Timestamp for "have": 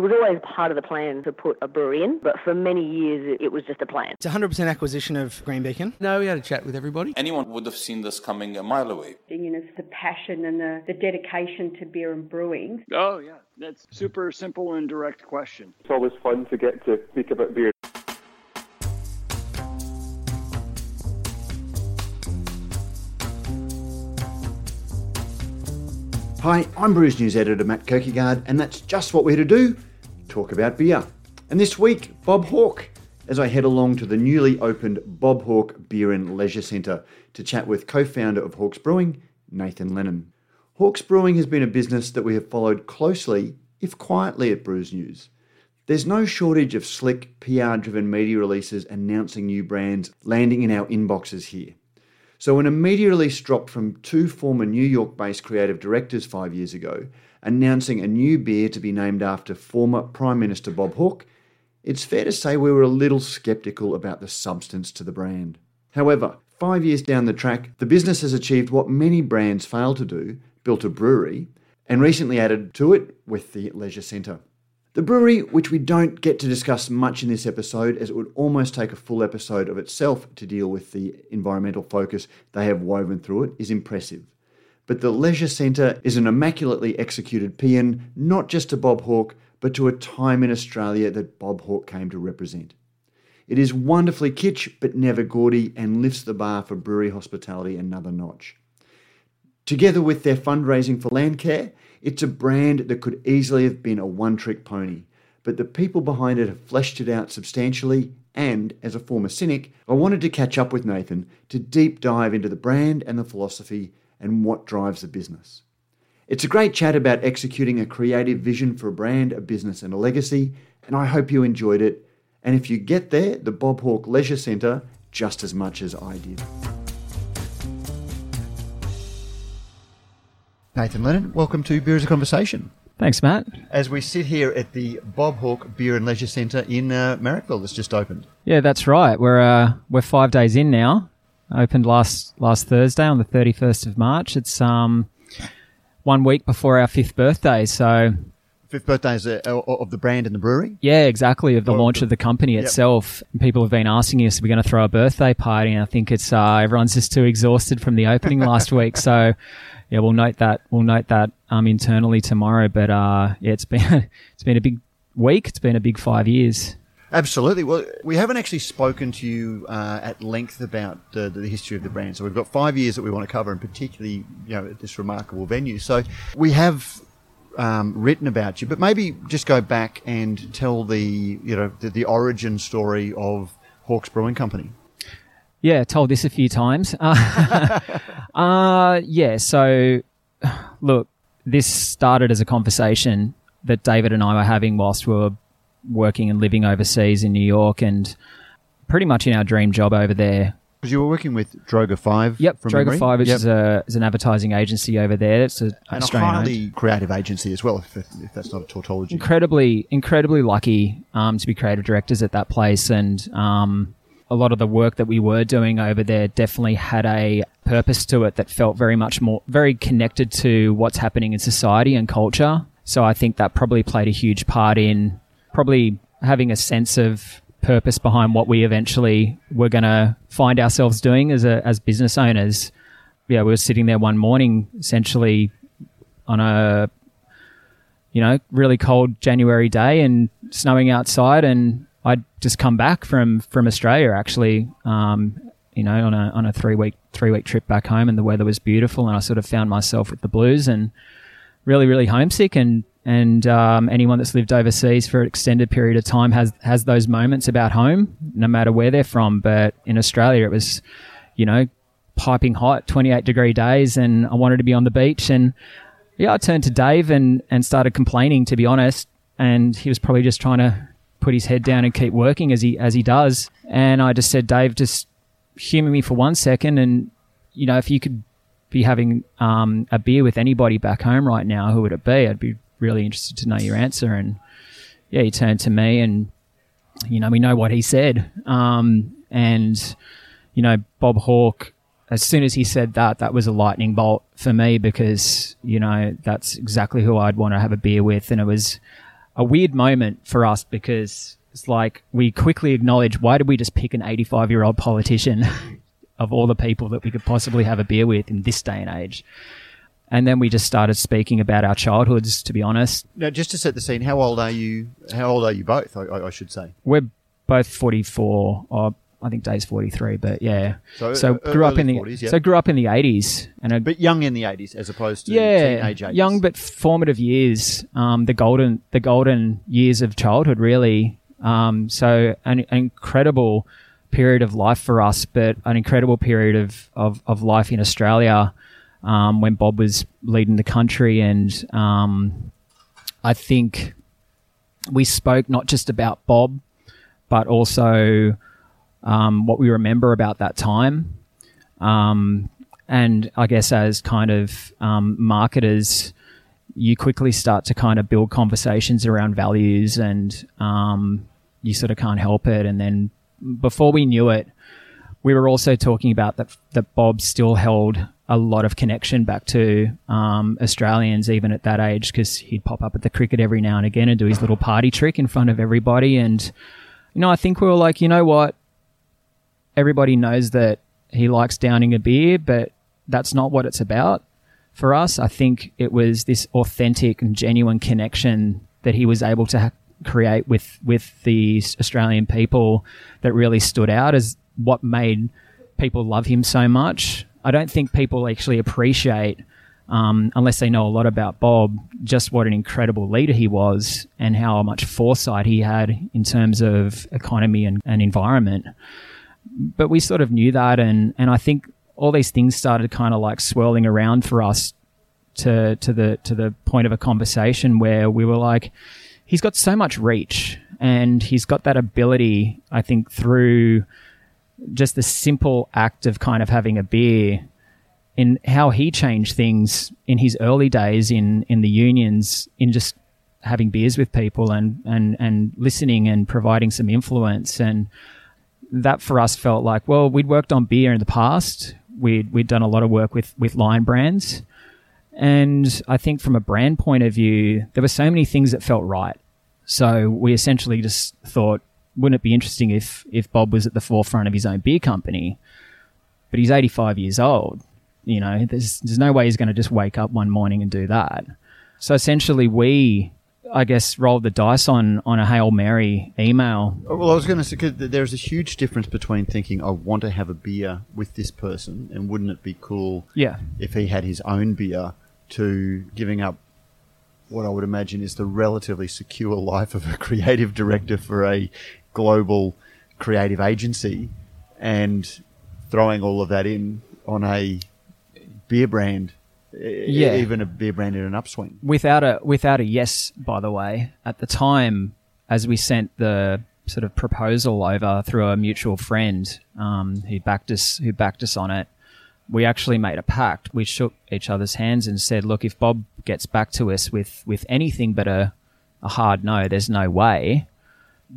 7.66-7.76, 42.34-42.48, 82.66-82.82, 103.62-103.84, 106.48-106.62, 153.62-153.70, 176.52-177.00, 297.60-297.70, 307.64-307.80, 470.10-470.28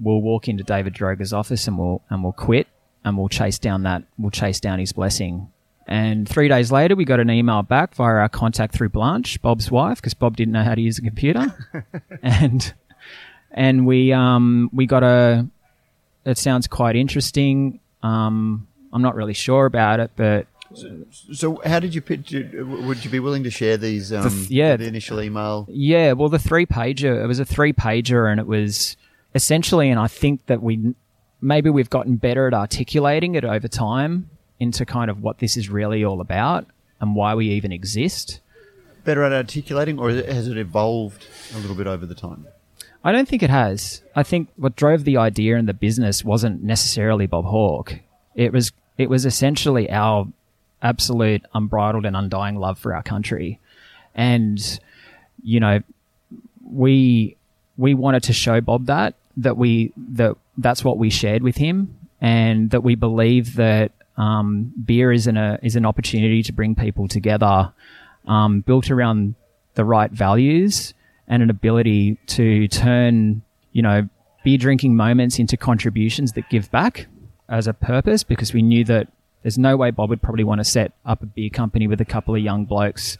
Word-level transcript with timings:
We'll 0.01 0.21
walk 0.21 0.47
into 0.47 0.63
David 0.63 0.93
Droga's 0.93 1.33
office 1.33 1.67
and 1.67 1.77
we'll 1.77 2.01
and 2.09 2.23
we'll 2.23 2.33
quit 2.33 2.67
and 3.05 3.17
we'll 3.17 3.29
chase 3.29 3.59
down 3.59 3.83
that 3.83 4.03
we'll 4.17 4.31
chase 4.31 4.59
down 4.59 4.79
his 4.79 4.91
blessing." 4.91 5.49
And 5.85 6.27
three 6.27 6.47
days 6.47 6.71
later, 6.71 6.95
we 6.95 7.03
got 7.03 7.19
an 7.19 7.29
email 7.29 7.61
back 7.61 7.93
via 7.95 8.15
our 8.15 8.29
contact 8.29 8.73
through 8.73 8.89
Blanche, 8.89 9.41
Bob's 9.41 9.69
wife, 9.69 9.97
because 9.97 10.13
Bob 10.13 10.37
didn't 10.37 10.53
know 10.53 10.63
how 10.63 10.75
to 10.75 10.81
use 10.81 10.97
a 10.97 11.01
computer, 11.01 11.53
and 12.23 12.73
and 13.51 13.85
we 13.85 14.13
um 14.13 14.69
we 14.73 14.85
got 14.85 15.03
a. 15.03 15.47
It 16.25 16.37
sounds 16.37 16.67
quite 16.67 16.95
interesting. 16.95 17.81
Um, 18.01 18.65
I'm 18.93 19.01
not 19.01 19.15
really 19.15 19.33
sure 19.33 19.65
about 19.65 19.99
it, 19.99 20.11
but 20.15 20.47
So, 21.31 21.61
how 21.65 21.79
did 21.79 21.93
you 21.93 22.01
pitch? 22.01 22.33
it? 22.33 22.63
Would 22.63 23.03
you 23.03 23.11
be 23.11 23.19
willing 23.19 23.43
to 23.43 23.51
share 23.51 23.77
these? 23.77 24.11
Um, 24.11 24.29
th- 24.29 24.49
yeah. 24.49 24.75
the 24.75 24.87
initial 24.87 25.21
email. 25.21 25.67
Yeah, 25.69 26.13
well, 26.13 26.29
the 26.29 26.39
three 26.39 26.65
pager, 26.65 27.23
it 27.23 27.27
was 27.27 27.39
a 27.39 27.45
three 27.45 27.73
pager, 27.73 28.29
and 28.31 28.39
it 28.39 28.47
was 28.47 28.97
essentially, 29.35 29.89
and 29.89 29.99
I 29.99 30.07
think 30.07 30.45
that 30.47 30.61
we 30.61 30.95
maybe 31.41 31.69
we've 31.69 31.89
gotten 31.89 32.15
better 32.15 32.47
at 32.47 32.53
articulating 32.53 33.35
it 33.35 33.43
over 33.43 33.67
time 33.67 34.29
into 34.59 34.85
kind 34.85 35.11
of 35.11 35.21
what 35.21 35.39
this 35.39 35.57
is 35.57 35.69
really 35.69 36.03
all 36.03 36.21
about 36.21 36.65
and 37.01 37.15
why 37.15 37.35
we 37.35 37.49
even 37.49 37.71
exist. 37.71 38.39
Better 39.03 39.23
at 39.23 39.33
articulating, 39.33 39.99
or 39.99 40.09
has 40.09 40.47
it 40.47 40.57
evolved 40.57 41.27
a 41.53 41.59
little 41.59 41.75
bit 41.75 41.87
over 41.87 42.05
the 42.05 42.15
time? 42.15 42.47
I 43.03 43.11
don't 43.11 43.27
think 43.27 43.43
it 43.43 43.49
has. 43.49 44.01
I 44.15 44.23
think 44.23 44.47
what 44.55 44.77
drove 44.77 45.03
the 45.03 45.17
idea 45.17 45.57
and 45.57 45.67
the 45.67 45.73
business 45.73 46.23
wasn't 46.23 46.63
necessarily 46.63 47.27
Bob 47.27 47.43
Hawke. 47.45 47.99
It 48.35 48.53
was 48.53 48.71
it 48.97 49.09
was 49.09 49.25
essentially 49.25 49.89
our 49.89 50.27
absolute 50.83 51.43
unbridled 51.53 52.05
and 52.05 52.15
undying 52.15 52.57
love 52.57 52.77
for 52.77 52.93
our 52.93 53.03
country. 53.03 53.59
And 54.13 54.59
you 55.41 55.59
know, 55.59 55.79
we 56.63 57.35
we 57.77 57.93
wanted 57.93 58.23
to 58.23 58.33
show 58.33 58.61
Bob 58.61 58.85
that 58.85 59.15
that 59.37 59.57
we 59.57 59.91
that 59.97 60.35
that's 60.57 60.83
what 60.83 60.97
we 60.97 61.09
shared 61.09 61.41
with 61.41 61.57
him 61.57 61.97
and 62.21 62.69
that 62.69 62.81
we 62.81 62.95
believe 62.95 63.55
that 63.55 63.91
um, 64.17 64.71
beer 64.85 65.11
is 65.11 65.25
an 65.25 65.37
a, 65.37 65.57
is 65.63 65.75
an 65.75 65.85
opportunity 65.85 66.43
to 66.43 66.53
bring 66.53 66.75
people 66.75 67.07
together 67.07 67.73
um, 68.27 68.61
built 68.61 68.91
around 68.91 69.35
the 69.73 69.83
right 69.83 70.11
values 70.11 70.93
and 71.27 71.41
an 71.41 71.49
ability 71.49 72.17
to 72.27 72.67
turn, 72.67 73.41
you 73.71 73.81
know, 73.81 74.07
beer 74.43 74.57
drinking 74.57 74.95
moments 74.95 75.39
into 75.39 75.57
contributions 75.57 76.33
that 76.33 76.47
give 76.49 76.69
back 76.69 77.07
as 77.49 77.65
a 77.67 77.73
purpose 77.73 78.23
because 78.23 78.53
we 78.53 78.61
knew 78.61 78.83
that 78.83 79.07
there's 79.43 79.57
no 79.57 79.77
way 79.77 79.91
Bob 79.91 80.09
would 80.09 80.21
probably 80.21 80.43
want 80.43 80.59
to 80.59 80.65
set 80.65 80.93
up 81.05 81.21
a 81.21 81.25
beer 81.25 81.49
company 81.49 81.87
with 81.87 82.01
a 82.01 82.05
couple 82.05 82.33
of 82.35 82.41
young 82.41 82.65
blokes, 82.65 83.17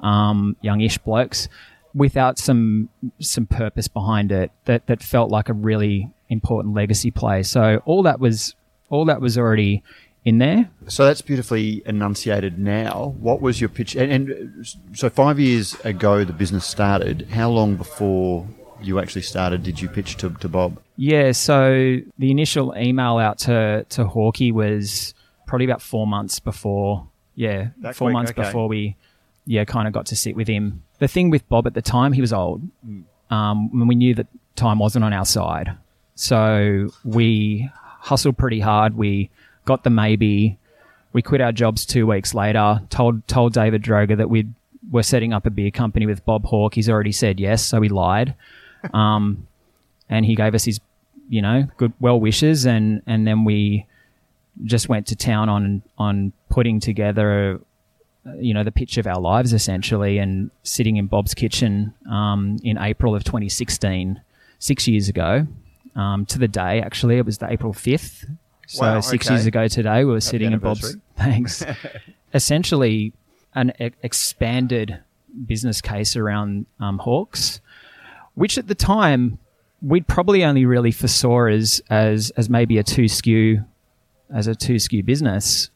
um, 0.00 0.56
youngish 0.62 0.98
blokes 0.98 1.48
without 1.94 2.38
some 2.38 2.88
some 3.20 3.46
purpose 3.46 3.88
behind 3.88 4.30
it 4.30 4.50
that 4.66 4.86
that 4.86 5.02
felt 5.02 5.30
like 5.30 5.48
a 5.48 5.52
really 5.52 6.10
important 6.28 6.74
legacy 6.74 7.10
play. 7.10 7.42
So 7.42 7.82
all 7.84 8.02
that 8.02 8.20
was 8.20 8.54
all 8.90 9.06
that 9.06 9.20
was 9.20 9.38
already 9.38 9.82
in 10.24 10.38
there. 10.38 10.68
So 10.88 11.06
that's 11.06 11.22
beautifully 11.22 11.82
enunciated 11.86 12.58
now. 12.58 13.14
What 13.18 13.40
was 13.40 13.60
your 13.60 13.68
pitch? 13.68 13.94
And, 13.94 14.10
and 14.30 14.66
so 14.92 15.08
five 15.08 15.38
years 15.38 15.74
ago, 15.84 16.24
the 16.24 16.32
business 16.32 16.66
started. 16.66 17.28
How 17.30 17.48
long 17.48 17.76
before 17.76 18.46
you 18.82 18.98
actually 18.98 19.22
started 19.22 19.62
did 19.62 19.80
you 19.80 19.88
pitch 19.88 20.16
to, 20.18 20.30
to 20.30 20.48
Bob? 20.48 20.78
Yeah, 20.96 21.32
so 21.32 21.98
the 22.18 22.30
initial 22.30 22.76
email 22.76 23.18
out 23.18 23.38
to 23.40 23.86
to 23.88 24.04
Hawkey 24.04 24.52
was 24.52 25.14
probably 25.46 25.64
about 25.64 25.82
four 25.82 26.06
months 26.06 26.38
before. 26.40 27.06
Yeah, 27.34 27.68
That 27.78 27.94
four 27.96 28.06
quick, 28.08 28.12
months 28.14 28.30
okay. 28.32 28.42
before 28.42 28.68
we, 28.68 28.96
yeah, 29.46 29.64
kind 29.64 29.86
of 29.86 29.94
got 29.94 30.06
to 30.06 30.16
sit 30.16 30.36
with 30.36 30.48
him. 30.48 30.82
The 30.98 31.08
thing 31.08 31.30
with 31.30 31.48
Bob 31.48 31.66
at 31.66 31.74
the 31.74 31.82
time, 31.82 32.12
he 32.12 32.20
was 32.20 32.32
old. 32.32 32.62
Um, 33.30 33.86
we 33.88 33.94
knew 33.94 34.14
that 34.14 34.26
time 34.54 34.78
wasn't 34.78 35.04
on 35.04 35.12
our 35.12 35.24
side, 35.26 35.76
so 36.14 36.88
we 37.04 37.70
hustled 38.00 38.38
pretty 38.38 38.60
hard. 38.60 38.96
We 38.96 39.30
got 39.64 39.84
the 39.84 39.90
maybe. 39.90 40.58
We 41.12 41.22
quit 41.22 41.40
our 41.40 41.52
jobs 41.52 41.84
two 41.84 42.06
weeks 42.06 42.34
later. 42.34 42.80
Told 42.88 43.26
told 43.28 43.52
David 43.52 43.82
Droga 43.82 44.16
that 44.16 44.30
we 44.30 44.46
were 44.90 45.02
setting 45.02 45.32
up 45.32 45.44
a 45.46 45.50
beer 45.50 45.70
company 45.70 46.06
with 46.06 46.24
Bob 46.24 46.44
Hawke. 46.46 46.74
He's 46.74 46.88
already 46.88 47.12
said 47.12 47.40
yes, 47.40 47.64
so 47.64 47.80
we 47.80 47.88
lied. 47.88 48.34
Um, 48.94 49.48
and 50.08 50.24
he 50.24 50.36
gave 50.36 50.54
us 50.54 50.64
his, 50.64 50.78
you 51.28 51.42
know, 51.42 51.66
good 51.76 51.92
well 51.98 52.20
wishes, 52.20 52.64
and 52.66 53.02
and 53.06 53.26
then 53.26 53.44
we 53.44 53.84
just 54.64 54.88
went 54.88 55.06
to 55.08 55.16
town 55.16 55.48
on 55.48 55.82
on 55.98 56.32
putting 56.48 56.80
together, 56.80 57.60
uh, 58.26 58.34
you 58.34 58.54
know, 58.54 58.64
the 58.64 58.72
pitch 58.72 58.96
of 58.98 59.06
our 59.06 59.20
lives 59.20 59.52
essentially, 59.52 60.18
and 60.18 60.50
sitting 60.62 60.96
in 60.96 61.06
Bob's 61.06 61.34
kitchen 61.34 61.94
um, 62.10 62.58
in 62.62 62.78
April 62.78 63.14
of 63.14 63.24
2016, 63.24 64.20
six 64.58 64.88
years 64.88 65.08
ago, 65.08 65.46
um, 65.94 66.26
to 66.26 66.38
the 66.38 66.48
day 66.48 66.80
actually, 66.80 67.18
it 67.18 67.26
was 67.26 67.38
the 67.38 67.50
April 67.50 67.72
5th. 67.72 68.28
So 68.68 68.82
Wow, 68.82 69.00
six 69.00 69.26
okay. 69.26 69.34
years 69.34 69.46
ago 69.46 69.68
today, 69.68 70.04
we 70.04 70.10
were 70.10 70.20
sitting 70.20 70.52
in 70.52 70.58
Bob's. 70.58 70.96
Thanks. 71.16 71.64
essentially, 72.34 73.12
an 73.54 73.72
e- 73.80 73.90
expanded 74.02 74.98
business 75.46 75.80
case 75.80 76.16
around 76.16 76.66
um, 76.80 76.98
Hawke's, 76.98 77.60
which 78.34 78.58
at 78.58 78.68
the 78.68 78.74
time 78.74 79.38
we'd 79.82 80.06
probably 80.06 80.44
only 80.44 80.64
really 80.64 80.90
foresaw 80.90 81.46
as 81.46 81.82
as 81.90 82.30
as 82.36 82.48
maybe 82.48 82.78
a 82.78 82.82
two 82.82 83.04
SKU 83.04 83.64
as 84.32 84.46
a 84.46 84.54
two 84.54 84.76
SKU 84.76 85.04
business. 85.04 85.70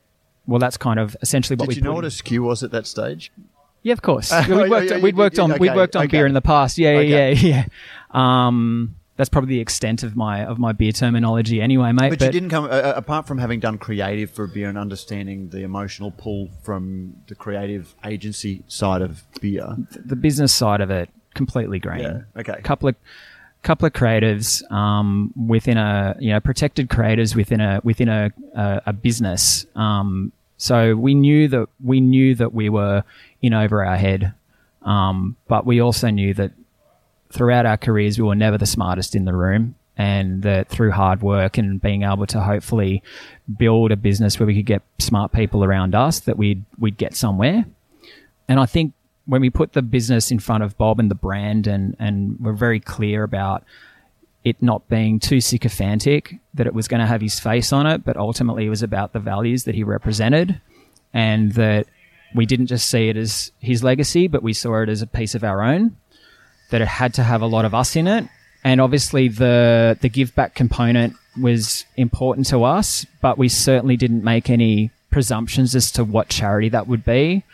Well, 0.47 0.59
that's 0.59 0.77
kind 0.77 0.99
of 0.99 1.17
essentially 1.23 1.57
what 1.57 1.65
Did 1.65 1.69
we 1.69 1.75
Did 1.77 1.85
you 1.85 1.91
know 1.91 1.95
what 1.95 2.05
a 2.05 2.09
SKU 2.09 2.41
was 2.41 2.63
at 2.63 2.71
that 2.73 2.87
stage? 2.87 3.31
yeah, 3.83 3.93
of 3.93 4.03
course. 4.03 4.33
Oh, 4.35 4.41
we'd 4.41 4.49
yeah, 4.49 4.69
worked, 4.69 4.91
yeah, 4.91 4.99
we'd 4.99 5.15
yeah, 5.15 5.19
worked 5.19 5.39
on 5.39 5.59
we'd 5.59 5.75
worked 5.75 5.97
on 5.97 6.03
okay. 6.05 6.11
beer 6.19 6.27
in 6.27 6.35
the 6.35 6.41
past. 6.43 6.79
Yeah, 6.79 6.91
Okay. 6.91 7.35
yeah, 7.35 7.65
yeah. 8.13 8.47
Um, 8.47 8.97
that's 9.17 9.29
probably 9.29 9.57
the 9.57 9.61
extent 9.61 10.03
of 10.03 10.17
my 10.17 10.45
of 10.47 10.59
my 10.59 10.73
beer 10.73 10.93
terminology, 10.93 11.61
anyway, 11.61 11.93
mate. 11.93 12.09
But, 12.09 12.23
you 12.23 12.31
didn't 12.33 12.49
come, 12.49 12.65
uh, 12.65 12.69
uh, 12.69 12.95
apart 12.97 13.27
from 13.27 13.37
having 13.37 13.61
done 13.61 13.77
creative 13.77 14.31
for 14.31 14.47
beer 14.47 14.69
and 14.71 14.79
understanding 14.79 15.51
the 15.51 15.63
emotional 15.63 16.11
pull 16.11 16.49
from 16.63 17.17
the 17.29 17.35
creative 17.35 17.95
agency 18.05 18.63
side 18.67 19.03
of 19.03 19.23
beer. 19.41 19.77
the 19.91 20.17
business 20.17 20.55
side 20.55 20.81
of 20.81 20.91
it 20.91 21.11
completely 21.35 21.79
green. 21.79 22.01
Yeah, 22.01 22.21
okay. 22.35 22.55
A 22.55 22.63
couple 22.63 22.89
of 22.89 22.97
couple 23.63 23.87
of 23.87 23.93
creatives 23.93 24.69
um, 24.73 25.33
within 25.37 25.77
a 25.77 26.17
you 26.19 26.31
know 26.33 26.41
protected 26.41 26.89
creators 26.89 27.35
within 27.35 27.61
a 27.61 27.81
within 27.85 28.09
a 28.09 28.31
a, 28.55 28.83
a 28.87 28.93
business. 28.93 29.67
Um, 29.77 30.33
so 30.57 30.95
we 30.95 31.15
knew 31.15 31.49
that 31.49 31.69
we 31.83 32.01
knew 32.01 32.35
that 32.37 32.53
we 32.53 32.69
were 32.69 33.05
in 33.43 33.55
over 33.55 33.85
our 33.85 33.97
head, 33.97 34.35
um, 34.83 35.37
but 35.49 35.67
we 35.67 35.81
also 35.81 36.11
knew 36.11 36.35
that 36.35 36.53
throughout 37.31 37.67
our 37.67 37.77
careers 37.77 38.19
we 38.19 38.27
were 38.27 38.35
never 38.35 38.59
the 38.59 38.67
smartest 38.67 39.15
in 39.15 39.25
the 39.25 39.35
room. 39.35 39.75
And 39.97 40.43
that 40.45 40.69
through 40.71 40.93
hard 40.93 41.21
work 41.21 41.59
and 41.59 41.79
being 41.79 42.05
able 42.05 42.27
to 42.29 42.41
hopefully 42.41 43.03
build 43.59 43.93
a 43.93 43.97
business 43.97 44.41
where 44.41 44.47
we 44.47 44.55
could 44.55 44.65
get 44.65 44.81
smart 44.99 45.31
people 45.31 45.63
around 45.63 45.95
us, 45.95 46.21
that 46.21 46.39
we'd 46.39 46.65
we'd 46.79 46.97
get 46.97 47.15
somewhere. 47.15 47.67
And 48.49 48.59
I 48.59 48.65
think 48.65 48.95
when 49.31 49.41
we 49.41 49.49
put 49.49 49.75
the 49.75 49.83
business 49.83 50.33
in 50.33 50.41
front 50.41 50.65
of 50.65 50.77
Bob 50.77 50.99
and 50.99 51.09
the 51.09 51.15
brand, 51.15 51.69
and 51.69 51.97
and 52.01 52.39
we're 52.41 52.53
very 52.53 52.81
clear 52.81 53.23
about 53.23 53.63
it 54.43 54.61
not 54.61 54.89
being 54.89 55.21
too 55.21 55.41
sycophantic, 55.41 56.41
that 56.55 56.67
it 56.67 56.75
was 56.75 56.89
going 56.89 57.01
to 57.01 57.07
have 57.07 57.21
his 57.21 57.39
face 57.39 57.73
on 57.73 57.87
it, 57.87 58.05
but 58.05 58.17
ultimately 58.17 58.67
it 58.67 58.71
was 58.71 58.83
about 58.83 59.13
the 59.13 59.21
values 59.21 59.65
that 59.65 59.77
he 59.77 59.85
represented, 59.85 60.61
and 61.15 61.53
that 61.53 61.87
we 62.35 62.45
didn't 62.45 62.67
just 62.67 62.89
see 62.89 63.09
it 63.09 63.17
as 63.17 63.53
his 63.61 63.85
legacy, 63.85 64.27
but 64.27 64.43
we 64.43 64.53
saw 64.53 64.83
it 64.83 64.89
as 64.89 65.01
a 65.01 65.07
piece 65.07 65.37
of 65.37 65.45
our 65.45 65.63
own. 65.63 65.97
That 66.71 66.81
it 66.81 66.89
had 66.89 67.15
to 67.15 67.23
have 67.23 67.41
a 67.41 67.47
lot 67.47 67.65
of 67.65 67.75
us 67.75 67.95
in 67.95 68.09
it, 68.09 68.29
and 68.65 68.81
obviously 68.81 69.29
the 69.29 69.97
the 70.01 70.09
give 70.09 70.35
back 70.35 70.57
component 70.57 71.15
was 71.41 71.85
important 71.97 72.49
to 72.49 72.65
us, 72.65 73.07
but 73.23 73.39
we 73.39 73.49
certainly 73.49 73.97
didn't 73.97 74.25
make 74.25 74.51
any 74.51 74.91
presumptions 75.13 75.77
as 75.77 75.93
to 75.93 76.03
what 76.03 76.29
charity 76.29 76.69
that 76.69 76.89
would 76.89 77.05
be 77.05 77.45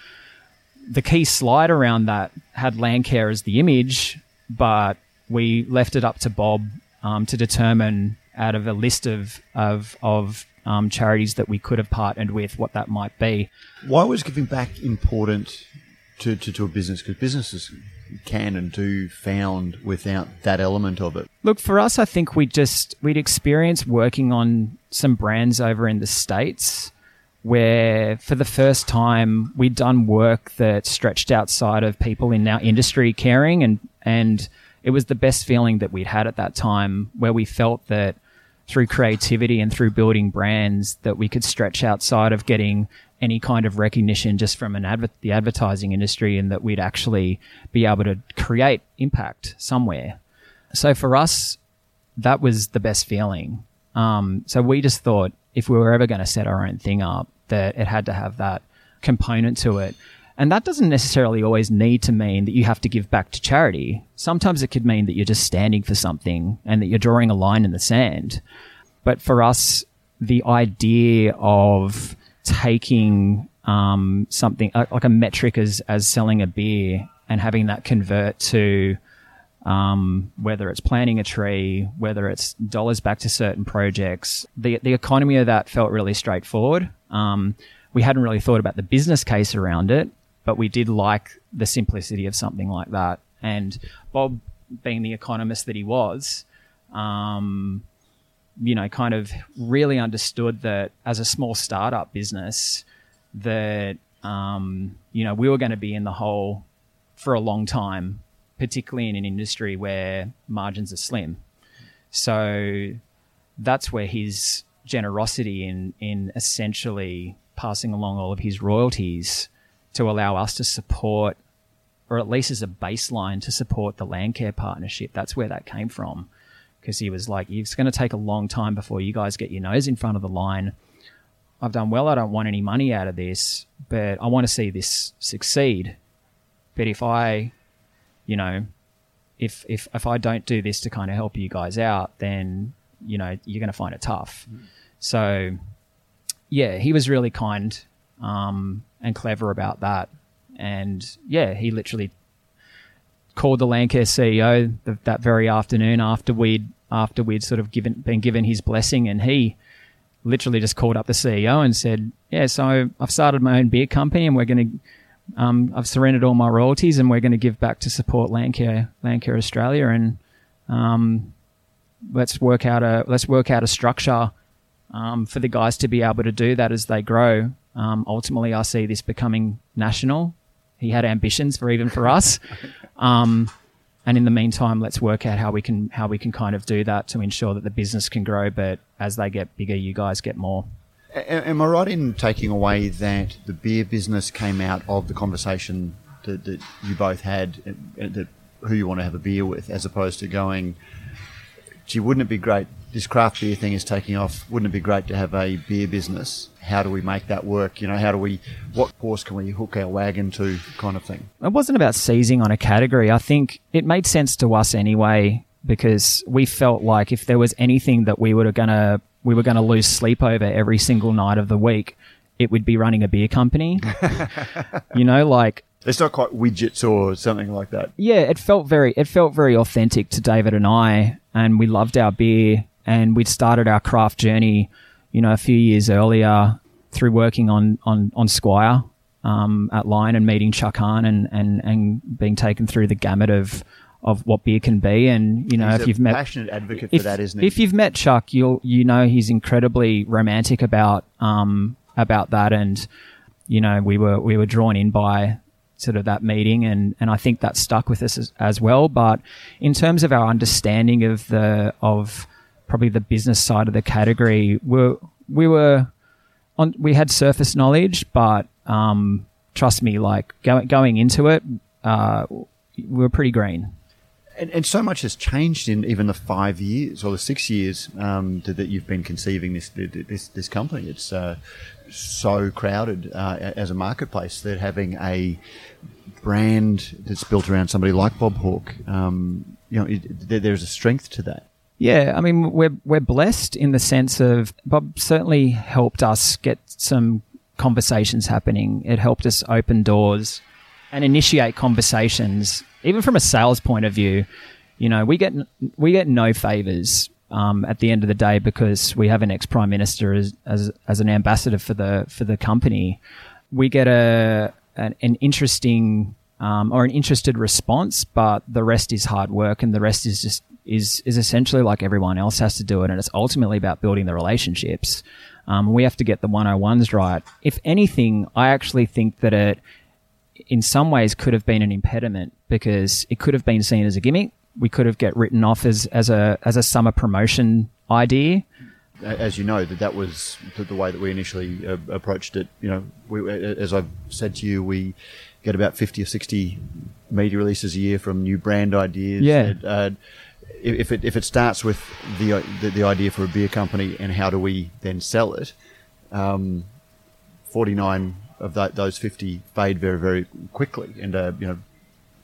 the 0.88 1.02
key 1.02 1.24
slide 1.24 1.70
around 1.70 2.06
that 2.06 2.32
had 2.52 2.74
Landcare 2.74 3.30
as 3.30 3.42
the 3.42 3.60
image, 3.60 4.18
but 4.48 4.96
we 5.28 5.64
left 5.64 5.96
it 5.96 6.04
up 6.04 6.18
to 6.20 6.30
Bob 6.30 6.62
um, 7.02 7.26
to 7.26 7.36
determine 7.36 8.16
out 8.36 8.54
of 8.54 8.66
a 8.66 8.72
list 8.72 9.06
of 9.06 9.40
of, 9.54 9.96
of 10.02 10.46
um, 10.64 10.90
charities 10.90 11.34
that 11.34 11.48
we 11.48 11.58
could 11.58 11.78
have 11.78 11.90
partnered 11.90 12.30
with 12.30 12.58
what 12.58 12.72
that 12.72 12.88
might 12.88 13.16
be. 13.18 13.48
Why 13.86 14.04
was 14.04 14.22
giving 14.22 14.44
back 14.44 14.80
important 14.80 15.64
to, 16.18 16.36
to, 16.36 16.52
to 16.52 16.64
a 16.64 16.68
business? 16.68 17.02
Because 17.02 17.16
businesses 17.16 17.70
can 18.24 18.56
and 18.56 18.70
do 18.72 19.08
found 19.08 19.76
without 19.84 20.28
that 20.42 20.60
element 20.60 21.00
of 21.00 21.16
it. 21.16 21.28
Look, 21.42 21.58
for 21.58 21.80
us, 21.80 21.98
I 21.98 22.04
think 22.04 22.36
we 22.36 22.46
just 22.46 22.94
we'd 23.02 23.16
experienced 23.16 23.86
working 23.86 24.32
on 24.32 24.78
some 24.90 25.14
brands 25.14 25.60
over 25.60 25.88
in 25.88 26.00
the 26.00 26.06
states 26.06 26.92
where 27.46 28.18
for 28.18 28.34
the 28.34 28.44
first 28.44 28.88
time 28.88 29.52
we'd 29.56 29.76
done 29.76 30.04
work 30.04 30.50
that 30.56 30.84
stretched 30.84 31.30
outside 31.30 31.84
of 31.84 31.96
people 32.00 32.32
in 32.32 32.48
our 32.48 32.60
industry 32.60 33.12
caring 33.12 33.62
and 33.62 33.78
and 34.02 34.48
it 34.82 34.90
was 34.90 35.04
the 35.04 35.14
best 35.14 35.46
feeling 35.46 35.78
that 35.78 35.92
we'd 35.92 36.08
had 36.08 36.26
at 36.26 36.34
that 36.34 36.56
time 36.56 37.08
where 37.16 37.32
we 37.32 37.44
felt 37.44 37.86
that 37.86 38.16
through 38.66 38.88
creativity 38.88 39.60
and 39.60 39.72
through 39.72 39.92
building 39.92 40.28
brands 40.28 40.96
that 41.02 41.16
we 41.16 41.28
could 41.28 41.44
stretch 41.44 41.84
outside 41.84 42.32
of 42.32 42.46
getting 42.46 42.88
any 43.20 43.38
kind 43.38 43.64
of 43.64 43.78
recognition 43.78 44.38
just 44.38 44.56
from 44.56 44.74
an 44.74 44.84
adver- 44.84 45.08
the 45.20 45.30
advertising 45.30 45.92
industry 45.92 46.38
and 46.38 46.50
that 46.50 46.64
we'd 46.64 46.80
actually 46.80 47.38
be 47.70 47.86
able 47.86 48.02
to 48.02 48.18
create 48.36 48.80
impact 48.98 49.54
somewhere. 49.56 50.18
So 50.74 50.94
for 50.94 51.14
us, 51.14 51.58
that 52.16 52.40
was 52.40 52.68
the 52.68 52.80
best 52.80 53.06
feeling. 53.06 53.62
Um, 53.94 54.42
so 54.48 54.62
we 54.62 54.80
just 54.80 55.04
thought 55.04 55.30
if 55.54 55.68
we 55.68 55.78
were 55.78 55.92
ever 55.92 56.08
going 56.08 56.18
to 56.18 56.26
set 56.26 56.48
our 56.48 56.66
own 56.66 56.78
thing 56.78 57.02
up, 57.02 57.28
that 57.48 57.76
it 57.76 57.86
had 57.86 58.06
to 58.06 58.12
have 58.12 58.36
that 58.38 58.62
component 59.02 59.56
to 59.58 59.78
it. 59.78 59.94
And 60.38 60.52
that 60.52 60.64
doesn't 60.64 60.88
necessarily 60.88 61.42
always 61.42 61.70
need 61.70 62.02
to 62.02 62.12
mean 62.12 62.44
that 62.44 62.52
you 62.52 62.64
have 62.64 62.80
to 62.82 62.88
give 62.88 63.10
back 63.10 63.30
to 63.30 63.40
charity. 63.40 64.04
Sometimes 64.16 64.62
it 64.62 64.68
could 64.68 64.84
mean 64.84 65.06
that 65.06 65.16
you're 65.16 65.24
just 65.24 65.44
standing 65.44 65.82
for 65.82 65.94
something 65.94 66.58
and 66.64 66.82
that 66.82 66.86
you're 66.86 66.98
drawing 66.98 67.30
a 67.30 67.34
line 67.34 67.64
in 67.64 67.72
the 67.72 67.78
sand. 67.78 68.42
But 69.02 69.22
for 69.22 69.42
us, 69.42 69.84
the 70.20 70.42
idea 70.44 71.34
of 71.38 72.16
taking 72.44 73.48
um, 73.64 74.26
something 74.28 74.70
uh, 74.74 74.86
like 74.90 75.04
a 75.04 75.08
metric 75.08 75.56
as, 75.58 75.80
as 75.88 76.06
selling 76.06 76.42
a 76.42 76.46
beer 76.46 77.08
and 77.28 77.40
having 77.40 77.66
that 77.66 77.84
convert 77.84 78.38
to 78.38 78.96
um, 79.64 80.32
whether 80.40 80.70
it's 80.70 80.80
planting 80.80 81.18
a 81.18 81.24
tree, 81.24 81.88
whether 81.98 82.28
it's 82.28 82.54
dollars 82.54 83.00
back 83.00 83.18
to 83.20 83.28
certain 83.28 83.64
projects. 83.64 84.46
The 84.56 84.78
the 84.82 84.92
economy 84.92 85.36
of 85.36 85.46
that 85.46 85.68
felt 85.68 85.90
really 85.90 86.14
straightforward. 86.14 86.88
Um, 87.10 87.54
we 87.92 88.02
hadn't 88.02 88.22
really 88.22 88.40
thought 88.40 88.60
about 88.60 88.76
the 88.76 88.82
business 88.82 89.24
case 89.24 89.54
around 89.54 89.90
it, 89.90 90.08
but 90.44 90.56
we 90.56 90.68
did 90.68 90.88
like 90.88 91.40
the 91.52 91.66
simplicity 91.66 92.26
of 92.26 92.34
something 92.34 92.68
like 92.68 92.90
that. 92.90 93.20
And 93.42 93.78
Bob, 94.12 94.40
being 94.82 95.02
the 95.02 95.12
economist 95.12 95.66
that 95.66 95.76
he 95.76 95.84
was, 95.84 96.44
um, 96.92 97.84
you 98.62 98.74
know, 98.74 98.88
kind 98.88 99.14
of 99.14 99.30
really 99.58 99.98
understood 99.98 100.62
that 100.62 100.92
as 101.04 101.18
a 101.18 101.24
small 101.24 101.54
startup 101.54 102.12
business, 102.12 102.84
that 103.34 103.98
um, 104.22 104.98
you 105.12 105.24
know 105.24 105.34
we 105.34 105.48
were 105.48 105.58
going 105.58 105.70
to 105.70 105.76
be 105.76 105.94
in 105.94 106.04
the 106.04 106.12
hole 106.12 106.64
for 107.16 107.34
a 107.34 107.40
long 107.40 107.66
time, 107.66 108.20
particularly 108.58 109.08
in 109.08 109.16
an 109.16 109.24
industry 109.24 109.76
where 109.76 110.32
margins 110.48 110.92
are 110.92 110.96
slim. 110.96 111.36
So 112.10 112.92
that's 113.58 113.92
where 113.92 114.06
his 114.06 114.64
generosity 114.86 115.66
in 115.66 115.92
in 116.00 116.32
essentially 116.34 117.36
passing 117.56 117.92
along 117.92 118.18
all 118.18 118.32
of 118.32 118.38
his 118.38 118.62
royalties 118.62 119.48
to 119.92 120.10
allow 120.10 120.36
us 120.36 120.54
to 120.54 120.64
support 120.64 121.36
or 122.08 122.18
at 122.18 122.28
least 122.28 122.50
as 122.50 122.62
a 122.62 122.66
baseline 122.66 123.40
to 123.40 123.50
support 123.50 123.96
the 123.96 124.06
Landcare 124.06 124.54
partnership. 124.54 125.10
That's 125.12 125.36
where 125.36 125.48
that 125.48 125.66
came 125.66 125.88
from. 125.88 126.28
Because 126.80 127.00
he 127.00 127.10
was 127.10 127.28
like, 127.28 127.50
it's 127.50 127.74
going 127.74 127.86
to 127.86 127.90
take 127.90 128.12
a 128.12 128.16
long 128.16 128.46
time 128.46 128.76
before 128.76 129.00
you 129.00 129.12
guys 129.12 129.36
get 129.36 129.50
your 129.50 129.62
nose 129.62 129.88
in 129.88 129.96
front 129.96 130.14
of 130.14 130.22
the 130.22 130.28
line. 130.28 130.72
I've 131.60 131.72
done 131.72 131.90
well. 131.90 132.06
I 132.06 132.14
don't 132.14 132.30
want 132.30 132.46
any 132.46 132.60
money 132.60 132.92
out 132.92 133.08
of 133.08 133.16
this, 133.16 133.66
but 133.88 134.22
I 134.22 134.28
want 134.28 134.46
to 134.46 134.52
see 134.52 134.70
this 134.70 135.14
succeed. 135.18 135.96
But 136.76 136.86
if 136.86 137.02
I 137.02 137.52
you 138.26 138.36
know, 138.36 138.66
if 139.38 139.64
if 139.68 139.88
if 139.94 140.06
I 140.06 140.18
don't 140.18 140.44
do 140.44 140.60
this 140.60 140.80
to 140.80 140.90
kind 140.90 141.10
of 141.10 141.16
help 141.16 141.36
you 141.36 141.48
guys 141.48 141.78
out, 141.78 142.18
then 142.18 142.74
you 143.04 143.18
know 143.18 143.36
you're 143.44 143.60
going 143.60 143.68
to 143.68 143.76
find 143.76 143.94
it 143.94 144.00
tough. 144.00 144.46
So, 144.98 145.56
yeah, 146.48 146.78
he 146.78 146.92
was 146.92 147.08
really 147.08 147.30
kind 147.30 147.78
um, 148.22 148.84
and 149.00 149.14
clever 149.14 149.50
about 149.50 149.80
that, 149.80 150.08
and 150.56 151.04
yeah, 151.28 151.54
he 151.54 151.70
literally 151.70 152.10
called 153.34 153.58
the 153.58 153.66
Landcare 153.66 154.02
CEO 154.02 154.74
th- 154.84 154.98
that 155.04 155.20
very 155.20 155.48
afternoon 155.48 156.00
after 156.00 156.32
we'd 156.32 156.66
after 156.90 157.22
we'd 157.22 157.42
sort 157.42 157.60
of 157.60 157.70
given 157.70 157.92
been 157.94 158.20
given 158.20 158.44
his 158.44 158.60
blessing, 158.60 159.08
and 159.08 159.22
he 159.22 159.56
literally 160.24 160.58
just 160.58 160.74
called 160.76 160.96
up 160.96 161.06
the 161.06 161.12
CEO 161.12 161.64
and 161.64 161.76
said, 161.76 162.10
"Yeah, 162.30 162.46
so 162.46 162.90
I've 162.98 163.10
started 163.10 163.42
my 163.42 163.58
own 163.58 163.68
beer 163.68 163.86
company, 163.86 164.26
and 164.26 164.34
we're 164.34 164.44
going 164.44 164.80
to." 164.80 164.80
Um, 165.36 165.72
I've 165.74 165.88
surrendered 165.88 166.22
all 166.22 166.34
my 166.34 166.48
royalties, 166.48 166.98
and 166.98 167.10
we're 167.10 167.20
going 167.20 167.32
to 167.32 167.38
give 167.38 167.58
back 167.58 167.80
to 167.80 167.90
support 167.90 168.30
Landcare, 168.30 168.88
Landcare 169.04 169.36
Australia, 169.36 169.88
and 169.88 170.18
um, 170.68 171.34
let's 172.12 172.40
work 172.40 172.66
out 172.66 172.82
a 172.82 173.04
let's 173.06 173.26
work 173.28 173.50
out 173.50 173.62
a 173.62 173.66
structure 173.66 174.30
um, 174.92 175.26
for 175.26 175.40
the 175.40 175.48
guys 175.48 175.76
to 175.78 175.88
be 175.88 176.02
able 176.02 176.22
to 176.22 176.32
do 176.32 176.54
that 176.56 176.72
as 176.72 176.86
they 176.86 177.02
grow. 177.02 177.50
Um, 177.74 178.04
ultimately, 178.06 178.54
I 178.54 178.62
see 178.62 178.86
this 178.86 179.02
becoming 179.02 179.58
national. 179.74 180.34
He 180.78 180.90
had 180.90 181.04
ambitions 181.04 181.56
for 181.56 181.70
even 181.70 181.88
for 181.88 182.06
us, 182.08 182.38
um, 182.96 183.50
and 184.04 184.16
in 184.16 184.24
the 184.24 184.30
meantime, 184.30 184.80
let's 184.80 185.00
work 185.00 185.26
out 185.26 185.38
how 185.38 185.50
we 185.50 185.62
can 185.62 185.90
how 185.90 186.06
we 186.06 186.18
can 186.18 186.32
kind 186.32 186.54
of 186.54 186.66
do 186.66 186.84
that 186.84 187.08
to 187.08 187.20
ensure 187.20 187.54
that 187.54 187.64
the 187.64 187.70
business 187.70 188.08
can 188.08 188.24
grow. 188.24 188.50
But 188.50 188.78
as 189.00 189.16
they 189.16 189.30
get 189.30 189.56
bigger, 189.56 189.74
you 189.76 189.92
guys 189.94 190.20
get 190.20 190.36
more. 190.36 190.64
A- 191.14 191.48
Am 191.48 191.60
I 191.62 191.66
right 191.66 191.88
in 191.88 192.14
taking 192.14 192.50
away 192.50 192.88
that 192.88 193.36
the 193.46 193.52
beer 193.52 193.84
business 193.84 194.30
came 194.30 194.60
out 194.60 194.82
of 194.88 195.08
the 195.08 195.14
conversation 195.14 195.96
that, 196.24 196.44
that 196.44 196.60
you 196.84 196.94
both 196.94 197.22
had, 197.22 197.62
uh, 197.66 198.08
that 198.08 198.28
who 198.60 198.74
you 198.74 198.86
want 198.86 199.00
to 199.00 199.04
have 199.04 199.14
a 199.14 199.18
beer 199.18 199.46
with, 199.46 199.70
as 199.70 199.84
opposed 199.84 200.18
to 200.20 200.28
going, 200.28 200.76
gee, 201.86 202.00
wouldn't 202.00 202.22
it 202.22 202.28
be 202.28 202.38
great? 202.38 202.66
This 202.92 203.06
craft 203.06 203.40
beer 203.40 203.54
thing 203.56 203.72
is 203.72 203.84
taking 203.84 204.16
off. 204.16 204.48
Wouldn't 204.50 204.70
it 204.70 204.72
be 204.72 204.80
great 204.80 205.06
to 205.08 205.16
have 205.16 205.34
a 205.34 205.56
beer 205.56 205.86
business? 205.86 206.48
How 206.62 206.82
do 206.82 206.90
we 206.90 207.00
make 207.02 207.26
that 207.28 207.44
work? 207.44 207.80
You 207.80 207.88
know, 207.88 207.96
how 207.98 208.10
do 208.12 208.18
we, 208.18 208.40
what 208.74 208.92
horse 209.00 209.22
can 209.22 209.36
we 209.36 209.50
hook 209.50 209.76
our 209.76 209.86
wagon 209.86 210.30
to, 210.32 210.58
kind 210.78 210.96
of 210.96 211.04
thing? 211.04 211.28
it 211.42 211.52
wasn't 211.52 211.76
about 211.76 211.94
seizing 211.94 212.40
on 212.42 212.50
a 212.50 212.56
category. 212.56 213.10
I 213.10 213.18
think 213.18 213.60
it 213.72 213.84
made 213.84 214.06
sense 214.06 214.34
to 214.36 214.54
us 214.54 214.74
anyway 214.74 215.44
because 215.64 216.24
we 216.26 216.46
felt 216.46 216.82
like 216.82 217.12
if 217.12 217.26
there 217.26 217.38
was 217.38 217.54
anything 217.58 218.04
that 218.04 218.18
we 218.18 218.32
were 218.34 218.50
gonna 218.52 219.00
we 219.24 219.34
were 219.34 219.42
gonna 219.42 219.62
lose 219.62 219.86
sleep 219.86 220.22
over 220.22 220.44
every 220.44 220.78
single 220.78 221.12
night 221.12 221.38
of 221.38 221.48
the 221.48 221.58
week, 221.58 221.96
it 222.38 222.50
would 222.50 222.64
be 222.64 222.76
running 222.76 223.02
a 223.02 223.08
beer 223.08 223.26
company. 223.28 223.80
you 224.94 225.04
know, 225.04 225.26
like 225.28 225.64
It's 225.84 226.00
not 226.00 226.12
quite 226.12 226.30
widgets 226.30 226.88
or 226.88 227.14
something 227.16 227.52
like 227.52 227.70
that. 227.70 227.90
yeah, 227.96 228.20
it 228.20 228.38
felt 228.38 228.66
very 228.66 228.92
it 228.96 229.06
felt 229.08 229.34
very 229.34 229.56
authentic 229.56 230.08
to 230.10 230.20
David 230.20 230.54
and 230.54 230.66
I, 230.66 231.18
and 231.36 231.58
we 231.58 231.66
loved 231.66 231.98
our 231.98 232.10
beer, 232.10 232.64
and 232.86 233.14
we'd 233.14 233.28
started 233.28 233.68
our 233.68 233.78
craft 233.78 234.18
journey, 234.18 234.70
you 235.12 235.20
know, 235.20 235.32
a 235.32 235.36
few 235.36 235.56
years 235.56 235.90
earlier 235.90 236.58
through 236.92 237.12
working 237.12 237.50
on 237.50 237.78
on 237.84 238.10
on 238.16 238.26
Squire 238.26 238.82
um, 239.22 239.68
at 239.70 239.86
Lion 239.86 240.16
and 240.16 240.24
meeting 240.24 240.50
Chuck 240.50 240.78
Hahn 240.78 241.04
and 241.04 241.28
and 241.30 241.60
and 241.62 242.18
being 242.18 242.36
taken 242.36 242.66
through 242.66 242.86
the 242.86 242.94
gamut 242.94 243.28
of 243.28 243.62
of 244.02 244.26
what 244.26 244.44
beer 244.44 244.60
can 244.60 244.78
be, 244.78 245.08
and 245.08 245.52
you 245.52 245.58
know, 245.58 245.72
He's 245.72 245.80
if 245.82 245.88
you've 245.88 246.00
met 246.00 246.14
passionate 246.14 246.48
advocate 246.48 246.88
if, 246.90 247.02
for 247.02 247.04
that, 247.04 247.20
isn't 247.20 247.38
he? 247.38 247.46
If 247.46 247.58
you've 247.58 247.74
met 247.74 247.94
Chuck, 247.94 248.32
you'll 248.32 248.60
you 248.64 248.84
know 248.84 249.06
he's 249.06 249.28
incredibly 249.28 250.04
romantic 250.04 250.62
about 250.62 251.04
um 251.20 251.76
about 251.98 252.30
that, 252.30 252.54
and 252.54 252.88
you 253.46 253.60
know 253.60 253.82
we 253.82 253.98
were 253.98 254.18
we 254.18 254.38
were 254.38 254.46
drawn 254.46 254.74
in 254.74 254.90
by 254.90 255.38
sort 255.76 255.96
of 255.96 256.04
that 256.04 256.22
meeting, 256.22 256.64
and 256.64 256.94
and 257.00 257.10
I 257.10 257.16
think 257.16 257.40
that 257.40 257.56
stuck 257.56 257.88
with 257.88 258.02
us 258.02 258.18
as, 258.18 258.32
as 258.38 258.60
well. 258.60 258.88
But 258.88 259.20
in 259.60 259.74
terms 259.74 260.02
of 260.04 260.12
our 260.12 260.26
understanding 260.26 261.04
of 261.04 261.26
the 261.28 261.74
of 261.80 262.26
probably 262.66 262.88
the 262.88 263.00
business 263.00 263.38
side 263.38 263.68
of 263.68 263.74
the 263.74 263.82
category, 263.82 264.60
we 264.64 264.94
we 265.28 265.46
were 265.46 265.86
on 266.58 266.74
we 266.78 266.94
had 266.94 267.10
surface 267.10 267.54
knowledge, 267.54 268.04
but 268.12 268.46
um, 268.66 269.26
trust 269.54 269.82
me, 269.82 269.98
like 269.98 270.34
going 270.42 270.66
going 270.66 270.96
into 270.96 271.28
it, 271.28 271.42
uh, 271.84 272.26
we 272.30 272.44
were 273.02 273.08
pretty 273.08 273.30
green. 273.30 273.72
And, 274.38 274.50
and 274.50 274.66
so 274.66 274.82
much 274.82 275.00
has 275.00 275.16
changed 275.16 275.66
in 275.66 275.82
even 275.84 276.08
the 276.08 276.14
five 276.14 276.60
years 276.60 277.02
or 277.02 277.10
the 277.10 277.18
six 277.18 277.48
years 277.48 277.88
um, 277.98 278.42
that, 278.44 278.58
that 278.58 278.68
you've 278.68 278.86
been 278.86 279.02
conceiving 279.02 279.54
this 279.54 279.70
this 279.70 280.28
this 280.28 280.48
company. 280.48 280.88
It's 280.88 281.12
uh, 281.12 281.36
so 281.90 282.50
crowded 282.50 283.10
uh, 283.14 283.36
as 283.56 283.70
a 283.70 283.74
marketplace 283.74 284.40
that 284.42 284.58
having 284.58 284.94
a 284.94 285.38
brand 286.22 286.96
that's 287.06 287.24
built 287.24 287.48
around 287.48 287.68
somebody 287.68 287.92
like 287.92 288.18
Bob 288.18 288.36
Hawke, 288.36 288.74
um, 288.86 289.56
you 289.70 289.78
know, 289.78 289.86
it, 289.86 290.28
there, 290.28 290.40
there's 290.40 290.62
a 290.62 290.66
strength 290.66 291.10
to 291.10 291.22
that. 291.22 291.48
Yeah, 291.78 292.14
I 292.16 292.20
mean 292.22 292.52
we're 292.52 292.74
we're 292.86 293.00
blessed 293.00 293.54
in 293.54 293.72
the 293.72 293.78
sense 293.78 294.18
of 294.18 294.54
Bob 294.64 294.98
certainly 294.98 295.50
helped 295.50 296.02
us 296.02 296.36
get 296.36 296.58
some 296.66 297.22
conversations 297.58 298.26
happening. 298.26 298.82
It 298.84 298.98
helped 298.98 299.26
us 299.26 299.44
open 299.48 299.82
doors 299.82 300.40
and 300.90 301.04
initiate 301.04 301.54
conversations, 301.54 302.64
even 302.82 303.02
from 303.02 303.16
a 303.16 303.20
sales 303.20 303.60
point 303.60 303.84
of 303.84 303.92
view. 303.92 304.24
You 304.78 304.88
know, 304.88 305.04
we 305.04 305.18
get 305.18 305.34
we 305.76 305.92
get 305.92 306.08
no 306.08 306.32
favors 306.32 307.10
um, 307.30 307.64
at 307.64 307.80
the 307.80 307.90
end 307.90 308.04
of 308.04 308.08
the 308.08 308.14
day 308.14 308.38
because 308.38 308.94
we 308.96 309.08
have 309.08 309.22
an 309.22 309.30
ex 309.30 309.46
prime 309.46 309.70
minister 309.70 310.14
as, 310.14 310.34
as 310.46 310.70
as 310.86 311.00
an 311.00 311.08
ambassador 311.08 311.58
for 311.58 311.74
the 311.74 312.06
for 312.08 312.24
the 312.24 312.36
company. 312.36 313.00
We 313.52 313.68
get 313.68 313.88
a 313.88 314.52
an, 314.76 314.94
an 315.00 315.16
interesting 315.16 316.14
um, 316.38 316.72
or 316.72 316.84
an 316.84 316.90
interested 316.90 317.38
response, 317.38 318.04
but 318.04 318.42
the 318.46 318.62
rest 318.62 318.92
is 318.92 319.06
hard 319.06 319.30
work, 319.30 319.62
and 319.62 319.74
the 319.74 319.80
rest 319.80 320.06
is 320.06 320.22
just 320.22 320.42
is 320.64 321.02
is 321.06 321.16
essentially 321.16 321.62
like 321.62 321.82
everyone 321.82 322.18
else 322.18 322.38
has 322.38 322.56
to 322.56 322.64
do 322.64 322.82
it, 322.82 322.90
and 322.90 322.98
it's 322.98 323.10
ultimately 323.14 323.56
about 323.56 323.80
building 323.80 324.06
the 324.06 324.14
relationships. 324.14 325.02
Um, 325.46 325.72
we 325.72 325.84
have 325.84 325.96
to 325.96 326.04
get 326.04 326.20
the 326.20 326.28
one 326.28 326.46
on 326.46 326.58
ones 326.60 326.92
right. 326.92 327.22
If 327.42 327.58
anything, 327.64 328.26
I 328.34 328.48
actually 328.48 328.86
think 328.86 329.20
that 329.20 329.32
it, 329.32 329.60
in 330.48 330.60
some 330.60 330.90
ways, 330.90 331.14
could 331.14 331.34
have 331.34 331.46
been 331.46 331.62
an 331.62 331.70
impediment 331.70 332.32
because 332.48 333.06
it 333.10 333.20
could 333.20 333.32
have 333.32 333.44
been 333.44 333.62
seen 333.62 333.86
as 333.86 333.96
a 333.96 334.00
gimmick. 334.00 334.32
We 334.58 334.68
could 334.68 334.86
have 334.86 334.96
get 334.96 335.16
written 335.16 335.44
off 335.44 335.66
as 335.66 335.86
as 335.86 336.08
a 336.08 336.38
as 336.42 336.56
a 336.56 336.62
summer 336.62 336.92
promotion 336.92 337.68
idea. 337.90 338.44
As 339.02 339.36
you 339.36 339.44
know, 339.44 339.66
that 339.66 339.78
that 339.80 339.94
was 339.94 340.38
the, 340.56 340.64
the 340.64 340.74
way 340.74 340.90
that 340.90 340.98
we 340.98 341.10
initially 341.10 341.66
uh, 341.66 341.76
approached 341.88 342.34
it. 342.36 342.48
You 342.62 342.70
know, 342.70 342.84
we, 343.08 343.30
as 343.30 343.74
I've 343.74 343.90
said 344.08 344.34
to 344.36 344.46
you, 344.46 344.64
we 344.64 344.94
get 345.42 345.54
about 345.54 345.76
fifty 345.76 346.00
or 346.00 346.06
sixty 346.06 346.58
media 347.10 347.36
releases 347.36 347.76
a 347.76 347.78
year 347.78 347.98
from 347.98 348.22
new 348.22 348.38
brand 348.38 348.74
ideas. 348.74 349.22
Yeah. 349.22 349.42
And, 349.42 349.64
uh, 349.64 349.90
if 350.62 350.90
it 350.90 351.04
if 351.04 351.16
it 351.16 351.24
starts 351.24 351.62
with 351.62 351.84
the, 352.18 352.42
the 352.62 352.70
the 352.70 352.82
idea 352.84 353.10
for 353.10 353.24
a 353.24 353.28
beer 353.28 353.48
company 353.48 353.96
and 354.00 354.12
how 354.12 354.30
do 354.30 354.38
we 354.38 354.70
then 354.80 355.02
sell 355.02 355.34
it, 355.34 355.52
um, 356.10 356.64
forty 357.44 357.74
nine 357.74 358.16
of 358.40 358.54
that, 358.54 358.74
those 358.76 358.96
fifty 358.96 359.42
fade 359.54 359.78
very 359.78 359.98
very 359.98 360.26
quickly, 360.54 360.94
and 361.00 361.14
uh, 361.14 361.32
you 361.38 361.46
know. 361.46 361.58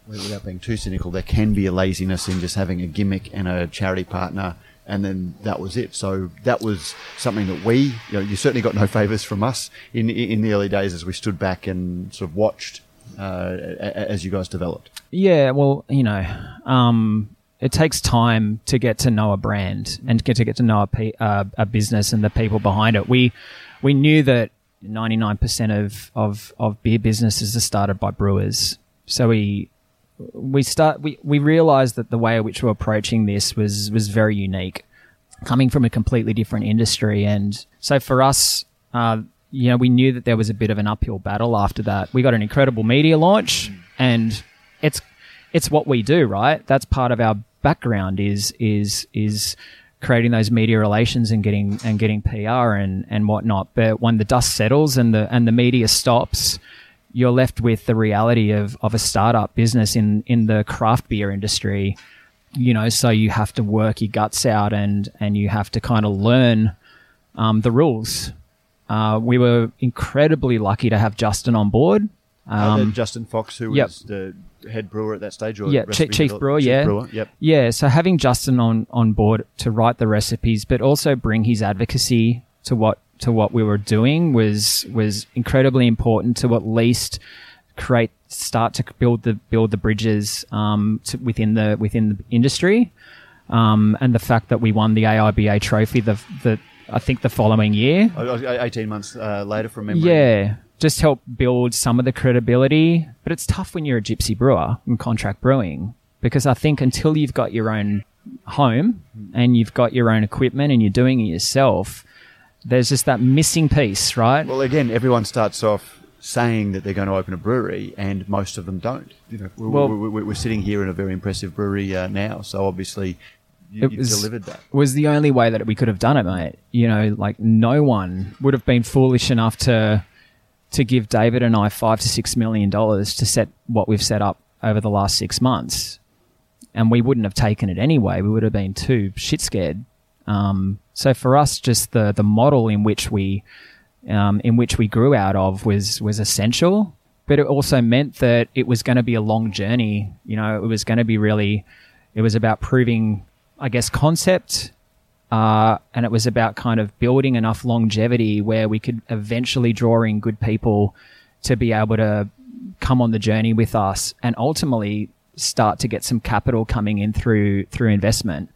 Without 0.07 0.45
being 0.45 0.59
too 0.59 0.77
cynical, 0.77 1.11
there 1.11 1.23
can 1.23 1.55
be 1.55 1.67
a 1.67 1.73
laziness 1.73 2.29
in 2.29 2.41
just 2.41 2.57
having 2.57 2.83
a 2.83 2.87
gimmick 2.87 3.31
and 3.33 3.47
a 3.47 3.67
charity 3.69 4.05
partner, 4.05 4.57
and 4.87 5.05
then 5.05 5.35
that 5.43 5.61
was 5.61 5.77
it. 5.77 5.95
So 5.95 6.31
that 6.43 6.61
was 6.61 6.95
something 7.17 7.47
that 7.47 7.65
we, 7.65 7.77
you 7.77 8.12
know, 8.12 8.21
you 8.21 8.35
certainly 8.35 8.62
got 8.62 8.75
no 8.75 8.87
favors 8.87 9.23
from 9.23 9.43
us 9.45 9.71
in 9.95 10.11
in 10.11 10.43
the 10.43 10.53
early 10.53 10.69
days 10.69 10.93
as 10.93 11.05
we 11.05 11.12
stood 11.12 11.38
back 11.38 11.67
and 11.67 12.12
sort 12.12 12.31
of 12.31 12.37
watched 12.37 12.81
uh, 13.19 13.57
as 13.79 14.25
you 14.25 14.31
guys 14.31 14.49
developed. 14.49 14.91
Yeah, 15.11 15.51
well, 15.53 15.85
you 15.88 16.03
know, 16.03 16.27
um, 16.65 17.29
it 17.61 17.71
takes 17.71 18.01
time 18.01 18.61
to 18.67 18.79
get 18.79 18.99
to 18.99 19.11
know 19.11 19.33
a 19.33 19.37
brand 19.37 20.01
and 20.07 20.23
get 20.25 20.37
to 20.37 20.45
get 20.45 20.57
to 20.57 20.62
know 20.62 20.83
a, 20.83 20.87
pe- 20.87 21.12
uh, 21.21 21.45
a 21.57 21.67
business 21.67 22.12
and 22.12 22.25
the 22.25 22.31
people 22.31 22.59
behind 22.59 22.97
it. 22.97 23.09
We 23.09 23.33
we 23.83 23.95
knew 23.95 24.23
that 24.25 24.51
ninety 24.81 25.17
nine 25.17 25.37
percent 25.37 25.71
of, 25.71 26.11
of 26.15 26.53
of 26.59 26.83
beer 26.83 26.99
businesses 26.99 27.57
are 27.57 27.61
started 27.61 28.01
by 28.01 28.11
brewers, 28.11 28.79
so 29.07 29.29
we 29.29 29.69
we 30.33 30.63
start 30.63 31.01
we, 31.01 31.19
we 31.23 31.39
realized 31.39 31.97
that 31.97 32.11
the 32.11 32.19
way 32.19 32.37
in 32.37 32.45
which 32.45 32.63
we're 32.63 32.71
approaching 32.71 33.27
this 33.27 33.57
was 33.57 33.91
was 33.91 34.09
very 34.09 34.37
unique, 34.37 34.85
coming 35.45 35.71
from 35.71 35.85
a 35.85 35.91
completely 35.91 36.33
different 36.33 36.67
industry, 36.67 37.25
and 37.25 37.67
so 37.81 38.01
for 38.01 38.23
us. 38.23 38.65
Uh, 38.95 39.23
you 39.55 39.69
know, 39.69 39.77
we 39.77 39.91
knew 39.91 40.13
that 40.13 40.25
there 40.25 40.37
was 40.37 40.49
a 40.49 40.55
bit 40.55 40.71
of 40.71 40.79
an 40.79 40.87
uphill 40.87 41.19
battle 41.19 41.59
after 41.59 41.83
that. 41.83 42.13
We 42.15 42.23
got 42.23 42.33
an 42.33 42.41
incredible 42.41 42.85
media 42.85 43.19
launch, 43.19 43.71
and 43.99 44.43
it's 44.81 45.03
it's 45.53 45.71
what 45.71 45.87
we 45.87 46.03
do, 46.03 46.25
right? 46.25 46.67
That's 46.67 46.87
part 46.87 47.13
of 47.13 47.21
our 47.21 47.37
background 47.63 48.21
is 48.21 48.53
is 48.59 49.07
is 49.13 49.57
creating 50.01 50.33
those 50.33 50.51
media 50.51 50.79
relations 50.79 51.31
and 51.31 51.43
getting 51.43 51.79
and 51.85 51.99
getting 51.99 52.23
PR 52.23 52.75
and 52.75 53.07
and 53.09 53.29
whatnot. 53.29 53.69
But 53.75 54.01
when 54.01 54.19
the 54.19 54.25
dust 54.25 54.55
settles 54.55 54.97
and 54.97 55.15
the 55.15 55.33
and 55.33 55.47
the 55.47 55.53
media 55.53 55.89
stops, 55.89 56.59
you're 57.12 57.31
left 57.31 57.61
with 57.61 57.87
the 57.87 57.94
reality 57.94 58.51
of 58.51 58.77
of 58.83 58.94
a 58.94 58.98
startup 58.98 59.55
business 59.55 59.96
in 59.96 60.22
in 60.27 60.46
the 60.46 60.64
craft 60.64 61.09
beer 61.09 61.31
industry. 61.31 61.96
You 62.55 62.75
know, 62.75 62.88
so 62.90 63.09
you 63.09 63.31
have 63.31 63.53
to 63.55 63.62
work 63.64 64.01
your 64.01 64.11
guts 64.11 64.44
out 64.44 64.72
and 64.72 65.09
and 65.20 65.37
you 65.37 65.48
have 65.48 65.70
to 65.70 65.81
kind 65.81 66.05
of 66.05 66.12
learn 66.12 66.77
um, 67.35 67.62
the 67.62 67.70
rules. 67.70 68.33
Uh, 68.88 69.18
we 69.22 69.38
were 69.38 69.70
incredibly 69.81 70.59
lucky 70.59 70.90
to 70.90 70.98
have 70.98 71.16
Justin 71.16 71.55
on 71.55 71.70
board. 71.70 72.09
Uh, 72.51 72.79
Um, 72.81 72.92
Justin 72.92 73.25
Fox, 73.25 73.57
who 73.57 73.75
yep. 73.75 73.87
was 73.87 74.01
the 74.01 74.35
head 74.70 74.90
brewer 74.90 75.14
at 75.14 75.20
that 75.20 75.33
stage, 75.33 75.61
or 75.61 75.70
yeah, 75.70 75.85
chief, 75.87 76.11
chief 76.11 76.38
brewer, 76.38 76.61
chief 76.61 76.68
yeah, 76.68 76.85
brewer, 76.85 77.09
yep. 77.12 77.29
yeah. 77.38 77.70
So 77.70 77.88
having 77.88 78.18
Justin 78.18 78.61
on 78.61 78.87
on 78.90 79.12
board 79.12 79.46
to 79.59 79.70
write 79.70 79.98
the 79.98 80.07
recipes, 80.07 80.64
but 80.64 80.81
also 80.81 81.14
bring 81.14 81.44
his 81.44 81.62
advocacy 81.62 82.44
to 82.64 82.77
what 82.77 82.98
to 83.23 83.33
what 83.33 83.53
we 83.53 83.63
were 83.63 83.79
doing 83.79 84.33
was 84.33 84.87
was 84.93 85.27
incredibly 85.35 85.87
important 85.87 86.37
to 86.39 86.55
at 86.55 86.67
least 86.67 87.19
create 87.77 88.11
start 88.29 88.75
to 88.75 88.85
build 88.99 89.23
the 89.23 89.35
build 89.51 89.71
the 89.71 89.77
bridges 89.77 90.45
um, 90.53 91.01
to, 91.05 91.17
within 91.19 91.55
the 91.55 91.77
within 91.79 92.11
the 92.11 92.17
industry, 92.31 92.93
um, 93.49 93.97
and 94.01 94.15
the 94.15 94.19
fact 94.19 94.49
that 94.51 94.61
we 94.61 94.73
won 94.73 94.95
the 94.95 95.05
AIBA 95.05 95.61
trophy 95.61 96.01
the 96.01 96.21
the 96.43 96.59
I 96.89 96.99
think 96.99 97.23
the 97.23 97.29
following 97.31 97.73
year. 97.75 98.11
I- 98.17 98.65
Eighteen 98.67 98.89
months 98.89 99.17
uh, 99.17 99.45
later, 99.45 99.69
from 99.69 99.87
memory. 99.87 100.03
Yeah, 100.11 100.57
just 100.79 101.01
help 101.01 101.21
build 101.37 101.75
some 101.75 101.99
of 101.99 102.05
the 102.05 102.13
credibility. 102.13 103.09
But 103.23 103.33
it's 103.33 103.47
tough 103.47 103.75
when 103.75 103.85
you're 103.85 103.99
a 103.99 104.03
gypsy 104.03 104.37
brewer 104.37 104.77
in 104.87 104.99
contract 104.99 105.41
brewing 105.41 105.95
because 106.21 106.45
I 106.47 106.55
think 106.55 106.81
until 106.81 107.17
you've 107.17 107.35
got 107.35 107.53
your 107.53 107.71
own 107.71 108.05
home 108.47 109.03
and 109.35 109.57
you've 109.57 109.75
got 109.75 109.93
your 109.93 110.11
own 110.11 110.23
equipment 110.25 110.73
and 110.73 110.81
you're 110.83 110.91
doing 110.91 111.21
it 111.21 111.25
yourself, 111.25 112.05
there's 112.64 112.88
just 112.88 113.07
that 113.07 113.20
missing 113.20 113.68
piece, 113.68 114.16
right? 114.16 114.46
Well, 114.46 114.61
again, 114.61 114.90
everyone 114.90 115.25
starts 115.25 115.62
off 115.62 116.01
saying 116.20 116.72
that 116.72 116.85
they're 116.85 116.94
going 116.94 117.09
to 117.09 117.14
open 117.14 117.35
a 117.35 117.37
brewery, 117.37 117.94
and 117.96 118.29
most 118.29 118.57
of 118.57 118.64
them 118.66 118.79
don't. 118.79 119.12
You 119.29 119.38
know, 119.38 119.51
we're, 119.57 119.68
Well- 119.68 119.88
we're, 119.88 120.25
we're 120.25 120.35
sitting 120.35 120.62
here 120.62 120.83
in 120.83 120.88
a 120.88 120.92
very 120.92 121.12
impressive 121.12 121.55
brewery 121.55 121.96
uh, 121.96 122.07
now, 122.07 122.42
so 122.42 122.64
obviously 122.66 123.18
you, 123.72 123.85
It 123.87 123.90
you've 123.92 123.98
was- 123.98 124.16
delivered 124.20 124.44
that. 124.44 124.61
was 124.70 124.92
the 124.94 125.09
only 125.09 125.31
way 125.31 125.51
that 125.51 125.66
we 125.66 125.75
could 125.75 125.88
have 125.88 125.98
done 125.98 126.16
it, 126.16 126.22
mate. 126.25 126.59
You 126.70 126.87
know, 126.88 127.14
like 127.18 127.40
no 127.40 127.83
one 127.83 128.37
would 128.40 128.55
have 128.55 128.64
been 128.64 128.83
foolish 128.85 129.31
enough 129.31 129.57
to 129.59 130.05
to 130.72 130.85
give 130.85 131.07
David 131.09 131.42
and 131.42 131.55
I 131.55 131.68
five 131.68 132.01
to 132.01 132.09
six 132.09 132.35
million 132.37 132.70
dollars 132.70 133.14
to 133.16 133.27
set 133.27 133.48
what 133.66 133.88
we've 133.88 134.03
set 134.03 134.22
up 134.22 134.40
over 134.62 134.81
the 134.81 134.88
last 134.90 135.18
six 135.18 135.40
months, 135.40 135.98
and 136.72 136.90
we 136.90 137.03
wouldn't 137.03 137.25
have 137.27 137.35
taken 137.35 137.68
it 137.68 137.79
anyway. 137.79 138.22
We 138.22 138.29
would 138.31 138.42
have 138.44 138.53
been 138.53 138.75
too 138.75 139.12
shit 139.16 139.40
scared. 139.40 139.85
Um, 140.27 140.79
so 140.95 141.15
for 141.15 141.37
us, 141.37 141.59
just 141.59 141.93
the 141.93 142.13
the 142.13 142.23
model 142.23 142.69
in 142.69 142.85
which 142.85 143.11
we 143.11 143.43
um, 144.09 144.41
in 144.45 144.57
which 144.57 144.79
we 144.79 144.89
grew 144.89 145.15
out 145.15 145.37
of 145.37 145.65
was 145.65 146.01
was 146.03 146.19
essential, 146.19 146.95
but 147.27 147.39
it 147.39 147.47
also 147.47 147.81
meant 147.81 148.17
that 148.17 148.49
it 148.55 148.67
was 148.67 148.83
going 148.83 148.97
to 148.97 149.03
be 149.03 149.15
a 149.15 149.21
long 149.21 149.53
journey. 149.53 150.13
You 150.25 150.37
know, 150.37 150.57
it 150.63 150.67
was 150.67 150.85
going 150.85 150.99
to 150.99 151.05
be 151.05 151.19
really, 151.19 151.65
it 152.15 152.23
was 152.23 152.35
about 152.35 152.61
proving, 152.61 153.25
I 153.59 153.69
guess, 153.69 153.89
concept, 153.89 154.73
uh, 155.31 155.79
and 155.95 156.05
it 156.05 156.11
was 156.11 156.27
about 156.27 156.57
kind 156.57 156.81
of 156.81 156.99
building 156.99 157.37
enough 157.37 157.65
longevity 157.65 158.41
where 158.41 158.69
we 158.69 158.79
could 158.79 159.01
eventually 159.09 159.73
draw 159.73 160.03
in 160.03 160.21
good 160.21 160.41
people 160.41 160.95
to 161.45 161.57
be 161.57 161.73
able 161.73 161.97
to 161.97 162.29
come 162.81 163.01
on 163.01 163.13
the 163.13 163.19
journey 163.19 163.53
with 163.53 163.75
us, 163.75 164.15
and 164.23 164.35
ultimately 164.37 165.09
start 165.37 165.79
to 165.79 165.89
get 165.89 166.05
some 166.05 166.21
capital 166.21 166.65
coming 166.65 166.99
in 166.99 167.13
through 167.13 167.65
through 167.67 167.89
investment. 167.89 168.51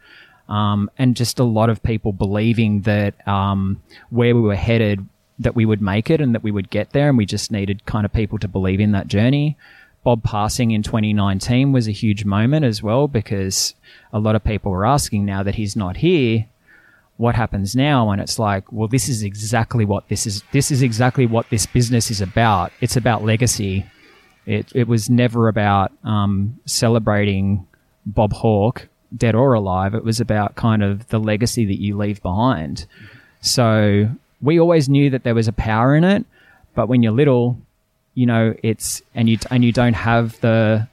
Um, 0.48 0.90
and 0.96 1.16
just 1.16 1.38
a 1.38 1.44
lot 1.44 1.70
of 1.70 1.82
people 1.82 2.12
believing 2.12 2.82
that 2.82 3.26
um, 3.26 3.82
where 4.10 4.34
we 4.34 4.40
were 4.40 4.56
headed, 4.56 5.06
that 5.38 5.56
we 5.56 5.64
would 5.64 5.82
make 5.82 6.08
it 6.10 6.20
and 6.20 6.34
that 6.34 6.42
we 6.42 6.50
would 6.50 6.70
get 6.70 6.90
there, 6.90 7.08
and 7.08 7.18
we 7.18 7.26
just 7.26 7.50
needed 7.50 7.84
kind 7.86 8.04
of 8.04 8.12
people 8.12 8.38
to 8.38 8.48
believe 8.48 8.80
in 8.80 8.92
that 8.92 9.08
journey. 9.08 9.56
Bob 10.04 10.22
passing 10.22 10.70
in 10.70 10.84
2019 10.84 11.72
was 11.72 11.88
a 11.88 11.92
huge 11.92 12.24
moment 12.24 12.64
as 12.64 12.80
well 12.80 13.08
because 13.08 13.74
a 14.12 14.20
lot 14.20 14.36
of 14.36 14.44
people 14.44 14.70
were 14.70 14.86
asking 14.86 15.24
now 15.24 15.42
that 15.42 15.56
he's 15.56 15.74
not 15.74 15.96
here, 15.96 16.46
what 17.16 17.34
happens 17.34 17.74
now? 17.74 18.10
And 18.10 18.20
it's 18.20 18.38
like, 18.38 18.70
well, 18.70 18.88
this 18.88 19.08
is 19.08 19.22
exactly 19.22 19.84
what 19.84 20.08
this 20.08 20.26
is. 20.26 20.42
This 20.52 20.70
is 20.70 20.82
exactly 20.82 21.26
what 21.26 21.48
this 21.50 21.66
business 21.66 22.10
is 22.10 22.20
about. 22.20 22.72
It's 22.80 22.96
about 22.96 23.24
legacy. 23.24 23.86
It 24.44 24.70
it 24.74 24.86
was 24.86 25.08
never 25.08 25.48
about 25.48 25.92
um, 26.04 26.60
celebrating 26.66 27.66
Bob 28.04 28.32
Hawke, 28.32 28.88
dead 29.14 29.34
or 29.34 29.52
alive. 29.52 29.94
It 29.94 30.04
was 30.04 30.20
about 30.20 30.56
kind 30.56 30.82
of 30.82 31.08
the 31.08 31.18
legacy 31.18 31.64
that 31.66 31.80
you 31.80 31.96
leave 31.96 32.22
behind. 32.22 32.86
So 33.40 34.08
we 34.40 34.58
always 34.58 34.88
knew 34.88 35.10
that 35.10 35.22
there 35.22 35.34
was 35.34 35.48
a 35.48 35.52
power 35.52 35.94
in 35.94 36.04
it, 36.04 36.24
but 36.74 36.88
when 36.88 37.02
you're 37.02 37.12
little, 37.12 37.58
you 38.14 38.26
know, 38.26 38.54
it's 38.62 39.02
and 39.14 39.28
you 39.28 39.38
and 39.50 39.64
you 39.64 39.72
don't 39.72 39.94
have 39.94 40.40
the 40.40 40.88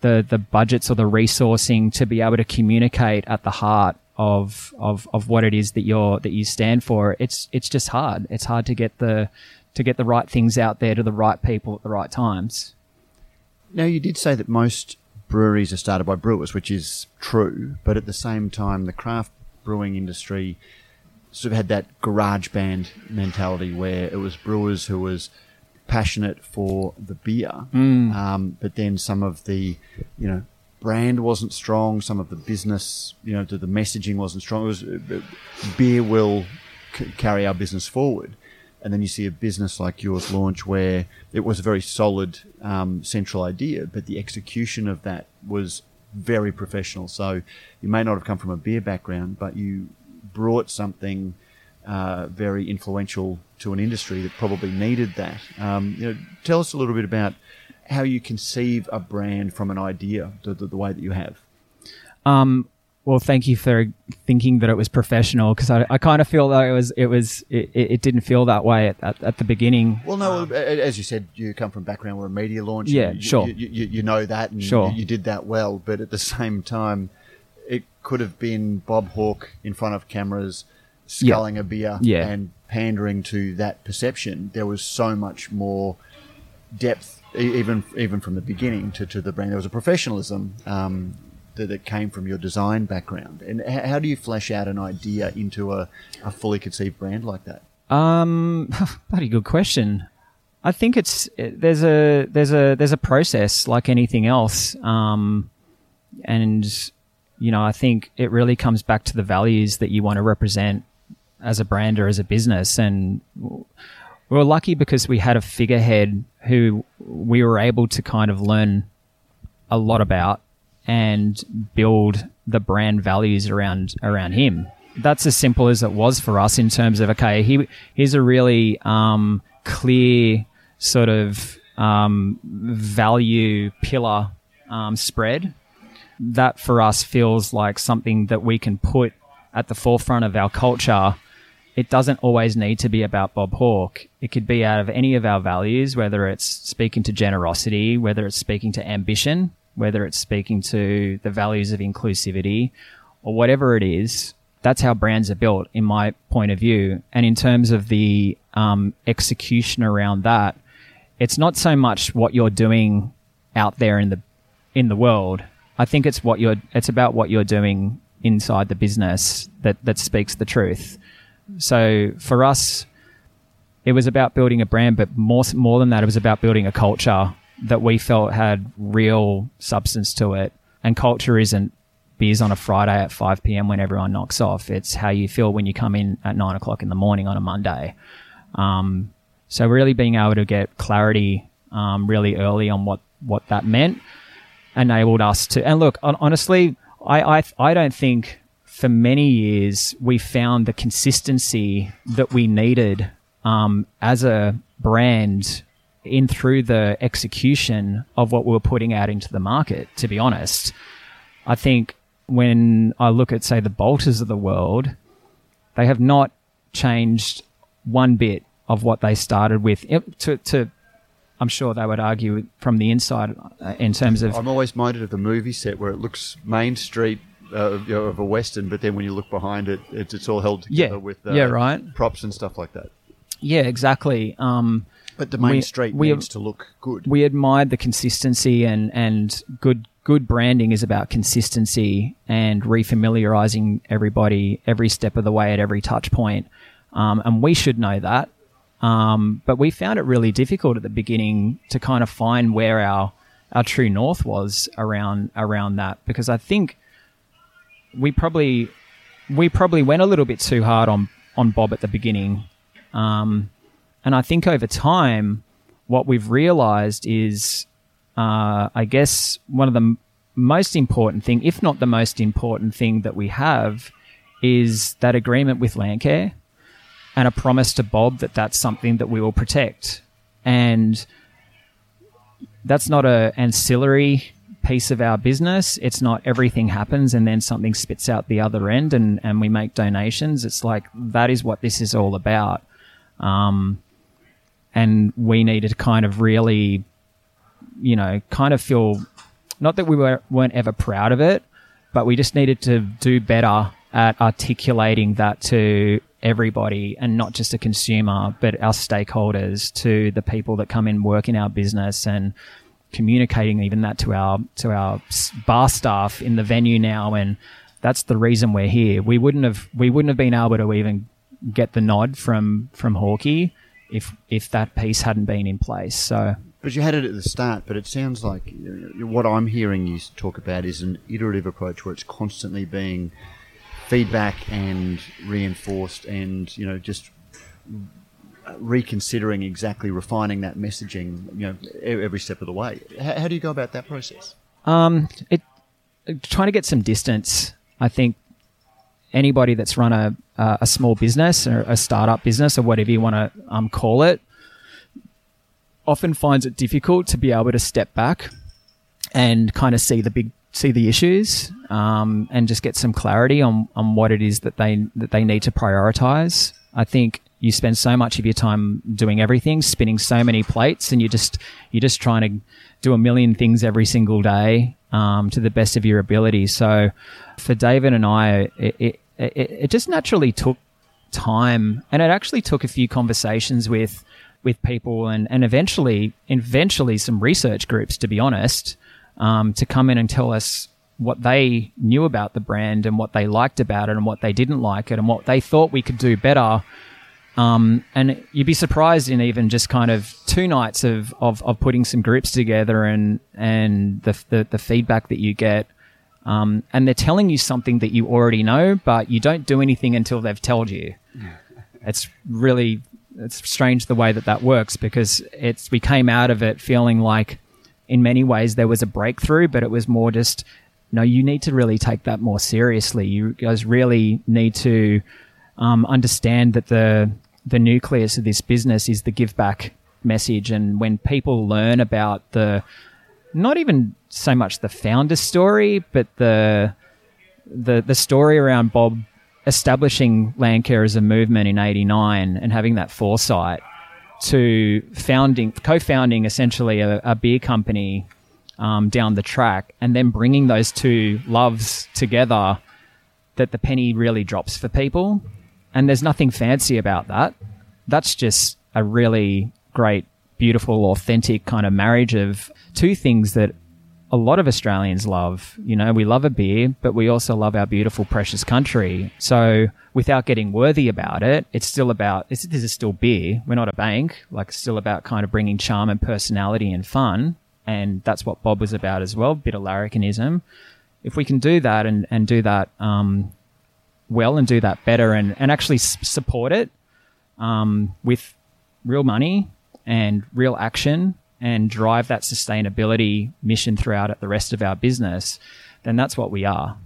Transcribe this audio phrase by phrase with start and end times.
[0.00, 4.74] the the budgets or the resourcing to be able to communicate at the heart of
[4.78, 7.16] of of what it is that you're that you stand for.
[7.18, 8.26] It's it's just hard.
[8.30, 9.28] It's hard to get the
[9.74, 12.74] to get the right things out there to the right people at the right times.
[13.72, 14.98] Now, you did say that most
[15.32, 19.32] breweries are started by brewers, which is true, but at the same time, the craft
[19.64, 20.58] brewing industry
[21.30, 25.30] sort of had that garage band mentality where it was brewers who was
[25.88, 27.66] passionate for the beer,
[28.14, 29.76] um, but then some of the,
[30.18, 30.42] you know,
[30.80, 34.64] brand wasn't strong, some of the business, you know, the, the messaging wasn't strong.
[34.64, 35.20] It was uh,
[35.78, 36.44] beer will
[36.94, 38.36] c- carry our business forward.
[38.82, 42.40] And then you see a business like yours launch where it was a very solid
[42.60, 45.82] um, central idea, but the execution of that was
[46.14, 47.08] very professional.
[47.08, 47.42] So
[47.80, 49.88] you may not have come from a beer background, but you
[50.32, 51.34] brought something
[51.86, 55.40] uh, very influential to an industry that probably needed that.
[55.58, 57.34] Um, you know, tell us a little bit about
[57.88, 61.40] how you conceive a brand from an idea, the, the, the way that you have.
[62.24, 62.68] Um,
[63.04, 63.86] well, thank you for
[64.26, 67.06] thinking that it was professional because I, I kind of feel that it was it
[67.06, 70.00] was it, it didn't feel that way at, at, at the beginning.
[70.06, 72.90] Well, no, a- as you said, you come from a background where a media launch.
[72.90, 73.48] Yeah, you, sure.
[73.48, 74.90] You, you, you know that, and Sure.
[74.90, 75.82] you, you did that well.
[75.84, 77.10] But at the same time,
[77.68, 80.64] it could have been Bob Hawke in front of cameras,
[81.06, 82.26] sculling a beer, Yeah.
[82.28, 84.50] and pandering to that perception.
[84.54, 85.96] There was so much more
[86.78, 89.50] depth, even even from the beginning to, to the brand.
[89.50, 91.16] There was a professionalism um,
[91.56, 93.42] that, that came from your design background.
[93.42, 95.88] And how do you flesh out an idea into a,
[96.24, 97.62] a fully conceived brand like that?
[97.94, 98.70] Um,
[99.10, 100.06] bloody good question.
[100.64, 105.50] I think it's there's a there's a there's a process like anything else, um,
[106.24, 106.64] and
[107.40, 110.22] you know I think it really comes back to the values that you want to
[110.22, 110.84] represent
[111.42, 113.64] as a brand or as a business, and we
[114.28, 118.84] were lucky because we had a figurehead who we were able to kind of learn
[119.68, 120.40] a lot about
[120.86, 124.66] and build the brand values around around him.
[124.96, 128.22] That's as simple as it was for us in terms of okay, he here's a
[128.22, 130.44] really um, clear
[130.78, 134.30] sort of um, value pillar
[134.68, 135.54] um, spread.
[136.20, 139.12] That for us feels like something that we can put
[139.54, 141.14] at the forefront of our culture.
[141.74, 144.06] It doesn't always need to be about Bob Hawke.
[144.20, 148.26] It could be out of any of our values, whether it's speaking to generosity, whether
[148.26, 152.70] it's speaking to ambition, whether it's speaking to the values of inclusivity,
[153.22, 154.34] or whatever it is.
[154.62, 157.02] That's how brands are built, in my point of view.
[157.12, 160.56] And in terms of the um, execution around that,
[161.18, 163.12] it's not so much what you're doing
[163.56, 164.20] out there in the
[164.74, 165.42] in the world.
[165.78, 169.98] I think it's what you're it's about what you're doing inside the business that that
[169.98, 170.98] speaks the truth.
[171.58, 172.86] So for us,
[173.84, 176.66] it was about building a brand, but more more than that, it was about building
[176.66, 180.52] a culture that we felt had real substance to it.
[180.84, 181.72] And culture isn't
[182.18, 183.68] beers on a Friday at 5 p.m.
[183.68, 184.70] when everyone knocks off.
[184.70, 187.36] It's how you feel when you come in at nine o'clock in the morning on
[187.36, 187.94] a Monday.
[188.54, 189.12] Um,
[189.48, 194.00] so really being able to get clarity um, really early on what what that meant
[194.76, 195.66] enabled us to.
[195.66, 201.92] And look, honestly, I I, I don't think for many years we found the consistency
[202.06, 203.10] that we needed
[203.44, 205.62] um, as a brand
[206.04, 209.88] in through the execution of what we were putting out into the market.
[209.96, 210.72] To be honest,
[211.46, 211.94] I think
[212.26, 214.88] when I look at say the Balters of the world,
[215.76, 216.30] they have not
[216.72, 217.42] changed
[217.84, 219.84] one bit of what they started with.
[220.20, 220.70] To, to
[221.40, 224.34] I'm sure they would argue from the inside uh, in terms of.
[224.36, 227.18] I'm always minded of the movie set where it looks Main Street
[227.54, 230.28] uh, you know, of a western, but then when you look behind it, it's, it's
[230.28, 230.96] all held together Yeah.
[231.00, 231.94] with uh, Yeah, right.
[231.94, 232.90] props and stuff like that.
[233.40, 234.34] Yeah, exactly.
[234.38, 234.86] Um,
[235.22, 237.06] But the Main We- Street we- needs to look good.
[237.06, 244.60] we admired the consistency and and good good branding is about consistency and refamiliarizing everybody
[244.66, 246.48] every step of the way at every touch point.
[246.92, 248.28] Um, and we should know that.
[248.80, 252.80] Um, but we found it really difficult at the beginning to kind of find where
[252.80, 253.12] our
[253.52, 256.76] our true north was around around that because I think
[257.96, 258.68] we probably
[259.30, 262.42] we probably went a little bit too hard on on Bob at the beginning.
[262.92, 263.50] Um,
[264.04, 265.44] and I think over time,
[265.86, 267.66] what we've realized is,
[268.16, 269.98] uh, I guess, one of the m-
[270.34, 273.90] most important thing, if not the most important thing that we have,
[274.42, 276.32] is that agreement with Landcare
[277.14, 280.02] and a promise to Bob that that's something that we will protect.
[280.44, 281.04] And
[282.64, 284.32] that's not a ancillary
[284.64, 285.78] piece of our business.
[285.82, 289.48] It's not everything happens and then something spits out the other end and, and we
[289.48, 290.44] make donations.
[290.44, 292.62] It's like that is what this is all about.
[293.20, 293.82] Um,
[294.74, 296.84] and we needed to kind of really,
[297.80, 299.04] you know, kind of feel
[299.60, 301.42] not that we were, weren't ever proud of it,
[301.92, 307.52] but we just needed to do better at articulating that to everybody and not just
[307.52, 312.06] a consumer, but our stakeholders, to the people that come in work in our business
[312.06, 312.32] and
[312.92, 315.00] communicating even that to our to our
[315.46, 317.38] bar staff in the venue now and
[317.80, 319.02] that's the reason we're here.
[319.02, 321.08] We wouldn't have we wouldn't have been able to even
[321.52, 323.46] get the nod from from Hawkeye
[323.92, 325.94] if if that piece hadn't been in place.
[325.94, 329.26] So But you had it at the start, but it sounds like you know, what
[329.26, 333.12] I'm hearing you talk about is an iterative approach where it's constantly being
[333.88, 337.10] feedback and reinforced and, you know, just
[338.56, 342.80] reconsidering exactly refining that messaging, you know, every step of the way.
[342.98, 344.34] How, how do you go about that process?
[344.64, 345.42] Um, it
[346.22, 347.52] trying to get some distance.
[347.80, 348.16] I think
[349.12, 353.14] anybody that's run a a small business or a startup business or whatever you want
[353.14, 354.20] to um, call it
[355.86, 358.30] often finds it difficult to be able to step back
[359.12, 363.40] and kind of see the big see the issues um, and just get some clarity
[363.40, 366.52] on, on what it is that they that they need to prioritize.
[366.74, 370.92] I think you spend so much of your time doing everything, spinning so many plates,
[370.92, 371.38] and you just
[371.70, 372.44] you're just trying to
[372.80, 376.46] do a million things every single day um, to the best of your ability.
[376.46, 376.90] So
[377.38, 380.56] for David and I, it, it, it, it just naturally took
[381.10, 384.04] time and it actually took a few conversations with
[384.42, 388.76] with people and, and eventually eventually some research groups to be honest
[389.18, 393.12] um, to come in and tell us what they knew about the brand and what
[393.12, 395.82] they liked about it and what they didn't like it and what they thought we
[395.82, 396.62] could do better.
[397.36, 401.58] Um, and you'd be surprised in even just kind of two nights of, of, of
[401.60, 405.66] putting some groups together and and the, the, the feedback that you get
[406.24, 409.96] um, and they're telling you something that you already know but you don't do anything
[409.96, 410.94] until they've told you.
[411.84, 412.82] It's really
[413.18, 417.00] it's strange the way that that works because it's we came out of it feeling
[417.00, 417.38] like
[417.88, 420.44] in many ways there was a breakthrough but it was more just
[420.92, 423.06] no you need to really take that more seriously.
[423.06, 425.00] You guys really need to
[425.58, 427.10] um, understand that the
[427.44, 429.72] the nucleus of this business is the give back
[430.04, 430.50] message.
[430.50, 432.62] And when people learn about the
[433.34, 436.74] not even so much the founder story but the
[437.46, 438.98] the the story around Bob
[439.46, 443.60] establishing Landcare as a movement in '89 and having that foresight
[444.22, 448.06] to founding, co-founding essentially a, a beer company
[448.58, 452.58] um, down the track, and then bringing those two loves together,
[453.36, 455.20] that the penny really drops for people.
[455.74, 457.34] And there's nothing fancy about that.
[457.88, 460.06] That's just a really great,
[460.38, 463.54] beautiful, authentic kind of marriage of two things that
[464.12, 465.58] a lot of Australians love.
[465.64, 469.10] You know, we love a beer, but we also love our beautiful, precious country.
[469.18, 473.42] So without getting worthy about it, it's still about, this is still beer.
[473.46, 474.22] We're not a bank.
[474.30, 477.36] Like it's still about kind of bringing charm and personality and fun.
[477.66, 479.34] And that's what Bob was about as well.
[479.34, 480.42] Bit of larrikinism.
[481.02, 483.32] If we can do that and, and do that, um,
[484.10, 486.70] well and do that better and, and actually s- support it,
[487.38, 488.34] um, with
[488.84, 489.48] real money
[489.86, 495.40] and real action and drive that sustainability mission throughout at the rest of our business,
[495.82, 496.78] then that's what we are.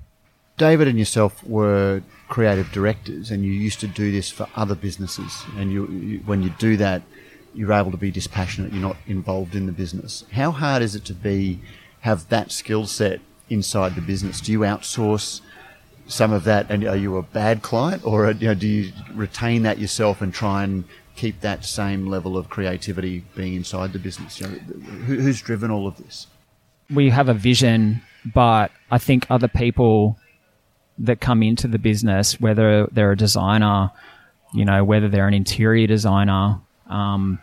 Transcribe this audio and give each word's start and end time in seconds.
David 0.57 0.89
and 0.89 0.99
yourself 0.99 1.45
were 1.45 2.03
creative 2.29 2.73
directors, 2.73 3.31
and 3.31 3.45
you 3.45 3.53
used 3.53 3.81
to 3.81 3.87
do 3.87 4.11
this 4.11 4.31
for 4.31 4.49
other 4.57 4.75
businesses. 4.75 5.45
And 5.59 5.71
you, 5.71 5.87
you, 5.89 6.19
when 6.21 6.43
you 6.43 6.51
do 6.59 6.79
that, 6.79 7.03
you're 7.55 7.75
able 7.75 7.91
to 7.91 7.99
be 7.99 8.11
dispassionate. 8.11 8.73
You're 8.73 8.81
not 8.81 8.97
involved 9.07 9.55
in 9.55 9.67
the 9.67 9.73
business. 9.73 10.25
How 10.33 10.51
hard 10.51 10.83
is 10.83 10.95
it 10.95 11.05
to 11.05 11.15
be 11.15 11.61
have 12.01 12.29
that 12.31 12.51
skill 12.51 12.87
set 12.87 13.21
inside 13.51 13.95
the 13.95 14.01
business? 14.01 14.41
Do 14.41 14.53
you 14.53 14.61
outsource 14.61 15.43
some 16.07 16.33
of 16.33 16.45
that, 16.45 16.71
and 16.71 16.85
are 16.85 16.97
you 16.97 17.19
a 17.19 17.23
bad 17.23 17.61
client, 17.61 18.07
or 18.07 18.31
you 18.31 18.49
know, 18.49 18.55
do 18.55 18.67
you 18.67 18.93
retain 19.13 19.65
that 19.65 19.79
yourself 19.79 20.23
and 20.23 20.33
try 20.33 20.65
and 20.65 20.85
keep 21.17 21.41
that 21.41 21.65
same 21.65 22.07
level 22.07 22.37
of 22.37 22.49
creativity 22.49 23.25
being 23.35 23.55
inside 23.55 23.93
the 23.93 23.99
business? 23.99 24.41
You 24.41 24.49
know, 24.49 24.55
who, 24.55 25.21
who's 25.21 25.41
driven 25.41 25.71
all 25.71 25.87
of 25.87 25.97
this? 25.97 26.27
We 26.91 27.11
have 27.11 27.29
a 27.29 27.35
vision, 27.35 28.03
but 28.25 28.71
I 28.91 28.99
think 28.99 29.27
other 29.29 29.49
people 29.49 30.19
that 30.99 31.21
come 31.21 31.43
into 31.43 31.69
the 31.69 31.79
business, 31.79 32.41
whether 32.41 32.87
they're 32.87 33.13
a 33.13 33.17
designer, 33.17 33.91
you 34.55 34.65
know, 34.65 34.85
whether 34.85 35.09
they're 35.09 35.29
an 35.29 35.35
interior 35.35 35.87
designer, 35.87 36.61
um, 36.89 37.41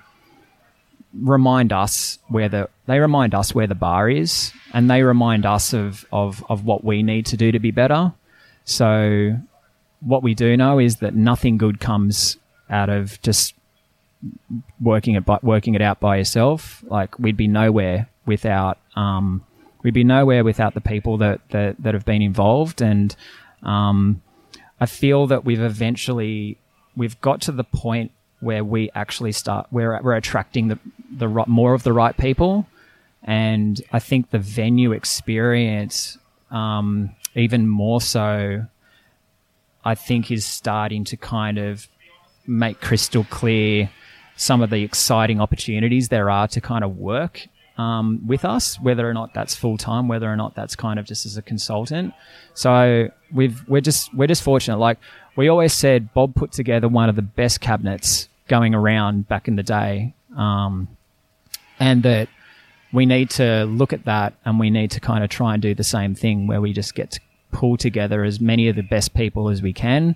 remind 1.14 1.72
us 1.72 2.20
where 2.28 2.50
the 2.50 2.70
they 2.86 3.00
remind 3.00 3.36
us 3.36 3.54
where 3.54 3.68
the 3.68 3.76
bar 3.76 4.10
is, 4.10 4.52
and 4.74 4.90
they 4.90 5.04
remind 5.04 5.46
us 5.46 5.74
of 5.74 6.06
of 6.12 6.44
of 6.50 6.66
what 6.66 6.84
we 6.84 7.04
need 7.04 7.26
to 7.28 7.38
do 7.38 7.52
to 7.52 7.60
be 7.60 7.72
better. 7.72 8.14
So, 8.66 9.38
what 10.00 10.24
we 10.24 10.34
do 10.34 10.56
know 10.58 10.80
is 10.80 10.98
that 10.98 11.16
nothing 11.16 11.58
good 11.58 11.80
comes 11.80 12.38
out 12.70 12.90
of 12.90 13.22
just 13.22 13.54
working 14.80 15.16
it 15.16 15.24
working 15.44 15.76
it 15.76 15.82
out 15.82 16.00
by 16.00 16.18
yourself. 16.18 16.84
Like 16.88 17.18
we'd 17.20 17.38
be 17.38 17.48
nowhere 17.48 18.10
without 18.26 18.78
um, 18.96 19.44
we'd 19.84 19.94
be 19.94 20.04
nowhere 20.04 20.44
without 20.44 20.74
the 20.74 20.82
people 20.82 21.18
that 21.18 21.42
that, 21.50 21.76
that 21.80 21.94
have 21.94 22.06
been 22.06 22.22
involved. 22.22 22.82
And 22.82 23.16
um, 23.64 24.22
I 24.80 24.86
feel 24.86 25.28
that 25.28 25.46
we've 25.46 25.62
eventually 25.62 26.58
we've 26.96 27.20
got 27.22 27.42
to 27.42 27.52
the 27.52 27.64
point 27.64 28.12
where 28.40 28.64
we 28.64 28.92
actually 28.94 29.32
start 29.32 29.68
we're 29.72 30.00
we're 30.02 30.16
attracting 30.16 30.68
the 30.68 30.80
the 31.12 31.28
more 31.48 31.74
of 31.74 31.84
the 31.84 31.94
right 31.94 32.16
people. 32.18 32.68
And 33.26 33.82
I 33.94 34.00
think 34.00 34.32
the 34.32 34.40
venue 34.40 34.92
experience, 34.92 36.18
um, 36.52 37.16
even 37.36 37.70
more 37.70 38.02
so, 38.02 38.66
I 39.86 39.96
think 39.96 40.30
is 40.30 40.46
starting 40.46 41.06
to 41.06 41.16
kind 41.16 41.58
of 41.58 41.88
make 42.46 42.82
crystal 42.82 43.24
clear 43.30 43.90
some 44.36 44.62
of 44.62 44.69
the 44.69 44.84
exciting 44.84 45.39
opportunities 45.39 46.10
there 46.10 46.30
are 46.30 46.48
to 46.50 46.62
kind 46.62 46.84
of 46.84 46.98
work 46.98 47.48
um, 47.78 48.22
with 48.28 48.46
us, 48.46 48.80
whether 48.80 49.10
or 49.10 49.13
not 49.13 49.34
that's 49.34 49.56
full 49.56 49.78
time, 49.78 50.08
whether 50.08 50.32
or 50.32 50.36
not 50.36 50.56
that's 50.56 50.76
kind 50.76 51.00
of 51.00 51.06
just 51.06 51.26
as 51.26 51.38
a 51.38 51.41
consultant. 51.41 52.13
So 52.54 53.10
we've 53.34 53.67
we're 53.67 53.82
just 53.82 54.13
we're 54.13 54.28
just 54.28 54.43
fortunate. 54.43 54.78
Like 54.78 55.00
we 55.36 55.48
always 55.48 55.74
said, 55.74 56.13
Bob 56.13 56.36
put 56.36 56.52
together 56.52 56.88
one 56.88 57.10
of 57.10 57.15
the 57.15 57.22
best 57.22 57.62
cabinets 57.62 58.30
going 58.48 58.76
around 58.76 59.28
back 59.28 59.48
in 59.48 59.56
the 59.56 59.63
day, 59.63 60.13
um, 60.38 60.88
and 61.80 62.04
that 62.04 62.30
we 62.91 63.08
need 63.08 63.32
to 63.32 63.65
look 63.65 63.91
at 63.91 64.06
that 64.06 64.36
and 64.46 64.60
we 64.60 64.69
need 64.69 64.91
to 64.91 65.00
kind 65.00 65.24
of 65.24 65.30
try 65.30 65.54
and 65.54 65.62
do 65.62 65.74
the 65.74 65.84
same 65.84 66.13
thing 66.13 66.46
where 66.46 66.62
we 66.62 66.74
just 66.74 66.93
get 66.93 67.10
to 67.12 67.19
pull 67.52 67.76
together 67.76 68.24
as 68.24 68.39
many 68.39 68.67
of 68.67 68.76
the 68.76 68.84
best 68.84 69.13
people 69.13 69.50
as 69.50 69.62
we 69.62 69.74
can 69.74 70.15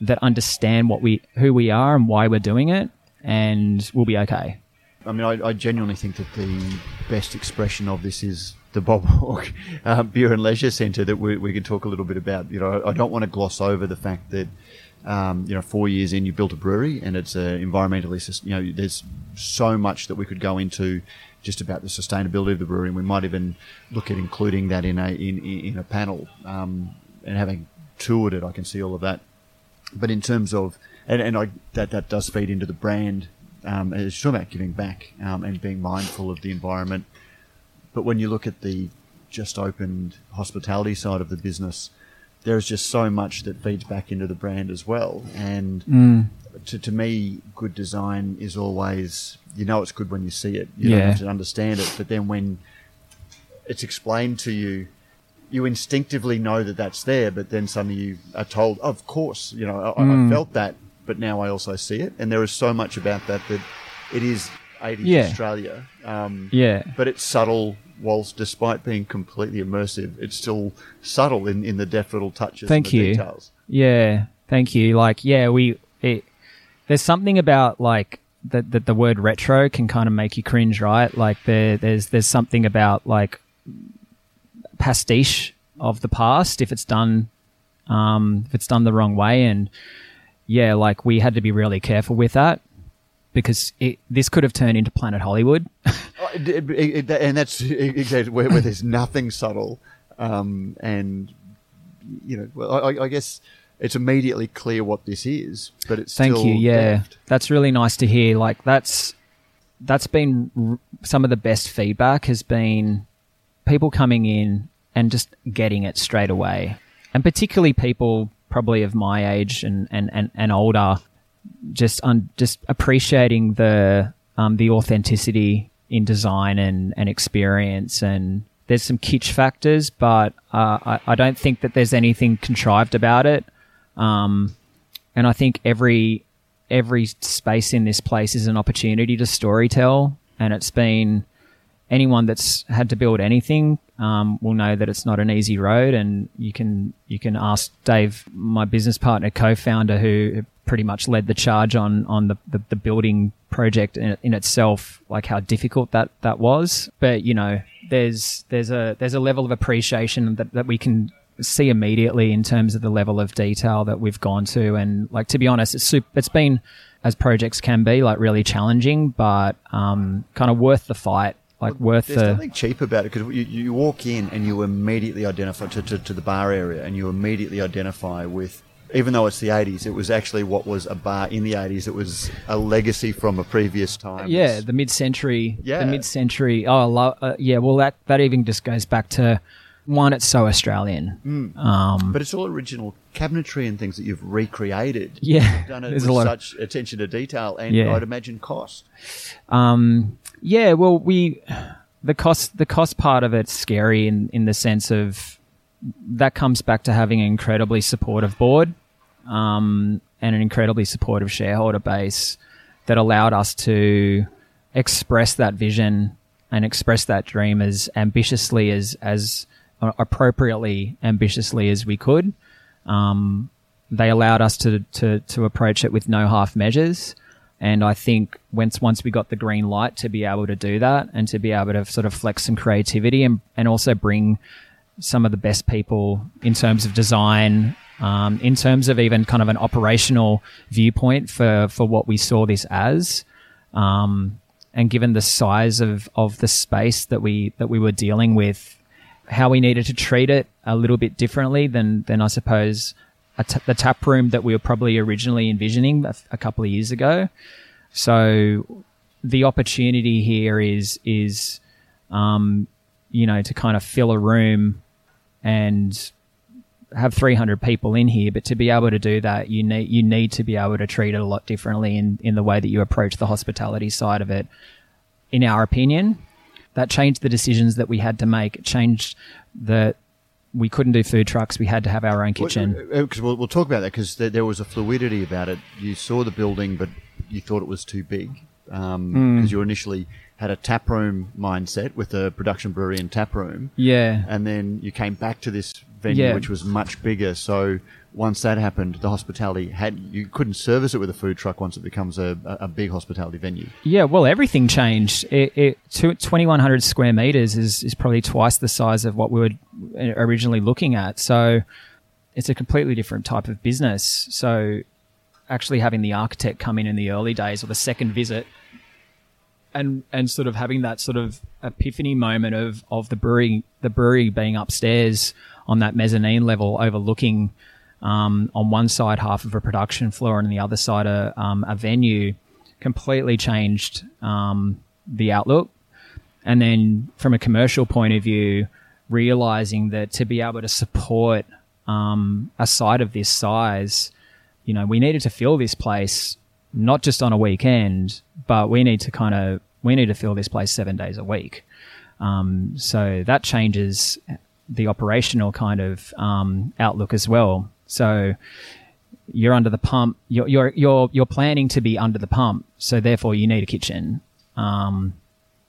that 0.00 0.18
understand 0.22 0.88
what 0.88 1.00
we 1.00 1.22
who 1.36 1.54
we 1.54 1.70
are 1.70 1.96
and 1.96 2.08
why 2.08 2.26
we're 2.26 2.38
doing 2.38 2.68
it 2.68 2.90
and 3.22 3.90
we'll 3.94 4.04
be 4.04 4.18
okay. 4.18 4.58
I 5.04 5.12
mean, 5.12 5.24
I, 5.24 5.48
I 5.48 5.52
genuinely 5.52 5.94
think 5.94 6.16
that 6.16 6.26
the 6.34 6.78
best 7.08 7.34
expression 7.34 7.88
of 7.88 8.02
this 8.02 8.22
is 8.22 8.54
the 8.72 8.80
Bob 8.80 9.04
Hawke 9.06 9.52
uh, 9.84 10.02
Beer 10.02 10.32
and 10.32 10.42
Leisure 10.42 10.70
Centre 10.70 11.04
that 11.04 11.16
we, 11.16 11.36
we 11.36 11.52
can 11.52 11.62
talk 11.62 11.84
a 11.84 11.88
little 11.88 12.04
bit 12.04 12.16
about. 12.16 12.50
You 12.50 12.60
know, 12.60 12.82
I, 12.84 12.92
don't 12.92 13.12
want 13.12 13.22
to 13.22 13.30
gloss 13.30 13.60
over 13.60 13.86
the 13.86 13.96
fact 13.96 14.30
that 14.32 14.48
um, 15.04 15.44
you 15.46 15.54
know, 15.54 15.62
four 15.62 15.88
years 15.88 16.12
in, 16.12 16.26
you 16.26 16.32
built 16.32 16.52
a 16.52 16.56
brewery, 16.56 17.00
and 17.00 17.16
it's 17.16 17.36
uh, 17.36 17.56
environmentally, 17.60 18.44
you 18.44 18.50
know, 18.50 18.72
there's 18.72 19.04
so 19.36 19.78
much 19.78 20.08
that 20.08 20.16
we 20.16 20.26
could 20.26 20.40
go 20.40 20.58
into 20.58 21.00
just 21.42 21.60
about 21.60 21.82
the 21.82 21.88
sustainability 21.88 22.52
of 22.52 22.58
the 22.58 22.64
brewery, 22.64 22.88
and 22.88 22.96
we 22.96 23.02
might 23.02 23.22
even 23.22 23.54
look 23.92 24.10
at 24.10 24.16
including 24.16 24.66
that 24.68 24.84
in 24.84 24.98
a 24.98 25.10
in, 25.10 25.44
in 25.44 25.78
a 25.78 25.84
panel. 25.84 26.26
Um, 26.44 26.96
and 27.24 27.36
having 27.36 27.68
toured 27.98 28.34
it, 28.34 28.42
I 28.42 28.52
can 28.52 28.64
see 28.64 28.82
all 28.82 28.94
of 28.94 29.00
that. 29.02 29.20
But 29.92 30.10
in 30.10 30.20
terms 30.20 30.52
of 30.52 30.76
and, 31.06 31.22
and 31.22 31.36
I, 31.36 31.50
that 31.74 31.90
that 31.90 32.08
does 32.08 32.28
feed 32.28 32.50
into 32.50 32.66
the 32.66 32.72
brand. 32.72 33.28
Um, 33.64 33.92
it's 33.92 34.20
talking 34.20 34.36
about 34.36 34.50
giving 34.50 34.72
back 34.72 35.12
um, 35.22 35.42
and 35.44 35.60
being 35.60 35.82
mindful 35.82 36.30
of 36.30 36.40
the 36.40 36.50
environment. 36.50 37.04
But 37.94 38.02
when 38.02 38.18
you 38.18 38.28
look 38.28 38.46
at 38.46 38.60
the 38.60 38.90
just 39.30 39.58
opened 39.58 40.18
hospitality 40.32 40.94
side 40.94 41.20
of 41.20 41.28
the 41.28 41.36
business, 41.36 41.90
there 42.44 42.56
is 42.56 42.66
just 42.66 42.86
so 42.86 43.10
much 43.10 43.42
that 43.42 43.56
feeds 43.56 43.84
back 43.84 44.12
into 44.12 44.26
the 44.26 44.34
brand 44.34 44.70
as 44.70 44.86
well. 44.86 45.24
And 45.34 45.84
mm. 45.84 46.26
to, 46.66 46.78
to 46.78 46.92
me, 46.92 47.40
good 47.56 47.74
design 47.74 48.36
is 48.40 48.56
always 48.56 49.38
you 49.56 49.64
know 49.64 49.82
it's 49.82 49.92
good 49.92 50.10
when 50.10 50.22
you 50.24 50.30
see 50.30 50.56
it. 50.56 50.68
You 50.76 50.90
yeah. 50.90 50.98
don't 50.98 51.08
have 51.08 51.18
to 51.20 51.28
understand 51.28 51.80
it, 51.80 51.92
but 51.96 52.08
then 52.08 52.28
when 52.28 52.58
it's 53.66 53.82
explained 53.82 54.38
to 54.40 54.52
you, 54.52 54.86
you 55.50 55.64
instinctively 55.64 56.38
know 56.38 56.62
that 56.62 56.76
that's 56.76 57.02
there. 57.02 57.30
But 57.30 57.50
then 57.50 57.66
suddenly 57.66 57.96
you 57.96 58.18
are 58.34 58.44
told, 58.44 58.78
"Of 58.78 59.06
course, 59.06 59.52
you 59.52 59.66
know 59.66 59.94
I, 59.96 60.00
Mm. 60.02 60.26
I 60.26 60.30
felt 60.30 60.52
that, 60.52 60.74
but 61.06 61.18
now 61.18 61.40
I 61.40 61.48
also 61.48 61.76
see 61.76 62.00
it." 62.00 62.12
And 62.18 62.30
there 62.30 62.42
is 62.42 62.50
so 62.50 62.74
much 62.74 62.96
about 62.96 63.26
that 63.26 63.40
that 63.48 63.60
it 64.12 64.22
is 64.22 64.50
80s 64.80 65.06
Yeah. 65.06 65.20
Australia. 65.22 65.86
Um, 66.04 66.48
Yeah. 66.52 66.82
but 66.96 67.08
it's 67.08 67.22
subtle. 67.22 67.76
Whilst 68.02 68.36
despite 68.36 68.84
being 68.84 69.06
completely 69.06 69.62
immersive, 69.62 70.18
it's 70.18 70.36
still 70.36 70.72
subtle 71.00 71.48
in, 71.48 71.64
in 71.64 71.78
the 71.78 71.86
deft 71.86 72.12
little 72.12 72.30
touches 72.30 72.68
Thank 72.68 72.88
and 72.88 72.92
the 72.92 72.96
you. 72.98 73.12
details. 73.14 73.50
Yeah, 73.68 74.26
thank 74.48 74.74
you. 74.74 74.98
Like, 74.98 75.24
yeah, 75.24 75.48
we 75.48 75.78
it, 76.02 76.22
there's 76.88 77.00
something 77.00 77.38
about 77.38 77.80
like 77.80 78.20
that 78.50 78.70
that 78.72 78.84
the 78.84 78.92
word 78.94 79.18
retro 79.18 79.70
can 79.70 79.88
kind 79.88 80.06
of 80.06 80.12
make 80.12 80.36
you 80.36 80.42
cringe, 80.42 80.78
right? 80.82 81.16
Like 81.16 81.38
there 81.44 81.78
there's 81.78 82.08
there's 82.10 82.26
something 82.26 82.66
about 82.66 83.06
like 83.06 83.40
pastiche 84.78 85.54
of 85.80 86.00
the 86.02 86.08
past 86.08 86.60
if 86.60 86.70
it's 86.72 86.84
done 86.84 87.28
um 87.88 88.44
if 88.46 88.54
it's 88.54 88.66
done 88.66 88.84
the 88.84 88.92
wrong 88.92 89.16
way 89.16 89.44
and 89.44 89.70
yeah, 90.46 90.74
like 90.74 91.04
we 91.04 91.20
had 91.20 91.34
to 91.34 91.40
be 91.40 91.52
really 91.52 91.80
careful 91.80 92.16
with 92.16 92.32
that 92.34 92.60
because 93.32 93.72
it, 93.80 93.98
this 94.10 94.28
could 94.28 94.42
have 94.44 94.52
turned 94.52 94.78
into 94.78 94.90
Planet 94.90 95.20
Hollywood. 95.22 95.66
Oh, 96.18 96.30
it- 96.32 96.70
it- 96.70 97.10
and 97.10 97.36
that's 97.36 97.60
exactly 97.60 98.32
where, 98.32 98.48
where 98.48 98.62
there's 98.62 98.82
nothing 98.82 99.30
subtle, 99.30 99.78
um, 100.18 100.74
and 100.80 101.30
you 102.26 102.38
know, 102.38 102.48
well, 102.54 102.72
I, 102.84 103.04
I 103.04 103.08
guess 103.08 103.42
it's 103.78 103.94
immediately 103.94 104.46
clear 104.46 104.82
what 104.82 105.04
this 105.04 105.26
is, 105.26 105.72
but 105.86 105.98
it's 105.98 106.16
Thank 106.16 106.34
still 106.36 106.46
you. 106.46 106.54
Yeah, 106.54 107.02
that's 107.26 107.50
really 107.50 107.70
nice 107.70 107.98
to 107.98 108.06
hear. 108.06 108.38
Like 108.38 108.64
that's 108.64 109.14
that's 109.82 110.06
been 110.06 110.50
r- 110.56 110.78
some 111.02 111.22
of 111.22 111.28
the 111.28 111.36
best 111.36 111.68
feedback 111.68 112.24
has 112.24 112.42
been 112.42 113.06
people 113.66 113.90
coming 113.90 114.24
in 114.24 114.68
and 114.94 115.10
just 115.10 115.28
getting 115.52 115.82
it 115.82 115.98
straight 115.98 116.30
away, 116.30 116.76
and 117.12 117.22
particularly 117.22 117.74
people 117.74 118.30
probably 118.48 118.82
of 118.82 118.94
my 118.94 119.32
age 119.32 119.64
and 119.64 119.88
and 119.90 120.10
and, 120.12 120.30
and 120.34 120.52
older, 120.52 120.96
just 121.72 122.00
un, 122.02 122.28
just 122.36 122.58
appreciating 122.68 123.54
the 123.54 124.12
um, 124.36 124.56
the 124.56 124.70
authenticity 124.70 125.70
in 125.90 126.04
design 126.04 126.58
and 126.58 126.94
and 126.96 127.08
experience 127.08 128.02
and. 128.02 128.44
There's 128.68 128.82
some 128.82 128.98
kitsch 128.98 129.30
factors, 129.30 129.90
but 129.90 130.32
uh, 130.52 130.78
I, 130.84 131.00
I 131.06 131.14
don't 131.14 131.38
think 131.38 131.60
that 131.60 131.74
there's 131.74 131.94
anything 131.94 132.36
contrived 132.36 132.96
about 132.96 133.24
it. 133.24 133.44
Um, 133.96 134.56
and 135.14 135.24
I 135.24 135.32
think 135.32 135.60
every 135.64 136.24
every 136.70 137.06
space 137.06 137.72
in 137.72 137.84
this 137.84 138.00
place 138.00 138.34
is 138.34 138.46
an 138.46 138.56
opportunity 138.56 139.16
to 139.16 139.24
storytell. 139.24 140.16
And 140.38 140.52
it's 140.52 140.70
been 140.70 141.24
anyone 141.90 142.26
that's 142.26 142.64
had 142.68 142.90
to 142.90 142.96
build 142.96 143.20
anything 143.20 143.78
um, 143.98 144.38
will 144.40 144.54
know 144.54 144.76
that 144.76 144.88
it's 144.88 145.06
not 145.06 145.20
an 145.20 145.30
easy 145.30 145.58
road. 145.58 145.94
And 145.94 146.28
you 146.38 146.52
can 146.52 146.92
you 147.06 147.18
can 147.18 147.36
ask 147.36 147.72
Dave, 147.84 148.24
my 148.32 148.64
business 148.64 148.98
partner, 148.98 149.30
co-founder, 149.30 149.98
who 149.98 150.44
pretty 150.66 150.82
much 150.82 151.08
led 151.08 151.26
the 151.26 151.34
charge 151.34 151.76
on 151.76 152.04
on 152.06 152.28
the, 152.28 152.36
the, 152.48 152.60
the 152.68 152.76
building 152.76 153.32
project 153.50 153.96
in, 153.96 154.16
in 154.22 154.34
itself, 154.34 155.00
like 155.08 155.26
how 155.26 155.40
difficult 155.40 155.92
that 155.92 156.10
that 156.22 156.38
was. 156.38 156.90
But 157.00 157.22
you 157.22 157.34
know, 157.34 157.62
there's 157.88 158.44
there's 158.48 158.70
a 158.70 158.96
there's 158.98 159.14
a 159.14 159.20
level 159.20 159.44
of 159.44 159.50
appreciation 159.50 160.34
that, 160.36 160.52
that 160.52 160.66
we 160.66 160.78
can 160.78 161.10
see 161.40 161.68
immediately 161.68 162.32
in 162.32 162.42
terms 162.42 162.74
of 162.74 162.80
the 162.80 162.88
level 162.88 163.20
of 163.20 163.34
detail 163.34 163.84
that 163.84 164.00
we've 164.00 164.20
gone 164.20 164.44
to, 164.46 164.74
and 164.74 165.08
like 165.12 165.28
to 165.28 165.38
be 165.38 165.46
honest, 165.46 165.74
it's 165.74 165.84
super, 165.84 166.08
it's 166.14 166.28
been 166.28 166.60
as 167.04 167.14
projects 167.14 167.60
can 167.60 167.84
be 167.84 168.02
like 168.02 168.18
really 168.18 168.42
challenging, 168.42 169.10
but 169.10 169.54
um, 169.70 170.24
kind 170.34 170.50
of 170.50 170.58
worth 170.58 170.86
the 170.86 170.94
fight. 170.94 171.36
Like 171.60 171.74
worth 171.80 172.10
it. 172.10 172.14
There's 172.16 172.26
the 172.26 172.32
nothing 172.34 172.50
cheap 172.50 172.80
about 172.82 173.06
it 173.06 173.12
because 173.12 173.34
you, 173.34 173.42
you 173.42 173.72
walk 173.72 174.04
in 174.04 174.28
and 174.30 174.44
you 174.46 174.62
immediately 174.62 175.24
identify 175.24 175.66
to, 175.68 175.82
to, 175.82 175.98
to 175.98 176.12
the 176.12 176.20
bar 176.20 176.52
area 176.52 176.84
and 176.84 176.94
you 176.94 177.08
immediately 177.08 177.62
identify 177.62 178.26
with, 178.26 178.62
even 178.92 179.14
though 179.14 179.24
it's 179.26 179.40
the 179.40 179.48
80s, 179.48 179.86
it 179.86 179.90
was 179.90 180.10
actually 180.10 180.42
what 180.42 180.66
was 180.66 180.84
a 180.86 180.94
bar 180.94 181.28
in 181.28 181.44
the 181.44 181.54
80s. 181.54 181.88
It 181.88 181.94
was 181.94 182.30
a 182.48 182.58
legacy 182.58 183.10
from 183.10 183.38
a 183.38 183.44
previous 183.44 183.96
time. 183.96 184.28
Yeah, 184.28 184.60
the 184.60 184.74
mid-century. 184.74 185.56
Yeah. 185.62 185.78
the 185.80 185.86
mid-century. 185.86 186.66
Oh, 186.66 186.88
love, 186.88 187.16
uh, 187.22 187.36
yeah. 187.38 187.56
Well, 187.58 187.76
that 187.76 187.94
that 188.06 188.20
even 188.20 188.44
just 188.44 188.62
goes 188.62 188.84
back 188.84 189.08
to 189.10 189.40
one. 189.86 190.12
It's 190.12 190.26
so 190.26 190.46
Australian. 190.46 191.20
Mm. 191.24 191.56
Um, 191.56 192.12
but 192.12 192.20
it's 192.20 192.34
all 192.34 192.46
original 192.46 192.94
cabinetry 193.14 193.66
and 193.66 193.78
things 193.78 193.96
that 193.96 194.02
you've 194.02 194.22
recreated. 194.22 195.18
Yeah, 195.22 195.58
You've 195.60 195.68
done 195.68 195.84
it 195.84 195.94
with 195.94 196.04
such 196.04 196.54
attention 196.54 196.98
to 196.98 197.06
detail 197.06 197.56
and 197.56 197.74
Yeah. 197.74 197.94
I'd 197.94 198.02
imagine 198.02 198.38
cost. 198.38 198.84
Um, 199.48 200.18
yeah. 200.40 200.72
Well, 200.74 200.98
we 200.98 201.42
the 202.02 202.14
cost 202.14 202.56
the 202.56 202.66
cost 202.66 202.96
part 202.96 203.24
of 203.24 203.34
it's 203.34 203.52
scary 203.52 204.06
in 204.06 204.30
in 204.32 204.44
the 204.44 204.54
sense 204.54 204.90
of 204.90 205.38
that 206.08 206.34
comes 206.34 206.62
back 206.62 206.84
to 206.84 206.92
having 206.92 207.20
an 207.20 207.26
incredibly 207.26 207.80
supportive 207.80 208.36
board 208.38 208.72
um, 209.28 210.00
and 210.20 210.34
an 210.34 210.42
incredibly 210.42 210.84
supportive 210.84 211.30
shareholder 211.30 211.78
base 211.78 212.38
that 212.86 212.96
allowed 212.96 213.32
us 213.32 213.54
to 213.54 214.26
express 214.74 215.34
that 215.34 215.54
vision 215.54 216.16
and 216.50 216.64
express 216.64 217.04
that 217.06 217.24
dream 217.24 217.60
as 217.60 217.90
ambitiously 217.96 218.70
as 218.70 218.96
as 219.02 219.46
uh, 219.82 219.92
appropriately 219.98 220.96
ambitiously 221.02 221.68
as 221.70 221.84
we 221.84 221.96
could. 221.96 222.32
Um, 222.86 223.50
they 223.90 224.10
allowed 224.10 224.40
us 224.40 224.56
to, 224.58 224.80
to 224.92 225.20
to 225.20 225.44
approach 225.44 225.84
it 225.84 225.92
with 225.92 226.08
no 226.08 226.28
half 226.28 226.56
measures, 226.56 227.14
and 227.60 227.82
I 227.82 227.94
think 227.94 228.38
once 228.52 228.80
once 228.80 229.02
we 229.02 229.10
got 229.10 229.30
the 229.30 229.36
green 229.36 229.68
light 229.68 229.96
to 229.98 230.08
be 230.08 230.24
able 230.24 230.46
to 230.46 230.56
do 230.56 230.78
that 230.78 231.08
and 231.14 231.26
to 231.28 231.38
be 231.38 231.52
able 231.52 231.72
to 231.72 231.84
sort 231.86 232.04
of 232.04 232.12
flex 232.12 232.44
some 232.44 232.56
creativity 232.56 233.22
and 233.22 233.40
and 233.56 233.66
also 233.66 233.94
bring 233.94 234.38
some 235.00 235.24
of 235.24 235.30
the 235.30 235.36
best 235.36 235.66
people 235.66 236.24
in 236.42 236.54
terms 236.54 236.84
of 236.84 236.94
design, 236.94 237.76
um, 238.00 238.40
in 238.40 238.54
terms 238.54 238.88
of 238.88 238.98
even 238.98 239.24
kind 239.24 239.42
of 239.42 239.48
an 239.48 239.56
operational 239.56 240.42
viewpoint 240.70 241.30
for 241.30 241.68
for 241.68 241.86
what 241.86 242.06
we 242.06 242.16
saw 242.16 242.46
this 242.46 242.64
as. 242.70 243.24
Um, 243.72 244.40
and 244.72 244.90
given 244.90 245.14
the 245.14 245.22
size 245.22 245.80
of, 245.80 246.08
of 246.16 246.36
the 246.38 246.48
space 246.48 247.06
that 247.06 247.22
we 247.22 247.54
that 247.56 247.68
we 247.68 247.78
were 247.78 247.92
dealing 247.92 248.34
with, 248.34 248.76
how 249.28 249.48
we 249.48 249.60
needed 249.60 249.86
to 249.86 249.94
treat 249.94 250.28
it 250.28 250.46
a 250.64 250.76
little 250.76 250.98
bit 250.98 251.16
differently 251.16 251.66
than 251.66 252.02
than 252.02 252.20
I 252.20 252.26
suppose 252.26 252.94
the 253.36 253.74
tap 253.74 254.06
room 254.06 254.30
that 254.30 254.42
we 254.42 254.54
were 254.54 254.58
probably 254.58 254.98
originally 254.98 255.50
envisioning 255.50 256.04
a, 256.04 256.14
a 256.30 256.36
couple 256.36 256.64
of 256.64 256.70
years 256.70 256.90
ago. 256.90 257.28
So 257.92 258.84
the 259.22 259.44
opportunity 259.44 260.22
here 260.22 260.60
is 260.60 261.00
is 261.04 261.60
um, 262.10 262.66
you 263.10 263.26
know 263.26 263.42
to 263.42 263.54
kind 263.54 263.76
of 263.76 263.82
fill 263.82 264.10
a 264.10 264.18
room 264.18 264.82
and 265.42 266.12
have 266.94 267.12
300 267.12 267.60
people 267.60 267.94
in 267.94 268.06
here 268.06 268.30
but 268.30 268.44
to 268.44 268.54
be 268.54 268.70
able 268.70 268.90
to 268.90 268.98
do 268.98 269.20
that 269.20 269.50
you 269.50 269.62
need 269.62 269.88
you 269.88 270.02
need 270.02 270.30
to 270.30 270.44
be 270.44 270.56
able 270.56 270.78
to 270.78 270.86
treat 270.86 271.14
it 271.14 271.20
a 271.20 271.24
lot 271.24 271.44
differently 271.44 271.98
in 271.98 272.18
in 272.22 272.36
the 272.36 272.42
way 272.42 272.60
that 272.60 272.68
you 272.68 272.80
approach 272.80 273.16
the 273.16 273.26
hospitality 273.26 273.90
side 273.90 274.22
of 274.22 274.30
it 274.30 274.46
in 275.32 275.42
our 275.42 275.62
opinion 275.62 276.16
that 276.74 276.88
changed 276.88 277.22
the 277.22 277.28
decisions 277.28 277.74
that 277.74 277.88
we 277.88 277.98
had 277.98 278.18
to 278.20 278.26
make 278.26 278.56
it 278.56 278.64
changed 278.64 279.16
the 279.60 279.94
we 280.56 280.68
couldn't 280.68 280.92
do 280.92 281.02
food 281.04 281.26
trucks 281.26 281.58
we 281.58 281.66
had 281.66 281.84
to 281.84 281.90
have 281.90 282.04
our 282.04 282.24
own 282.24 282.32
kitchen 282.32 282.74
uh, 282.92 282.96
uh, 282.98 283.02
Because 283.02 283.20
we'll, 283.20 283.36
we'll 283.36 283.48
talk 283.48 283.66
about 283.66 283.80
that 283.80 283.92
because 283.92 284.16
there, 284.16 284.30
there 284.30 284.44
was 284.44 284.58
a 284.60 284.64
fluidity 284.64 285.22
about 285.22 285.48
it. 285.48 285.58
You 285.78 285.94
saw 285.94 286.24
the 286.24 286.30
building, 286.30 286.76
but 286.76 286.88
you 287.28 287.40
thought 287.40 287.62
it 287.62 287.68
was 287.68 287.84
too 287.84 288.02
big 288.04 288.30
because 288.64 288.98
Hmm. 289.00 289.44
you 289.46 289.60
initially 289.62 290.06
had 290.36 290.50
a 290.50 290.56
tap 290.56 290.88
room 290.90 291.32
mindset 291.38 291.94
with 291.94 292.12
a 292.14 292.30
production 292.30 292.72
brewery 292.72 292.98
and 292.98 293.10
tap 293.12 293.34
room. 293.34 293.70
yeah 293.76 294.24
and 294.28 294.46
then 294.46 294.80
you 294.82 294.90
came 294.92 295.14
back 295.14 295.40
to 295.42 295.50
this 295.50 295.72
venue 296.02 296.24
Yeah. 296.24 296.34
which 296.34 296.48
was 296.48 296.64
much 296.64 297.00
bigger 297.02 297.34
so 297.34 297.78
once 298.16 298.40
that 298.40 298.56
happened 298.56 298.96
the 298.96 299.10
hospitality 299.10 299.68
had 299.68 299.98
you 300.10 300.26
couldn't 300.26 300.54
service 300.54 300.94
it 300.94 300.98
with 300.98 301.10
a 301.10 301.14
food 301.14 301.36
truck 301.36 301.60
once 301.60 301.76
it 301.76 301.82
becomes 301.82 302.18
a, 302.18 302.36
a 302.44 302.66
big 302.66 302.90
hospitality 302.90 303.36
venue 303.36 303.68
Yeah, 303.84 304.04
well, 304.04 304.26
everything 304.26 304.66
changed. 304.68 305.24
It, 305.30 305.52
it 305.56 305.78
2,100 305.90 306.82
square 306.82 307.12
meters 307.12 307.56
is, 307.56 307.84
is 307.84 307.94
probably 307.94 308.20
twice 308.20 308.56
the 308.56 308.68
size 308.68 309.04
of 309.04 309.14
what 309.14 309.30
we 309.30 309.40
were 309.40 309.50
originally 310.16 310.60
looking 310.60 310.94
at. 310.94 311.18
So 311.18 311.60
it's 312.34 312.48
a 312.48 312.54
completely 312.54 312.94
different 312.94 313.24
type 313.24 313.48
of 313.48 313.62
business. 313.62 314.28
So 314.30 314.80
actually 315.48 315.80
having 315.80 316.02
the 316.02 316.12
architect 316.12 316.58
come 316.58 316.78
in 316.78 316.86
in 316.86 316.96
the 316.96 317.10
early 317.10 317.34
days 317.34 317.62
or 317.62 317.66
the 317.66 317.74
second 317.74 318.12
visit 318.12 318.46
and 319.74 320.02
and 320.12 320.30
sort 320.30 320.48
of 320.48 320.54
having 320.54 320.82
that 320.82 321.00
sort 321.00 321.16
of 321.16 321.40
epiphany 321.62 322.14
moment 322.14 322.54
of 322.54 322.84
of 322.90 323.08
the 323.10 323.16
brewery 323.16 323.62
the 323.82 323.90
brewery 323.90 324.30
being 324.30 324.56
upstairs 324.56 325.34
on 325.68 325.80
that 325.80 325.94
mezzanine 325.94 326.44
level 326.44 326.78
overlooking 326.80 327.52
um, 328.06 328.52
on 328.54 328.70
one 328.70 328.88
side 328.88 329.18
half 329.18 329.44
of 329.44 329.52
a 329.54 329.60
production 329.60 330.12
floor 330.12 330.38
and 330.38 330.46
on 330.46 330.50
the 330.50 330.60
other 330.60 330.76
side 330.76 331.06
a, 331.06 331.34
um, 331.36 331.64
a 331.66 331.74
venue 331.74 332.34
completely 332.78 333.36
changed 333.36 334.04
um, 334.22 334.80
the 335.08 335.32
outlook. 335.32 335.68
And 336.44 336.62
then 336.62 337.08
from 337.16 337.34
a 337.34 337.38
commercial 337.38 337.84
point 337.84 338.14
of 338.14 338.22
view 338.22 338.68
realizing 339.10 339.90
that 339.90 340.12
to 340.12 340.24
be 340.24 340.40
able 340.40 340.62
to 340.62 340.68
support 340.68 341.46
um, 341.88 342.52
a 342.60 342.66
site 342.66 343.00
of 343.00 343.12
this 343.12 343.28
size 343.28 344.12
you 344.64 344.74
know 344.74 344.84
we 344.84 344.98
needed 344.98 345.22
to 345.22 345.30
fill 345.30 345.56
this 345.56 345.74
place 345.74 346.36
not 346.72 347.02
just 347.02 347.22
on 347.22 347.32
a 347.32 347.36
weekend 347.36 348.20
but 348.48 348.68
we 348.68 348.82
need 348.82 349.00
to 349.00 349.10
kind 349.12 349.34
of 349.34 349.60
we 349.84 349.94
need 349.94 350.06
to 350.06 350.14
fill 350.14 350.34
this 350.34 350.48
place 350.48 350.70
seven 350.72 350.96
days 350.96 351.18
a 351.18 351.24
week. 351.24 351.64
Um, 352.20 352.72
so 352.76 353.22
that 353.26 353.42
changes 353.42 354.18
the 354.68 354.86
operational 354.86 355.52
kind 355.52 355.80
of 355.80 356.14
um, 356.18 356.72
outlook 356.78 357.12
as 357.12 357.28
well 357.28 357.70
so 357.86 358.34
you're 359.32 359.54
under 359.54 359.70
the 359.70 359.78
pump. 359.78 360.16
You're, 360.28 360.48
you're 360.48 360.72
you're 360.76 361.08
you're 361.12 361.26
planning 361.26 361.68
to 361.68 361.80
be 361.80 361.98
under 361.98 362.18
the 362.18 362.26
pump. 362.26 362.66
So 362.78 363.00
therefore 363.00 363.34
you 363.34 363.46
need 363.46 363.62
a 363.62 363.66
kitchen. 363.66 364.20
Um, 364.56 365.14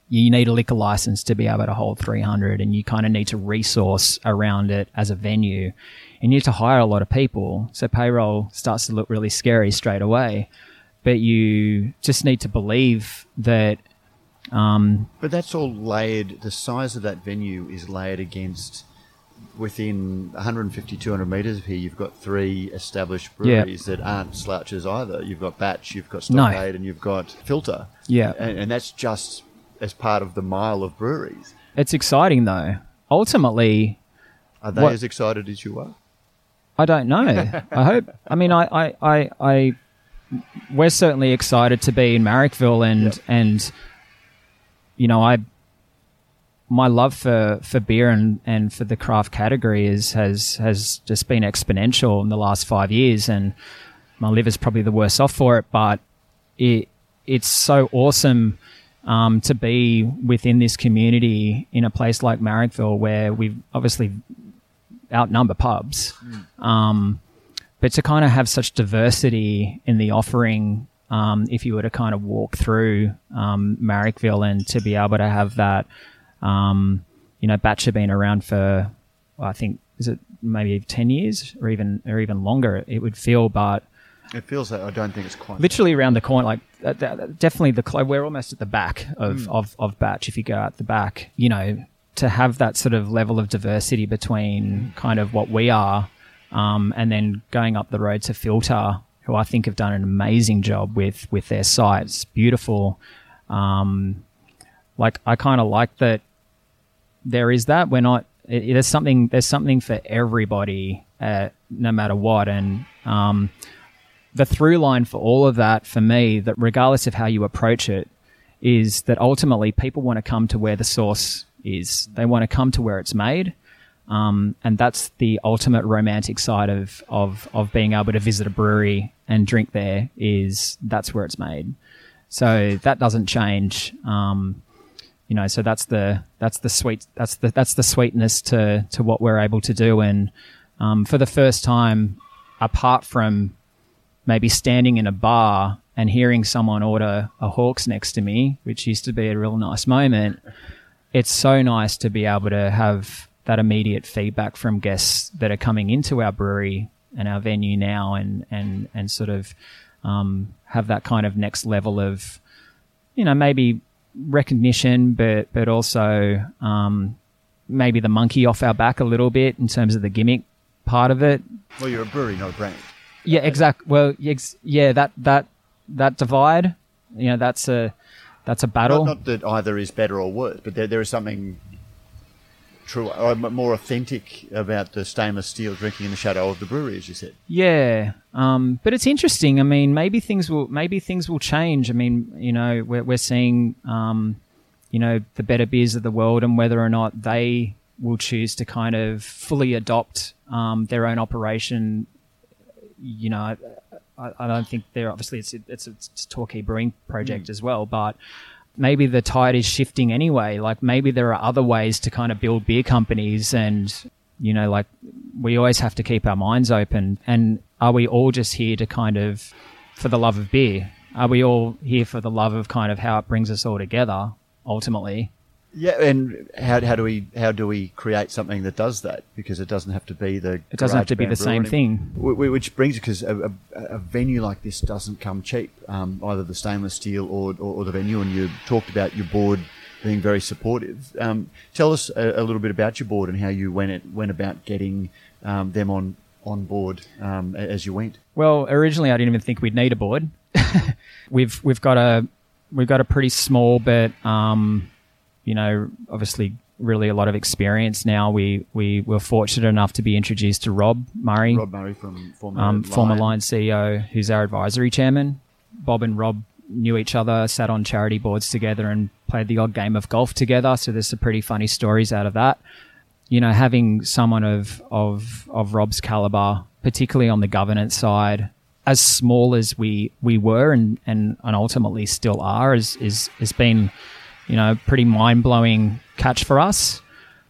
you 0.09 0.32
need 0.32 0.47
a 0.47 0.53
liquor 0.53 0.76
license 0.76 1.24
to 1.26 1.36
be 1.36 1.47
able 1.47 1.65
to 1.65 1.74
hold 1.74 1.99
300 1.99 2.61
and 2.61 2.74
you 2.74 2.82
kind 2.82 3.05
of 3.05 3.11
need 3.11 3.28
to 3.28 3.38
resource 3.38 4.20
around 4.24 4.72
it 4.72 4.88
as 4.95 5.09
a 5.09 5.15
venue. 5.15 5.74
And 6.22 6.32
you 6.32 6.38
need 6.38 6.45
to 6.45 6.51
hire 6.51 6.80
a 6.80 6.86
lot 6.86 7.01
of 7.01 7.09
people. 7.09 7.70
So 7.74 7.89
payroll 7.89 8.49
starts 8.53 8.88
to 8.88 8.93
look 8.93 9.09
really 9.09 9.30
scary 9.30 9.70
straight 9.70 10.01
away. 10.01 10.49
But 11.03 11.20
you 11.20 11.93
just 12.01 12.24
need 12.24 12.39
to 12.41 12.49
believe 12.49 13.26
that 13.38 13.80
um, 14.49 15.09
but 15.20 15.30
that's 15.30 15.53
all 15.53 15.74
layered 15.74 16.39
the 16.41 16.51
size 16.51 16.95
of 16.95 17.01
that 17.01 17.24
venue 17.24 17.68
is 17.70 17.89
layered 17.89 18.22
against 18.22 18.86
within 19.58 20.32
150 20.34 20.97
200 20.97 21.26
meters 21.26 21.58
of 21.60 21.66
here 21.66 21.78
you've 21.78 21.97
got 21.97 22.16
three 22.18 22.66
established 22.74 23.30
Yeah. 23.41 23.62
breweries 23.64 23.86
that 23.86 23.99
aren't 24.01 24.36
slouches 24.36 24.86
either 24.86 25.22
you've 25.24 25.39
got 25.39 25.58
batch 25.58 25.95
you've 25.95 26.10
got 26.10 26.30
No. 26.30 26.43
stockade 26.49 26.76
and 26.76 26.86
you've 26.86 26.99
got 27.01 27.28
Philter 27.45 27.88
Yeah. 28.08 28.34
and, 28.38 28.58
and 28.60 28.72
that's 28.72 28.91
just 28.91 29.43
as 29.82 29.93
part 29.93 30.22
of 30.22 30.34
the 30.34 30.41
mile 30.41 30.84
of 30.84 30.97
breweries 30.97 31.53
it's 31.76 31.93
exciting 31.93 32.45
though 32.45 32.78
ultimately 33.12 33.99
are 34.62 34.72
they 34.72 34.82
What- 34.84 34.93
as 34.93 35.03
excited 35.03 35.49
as 35.49 35.64
you 35.66 35.80
are 35.80 35.95
I 36.80 36.86
don't 36.86 37.08
know. 37.08 37.26
I 37.72 37.84
hope. 37.84 38.16
I 38.28 38.36
mean, 38.36 38.51
I, 38.51 38.66
I, 38.72 38.93
I, 39.01 39.30
I, 39.41 39.74
we're 40.72 40.91
certainly 40.91 41.32
excited 41.32 41.82
to 41.82 41.91
be 41.91 42.14
in 42.16 42.22
Marrickville, 42.24 42.86
and 42.88 43.03
Yep. 43.05 43.16
and 43.28 43.72
you 44.95 45.08
know, 45.08 45.24
I, 45.24 45.39
my 46.70 46.88
love 46.88 47.13
for 47.13 47.59
for 47.63 47.80
beer 47.80 48.09
and 48.09 48.39
and 48.45 48.74
for 48.74 48.84
the 48.84 48.95
craft 48.95 49.32
category 49.32 49.88
is 49.88 50.13
has 50.13 50.57
has 50.57 50.97
just 51.05 51.28
been 51.28 51.43
exponential 51.43 52.22
in 52.22 52.30
the 52.30 52.38
last 52.38 52.65
five 52.65 52.91
years, 52.91 53.30
and 53.30 53.53
my 54.20 54.30
liver's 54.30 54.57
probably 54.57 54.82
the 54.82 54.91
worst 54.91 55.22
off 55.22 55.32
for 55.32 55.57
it, 55.57 55.65
but 55.72 55.99
it 56.57 56.89
it's 57.26 57.47
so 57.47 57.89
awesome. 57.91 58.57
Um, 59.03 59.39
to 59.41 59.55
be 59.55 60.03
within 60.03 60.59
this 60.59 60.76
community 60.76 61.65
in 61.72 61.86
a 61.86 61.89
place 61.89 62.22
like 62.24 62.41
Marrickville, 62.41 62.97
where 62.97 63.32
we've 63.34 63.55
obviously 63.74 64.11
outnumber 65.13 65.53
pubs. 65.53 66.13
Um, 66.59 67.22
but 67.80 67.93
to 67.93 68.01
kind 68.01 68.26
of 68.26 68.32
have 68.32 68.49
such 68.49 68.74
diversity 68.74 69.82
in 69.86 69.97
the 69.97 70.11
offering, 70.11 70.88
um, 71.09 71.47
if 71.49 71.65
you 71.65 71.76
were 71.76 71.84
to 71.84 71.89
kind 71.89 72.13
of 72.13 72.24
walk 72.24 72.57
through 72.57 73.13
um, 73.34 73.78
Marrickville 73.82 74.45
and 74.45 74.68
to 74.68 74.82
be 74.82 74.95
able 74.95 75.18
to 75.18 75.30
have 75.30 75.55
that, 75.55 75.86
um, 76.41 77.03
you 77.39 77.47
know, 77.47 77.57
Batch 77.57 77.85
have 77.85 77.93
been 77.93 78.11
around 78.11 78.43
for, 78.43 78.89
well, 79.38 79.47
I 79.49 79.53
think, 79.53 79.79
is 79.99 80.07
it 80.07 80.19
maybe 80.41 80.79
10 80.79 81.09
years 81.09 81.55
or 81.61 81.69
even, 81.69 82.01
or 82.05 82.19
even 82.19 82.43
longer, 82.43 82.83
it 82.88 82.99
would 82.99 83.17
feel, 83.17 83.49
but 83.49 83.83
It 84.33 84.43
feels 84.43 84.69
that 84.69 84.81
I 84.81 84.89
don't 84.91 85.11
think 85.13 85.25
it's 85.25 85.35
quite. 85.35 85.59
literally 85.59 85.93
around 85.93 86.13
the 86.13 86.21
corner. 86.21 86.45
Like 86.45 86.59
uh, 86.83 86.93
th- 86.93 87.19
definitely 87.39 87.71
the 87.71 88.03
we're 88.05 88.23
almost 88.23 88.53
at 88.53 88.59
the 88.59 88.65
back 88.65 89.07
of, 89.17 89.47
of 89.49 89.75
of 89.79 89.97
batch. 89.99 90.27
If 90.27 90.38
you 90.38 90.43
go 90.43 90.55
out 90.55 90.77
the 90.77 90.83
back, 90.83 91.31
you 91.38 91.49
know, 91.49 91.83
to 92.15 92.29
have 92.29 92.57
that 92.59 92.77
sort 92.77 92.93
of 92.93 93.09
level 93.11 93.39
of 93.39 93.49
diversity 93.49 94.05
between 94.05 94.93
kind 94.95 95.19
of 95.19 95.33
what 95.33 95.49
we 95.49 95.69
are, 95.71 96.09
um, 96.51 96.93
and 96.97 97.11
then 97.11 97.41
going 97.51 97.75
up 97.77 97.89
the 97.89 97.99
road 97.99 98.21
to 98.23 98.33
Philter, 98.33 99.01
who 99.21 99.33
I 99.35 99.43
think 99.43 99.65
have 99.65 99.75
done 99.75 99.93
an 99.93 100.03
amazing 100.03 100.61
job 100.61 100.95
with 100.95 101.27
with 101.31 101.47
their 101.49 101.63
sites. 101.63 102.25
Beautiful. 102.25 102.99
Um, 103.49 104.23
like 104.97 105.19
I 105.25 105.35
kind 105.35 105.59
of 105.61 105.67
like 105.67 105.97
that. 105.97 106.21
There 107.28 107.51
is 107.51 107.65
that 107.65 107.89
we're 107.89 108.01
not. 108.01 108.25
It, 108.47 108.73
there's 108.73 108.88
something. 108.88 109.28
There's 109.28 109.45
something 109.45 109.82
for 109.82 109.99
everybody, 110.05 111.05
uh, 111.19 111.49
no 111.69 111.91
matter 111.91 112.15
what, 112.15 112.47
and 112.47 112.86
um, 113.05 113.49
the 114.38 114.45
through 114.45 114.78
line 114.78 115.03
for 115.03 115.19
all 115.19 115.47
of 115.47 115.55
that 115.55 115.86
for 115.86 115.99
me 115.99 116.39
that 116.39 116.55
regardless 116.57 117.07
of 117.07 117.13
how 117.13 117.25
you 117.25 117.43
approach 117.43 117.89
it 117.89 118.07
is 118.61 119.01
that 119.03 119.19
ultimately 119.19 119.71
people 119.71 120.01
want 120.01 120.17
to 120.17 120.21
come 120.21 120.47
to 120.47 120.59
where 120.59 120.75
the 120.75 120.84
source 120.84 121.45
is 121.63 122.07
they 122.13 122.25
want 122.25 122.43
to 122.43 122.47
come 122.47 122.71
to 122.71 122.82
where 122.82 122.99
it's 122.99 123.13
made 123.13 123.53
um, 124.07 124.55
and 124.63 124.78
that's 124.78 125.09
the 125.17 125.39
ultimate 125.43 125.84
romantic 125.84 126.39
side 126.39 126.69
of, 126.69 127.03
of 127.09 127.49
of 127.53 127.71
being 127.73 127.93
able 127.93 128.13
to 128.13 128.19
visit 128.19 128.47
a 128.47 128.49
brewery 128.49 129.13
and 129.28 129.47
drink 129.47 129.71
there 129.71 130.09
is 130.17 130.78
that's 130.84 131.13
where 131.13 131.25
it's 131.25 131.39
made 131.39 131.73
so 132.30 132.78
that 132.84 132.99
doesn't 132.99 133.25
change 133.25 133.93
um, 134.05 134.61
you 135.28 135.36
know 135.36 135.47
so 135.47 135.61
that's 135.61 135.86
the 135.86 136.23
that's 136.39 136.59
the 136.59 136.69
sweet 136.69 137.05
that's 137.15 137.36
the 137.36 137.51
that's 137.51 137.73
the 137.73 137.84
sweetness 137.84 138.41
to 138.41 138.86
to 138.91 139.03
what 139.03 139.21
we're 139.21 139.39
able 139.39 139.61
to 139.61 139.73
do 139.73 139.99
and 140.01 140.32
um, 140.80 141.05
for 141.05 141.17
the 141.17 141.25
first 141.25 141.63
time 141.63 142.17
apart 142.61 143.03
from 143.03 143.55
maybe 144.25 144.49
standing 144.49 144.97
in 144.97 145.07
a 145.07 145.11
bar 145.11 145.80
and 145.95 146.09
hearing 146.09 146.43
someone 146.43 146.84
order 146.84 147.30
a 147.41 147.49
Hawke's 147.49 147.88
next 147.88 148.11
to 148.13 148.21
me, 148.21 148.59
which 148.63 148.86
used 148.86 149.05
to 149.05 149.13
be 149.13 149.30
a 149.30 149.38
real 149.38 149.57
nice 149.57 149.88
moment. 149.88 150.39
It's 151.13 151.32
so 151.32 151.61
nice 151.63 151.97
to 151.97 152.09
be 152.09 152.25
able 152.25 152.51
to 152.51 152.69
have 152.69 153.28
that 153.45 153.57
immediate 153.57 154.05
feedback 154.05 154.57
from 154.57 154.80
guests 154.80 155.30
that 155.30 155.49
are 155.49 155.57
coming 155.57 155.89
into 155.89 156.21
our 156.21 156.32
brewery 156.32 156.89
and 157.17 157.28
our 157.28 157.39
venue 157.39 157.78
now 157.78 158.13
and, 158.13 158.45
and, 158.51 158.89
and 158.93 159.09
sort 159.09 159.30
of 159.30 159.55
um, 160.03 160.53
have 160.65 160.88
that 160.88 161.03
kind 161.03 161.25
of 161.25 161.38
next 161.38 161.65
level 161.65 161.99
of, 161.99 162.39
you 163.15 163.25
know, 163.25 163.34
maybe 163.34 163.82
recognition, 164.26 165.13
but, 165.13 165.51
but 165.53 165.68
also 165.68 166.43
um, 166.61 167.18
maybe 167.68 167.99
the 167.99 168.09
monkey 168.09 168.45
off 168.45 168.63
our 168.63 168.74
back 168.74 168.99
a 168.99 169.03
little 169.03 169.30
bit 169.30 169.57
in 169.59 169.68
terms 169.68 169.95
of 169.95 170.01
the 170.01 170.09
gimmick 170.09 170.41
part 170.86 171.11
of 171.11 171.22
it. 171.22 171.41
well, 171.80 171.89
you're 171.89 172.03
a 172.03 172.05
brewery, 172.05 172.36
not 172.38 172.51
a 172.51 172.53
brand. 172.53 172.76
Yeah, 173.24 173.41
exactly. 173.41 173.86
Well, 173.88 174.13
ex- 174.24 174.55
yeah, 174.63 174.93
that 174.93 175.11
that 175.18 175.47
that 175.89 176.15
divide, 176.18 176.76
you 177.15 177.28
know, 177.30 177.38
that's 177.38 177.68
a 177.68 177.93
that's 178.45 178.63
a 178.63 178.68
battle. 178.68 179.03
Not, 179.03 179.18
not 179.18 179.26
that 179.26 179.43
either 179.43 179.78
is 179.78 179.91
better 179.91 180.22
or 180.22 180.32
worse, 180.32 180.61
but 180.63 180.76
there, 180.76 180.88
there 180.88 181.01
is 181.01 181.09
something 181.09 181.59
true 182.88 183.09
or 183.09 183.31
m- 183.31 183.53
more 183.53 183.73
authentic 183.73 184.47
about 184.51 184.93
the 184.93 185.05
stainless 185.05 185.47
steel 185.47 185.75
drinking 185.75 186.05
in 186.05 186.11
the 186.11 186.17
shadow 186.17 186.49
of 186.49 186.59
the 186.59 186.65
brewery, 186.65 186.97
as 186.97 187.07
you 187.07 187.13
said. 187.13 187.35
Yeah, 187.47 188.13
um, 188.33 188.79
but 188.83 188.93
it's 188.93 189.05
interesting. 189.05 189.59
I 189.59 189.63
mean, 189.63 189.93
maybe 189.93 190.19
things 190.19 190.49
will 190.49 190.67
maybe 190.67 190.99
things 190.99 191.29
will 191.29 191.39
change. 191.39 191.89
I 191.89 191.93
mean, 191.93 192.33
you 192.38 192.51
know, 192.51 192.83
we're 192.83 193.03
we're 193.03 193.17
seeing, 193.17 193.75
um, 193.85 194.38
you 194.89 194.99
know, 194.99 195.21
the 195.35 195.43
better 195.43 195.65
beers 195.65 195.95
of 195.95 196.03
the 196.03 196.11
world, 196.11 196.43
and 196.43 196.57
whether 196.57 196.79
or 196.79 196.89
not 196.89 197.21
they 197.21 197.75
will 197.99 198.17
choose 198.17 198.55
to 198.55 198.65
kind 198.65 198.95
of 198.95 199.23
fully 199.23 199.73
adopt 199.73 200.33
um, 200.51 200.85
their 200.85 201.05
own 201.05 201.19
operation. 201.19 202.07
You 202.99 203.29
know, 203.29 203.57
I, 204.17 204.31
I, 204.39 204.47
don't 204.47 204.67
think 204.67 204.83
they're 204.93 205.11
obviously 205.11 205.39
it's 205.39 205.53
it's 205.53 205.88
a, 205.88 205.91
it's 205.91 206.25
a 206.25 206.27
Torquay 206.29 206.61
Brewing 206.61 206.93
project 207.07 207.49
as 207.49 207.61
well, 207.61 207.85
but 207.85 208.15
maybe 208.78 209.07
the 209.07 209.21
tide 209.21 209.55
is 209.55 209.65
shifting 209.65 210.13
anyway. 210.13 210.59
Like 210.59 210.82
maybe 210.82 211.11
there 211.11 211.34
are 211.34 211.41
other 211.41 211.63
ways 211.63 211.99
to 212.01 212.11
kind 212.11 212.32
of 212.32 212.39
build 212.39 212.65
beer 212.65 212.84
companies 212.84 213.53
and 213.53 213.93
you 214.39 214.53
know, 214.53 214.69
like 214.69 214.86
we 215.41 215.57
always 215.57 215.80
have 215.80 215.95
to 215.95 216.03
keep 216.03 216.25
our 216.25 216.36
minds 216.36 216.71
open. 216.71 217.17
And 217.25 217.61
are 217.82 217.91
we 217.91 218.07
all 218.07 218.32
just 218.32 218.53
here 218.53 218.75
to 218.75 218.86
kind 218.86 219.17
of 219.17 219.53
for 219.95 220.09
the 220.09 220.19
love 220.19 220.38
of 220.38 220.51
beer? 220.51 220.91
Are 221.15 221.28
we 221.28 221.43
all 221.43 221.78
here 221.84 222.05
for 222.05 222.21
the 222.21 222.30
love 222.30 222.53
of 222.53 222.67
kind 222.67 222.91
of 222.91 222.99
how 222.99 223.17
it 223.17 223.28
brings 223.28 223.49
us 223.49 223.65
all 223.65 223.80
together 223.80 224.32
ultimately? 224.65 225.32
Yeah, 225.74 226.01
and 226.01 226.49
how, 226.57 226.82
how 226.82 226.95
do 226.95 227.03
we 227.03 227.28
how 227.36 227.51
do 227.51 227.68
we 227.68 227.89
create 227.89 228.32
something 228.32 228.63
that 228.63 228.76
does 228.76 229.01
that? 229.01 229.24
Because 229.36 229.59
it 229.59 229.68
doesn't 229.68 229.91
have 229.91 230.05
to 230.07 230.15
be 230.15 230.39
the 230.39 230.53
It 230.72 230.78
doesn't 230.78 230.97
have 230.97 231.07
to 231.07 231.15
be 231.15 231.26
the 231.26 231.36
same 231.36 231.65
thing. 231.65 231.97
Wh- 232.15 232.34
wh- 232.36 232.51
Which 232.51 232.76
brings 232.76 232.95
because 232.95 233.22
a, 233.22 233.51
a, 233.76 233.80
a 233.95 233.97
venue 233.99 234.41
like 234.41 234.63
this 234.63 234.82
doesn't 234.82 235.20
come 235.20 235.41
cheap. 235.41 235.72
Um, 235.88 236.20
either 236.24 236.43
the 236.43 236.55
stainless 236.55 236.95
steel 236.95 237.26
or, 237.30 237.53
or, 237.59 237.76
or 237.78 237.86
the 237.86 237.91
venue. 237.91 238.22
And 238.22 238.32
you 238.32 238.49
talked 238.65 238.89
about 238.89 239.15
your 239.15 239.26
board 239.28 239.59
being 240.03 240.20
very 240.20 240.39
supportive. 240.41 241.15
Um, 241.20 241.49
tell 241.74 241.91
us 241.91 242.09
a, 242.15 242.34
a 242.38 242.43
little 242.43 242.59
bit 242.59 242.72
about 242.72 242.99
your 242.99 243.07
board 243.07 243.30
and 243.30 243.39
how 243.39 243.49
you 243.49 243.72
went 243.72 243.91
it, 243.91 244.01
went 244.13 244.32
about 244.32 244.65
getting 244.65 245.09
um, 245.43 245.72
them 245.74 245.89
on 245.89 246.15
on 246.45 246.63
board 246.63 247.05
um, 247.22 247.55
as 247.55 247.86
you 247.86 247.93
went. 247.93 248.18
Well, 248.36 248.68
originally 248.70 249.11
I 249.11 249.18
didn't 249.18 249.30
even 249.30 249.41
think 249.41 249.61
we'd 249.61 249.76
need 249.76 249.91
a 249.91 249.95
board. 249.97 250.30
we've 251.30 251.61
we've 251.63 251.82
got 251.82 251.97
a 251.97 252.26
we've 252.72 252.88
got 252.88 253.01
a 253.01 253.03
pretty 253.03 253.30
small 253.30 253.80
but 253.80 254.11
um, 254.26 254.89
you 255.48 255.56
know 255.56 255.89
obviously 256.10 256.54
really 256.78 257.08
a 257.08 257.14
lot 257.14 257.28
of 257.28 257.36
experience 257.36 258.06
now. 258.06 258.30
We 258.30 258.66
we 258.74 259.02
were 259.02 259.20
fortunate 259.20 259.68
enough 259.68 259.93
to 259.93 260.02
be 260.02 260.18
introduced 260.18 260.64
to 260.64 260.72
Rob 260.72 261.06
Murray, 261.16 261.56
Rob 261.56 261.72
Murray 261.72 261.93
from 261.93 262.34
former 262.34 262.62
um, 262.62 262.84
former 262.84 263.16
Lion. 263.16 263.22
Line 263.22 263.39
CEO, 263.39 264.08
who's 264.10 264.30
our 264.30 264.43
advisory 264.43 264.89
chairman. 264.89 265.39
Bob 265.72 266.04
and 266.04 266.18
Rob 266.18 266.43
knew 266.70 266.98
each 266.98 267.16
other, 267.16 267.48
sat 267.48 267.70
on 267.70 267.86
charity 267.86 268.18
boards 268.18 268.50
together, 268.50 268.89
and 268.89 269.10
played 269.30 269.48
the 269.48 269.58
odd 269.58 269.74
game 269.74 269.95
of 269.95 270.10
golf 270.10 270.34
together. 270.34 270.76
So 270.76 270.91
there's 270.91 271.08
some 271.08 271.20
pretty 271.20 271.41
funny 271.41 271.68
stories 271.68 272.12
out 272.12 272.26
of 272.26 272.34
that. 272.34 272.60
You 273.30 273.39
know, 273.39 273.54
having 273.54 274.04
someone 274.04 274.43
of 274.43 274.82
of 274.91 275.48
of 275.50 275.74
Rob's 275.74 276.02
caliber, 276.02 276.66
particularly 276.84 277.30
on 277.30 277.39
the 277.39 277.48
governance 277.48 277.95
side, 277.95 278.50
as 278.86 279.00
small 279.00 279.56
as 279.56 279.78
we 279.78 280.12
we 280.22 280.38
were 280.38 280.74
and 280.74 281.00
and, 281.08 281.38
and 281.43 281.56
ultimately 281.56 282.06
still 282.06 282.41
are, 282.41 282.76
is 282.76 282.98
is 282.98 283.30
has 283.39 283.54
been, 283.54 283.91
you 284.48 284.56
know, 284.56 284.78
pretty 284.88 285.06
mind 285.06 285.43
blowing 285.43 286.00
catch 286.18 286.43
for 286.43 286.60
us. 286.60 287.02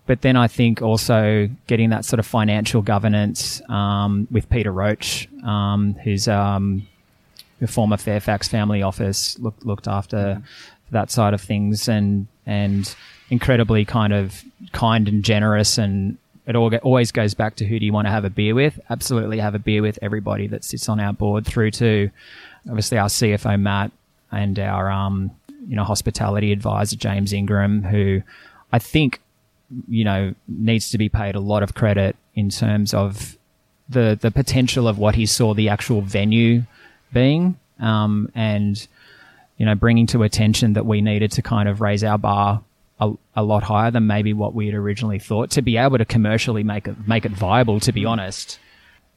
But 0.05 0.21
then 0.21 0.37
I 0.37 0.47
think 0.47 0.81
also 0.81 1.49
getting 1.67 1.89
that 1.89 2.05
sort 2.05 2.19
of 2.19 2.25
financial 2.25 2.81
governance 2.81 3.61
um, 3.69 4.27
with 4.31 4.49
Peter 4.49 4.71
Roach, 4.71 5.27
um, 5.43 5.95
who's 6.03 6.29
um, 6.29 6.87
the 7.59 7.67
former 7.67 7.97
Fairfax 7.97 8.47
family 8.47 8.81
office, 8.81 9.37
looked 9.39 9.65
looked 9.65 9.87
after 9.87 10.41
that 10.91 11.11
side 11.11 11.33
of 11.33 11.41
things, 11.41 11.89
and 11.89 12.27
and 12.45 12.95
incredibly 13.29 13.83
kind 13.83 14.13
of 14.13 14.43
kind 14.71 15.09
and 15.09 15.23
generous, 15.23 15.77
and 15.77 16.17
it 16.45 16.55
all 16.55 16.73
always 16.77 17.11
goes 17.11 17.33
back 17.33 17.57
to 17.57 17.65
who 17.65 17.77
do 17.77 17.85
you 17.85 17.91
want 17.91 18.07
to 18.07 18.11
have 18.11 18.23
a 18.23 18.29
beer 18.29 18.55
with? 18.55 18.79
Absolutely, 18.89 19.39
have 19.39 19.55
a 19.55 19.59
beer 19.59 19.81
with 19.81 19.99
everybody 20.01 20.47
that 20.47 20.63
sits 20.63 20.87
on 20.87 21.01
our 21.01 21.11
board, 21.11 21.45
through 21.45 21.71
to 21.71 22.09
obviously 22.69 22.97
our 22.97 23.09
CFO 23.09 23.59
Matt 23.59 23.91
and 24.31 24.57
our 24.57 24.89
um, 24.89 25.31
you 25.67 25.75
know 25.75 25.83
hospitality 25.83 26.51
advisor 26.51 26.95
James 26.95 27.33
Ingram, 27.33 27.83
who 27.83 28.21
I 28.71 28.79
think 28.79 29.21
you 29.87 30.03
know 30.03 30.33
needs 30.47 30.91
to 30.91 30.97
be 30.97 31.09
paid 31.09 31.35
a 31.35 31.39
lot 31.39 31.63
of 31.63 31.73
credit 31.73 32.15
in 32.35 32.49
terms 32.49 32.93
of 32.93 33.37
the 33.89 34.17
the 34.19 34.31
potential 34.31 34.87
of 34.87 34.97
what 34.97 35.15
he 35.15 35.25
saw 35.25 35.53
the 35.53 35.69
actual 35.69 36.01
venue 36.01 36.63
being, 37.13 37.57
um, 37.79 38.31
and 38.35 38.87
you 39.57 39.65
know 39.65 39.75
bringing 39.75 40.07
to 40.07 40.23
attention 40.23 40.73
that 40.73 40.85
we 40.85 41.01
needed 41.01 41.31
to 41.33 41.41
kind 41.41 41.69
of 41.69 41.81
raise 41.81 42.03
our 42.03 42.17
bar 42.17 42.61
a, 42.99 43.13
a 43.35 43.43
lot 43.43 43.63
higher 43.63 43.91
than 43.91 44.07
maybe 44.07 44.33
what 44.33 44.53
we 44.53 44.67
had 44.67 44.75
originally 44.75 45.19
thought 45.19 45.51
to 45.51 45.61
be 45.61 45.77
able 45.77 45.97
to 45.97 46.05
commercially 46.05 46.63
make 46.63 46.87
it 46.87 47.07
make 47.07 47.25
it 47.25 47.31
viable. 47.31 47.79
To 47.79 47.91
be 47.91 48.05
honest, 48.05 48.59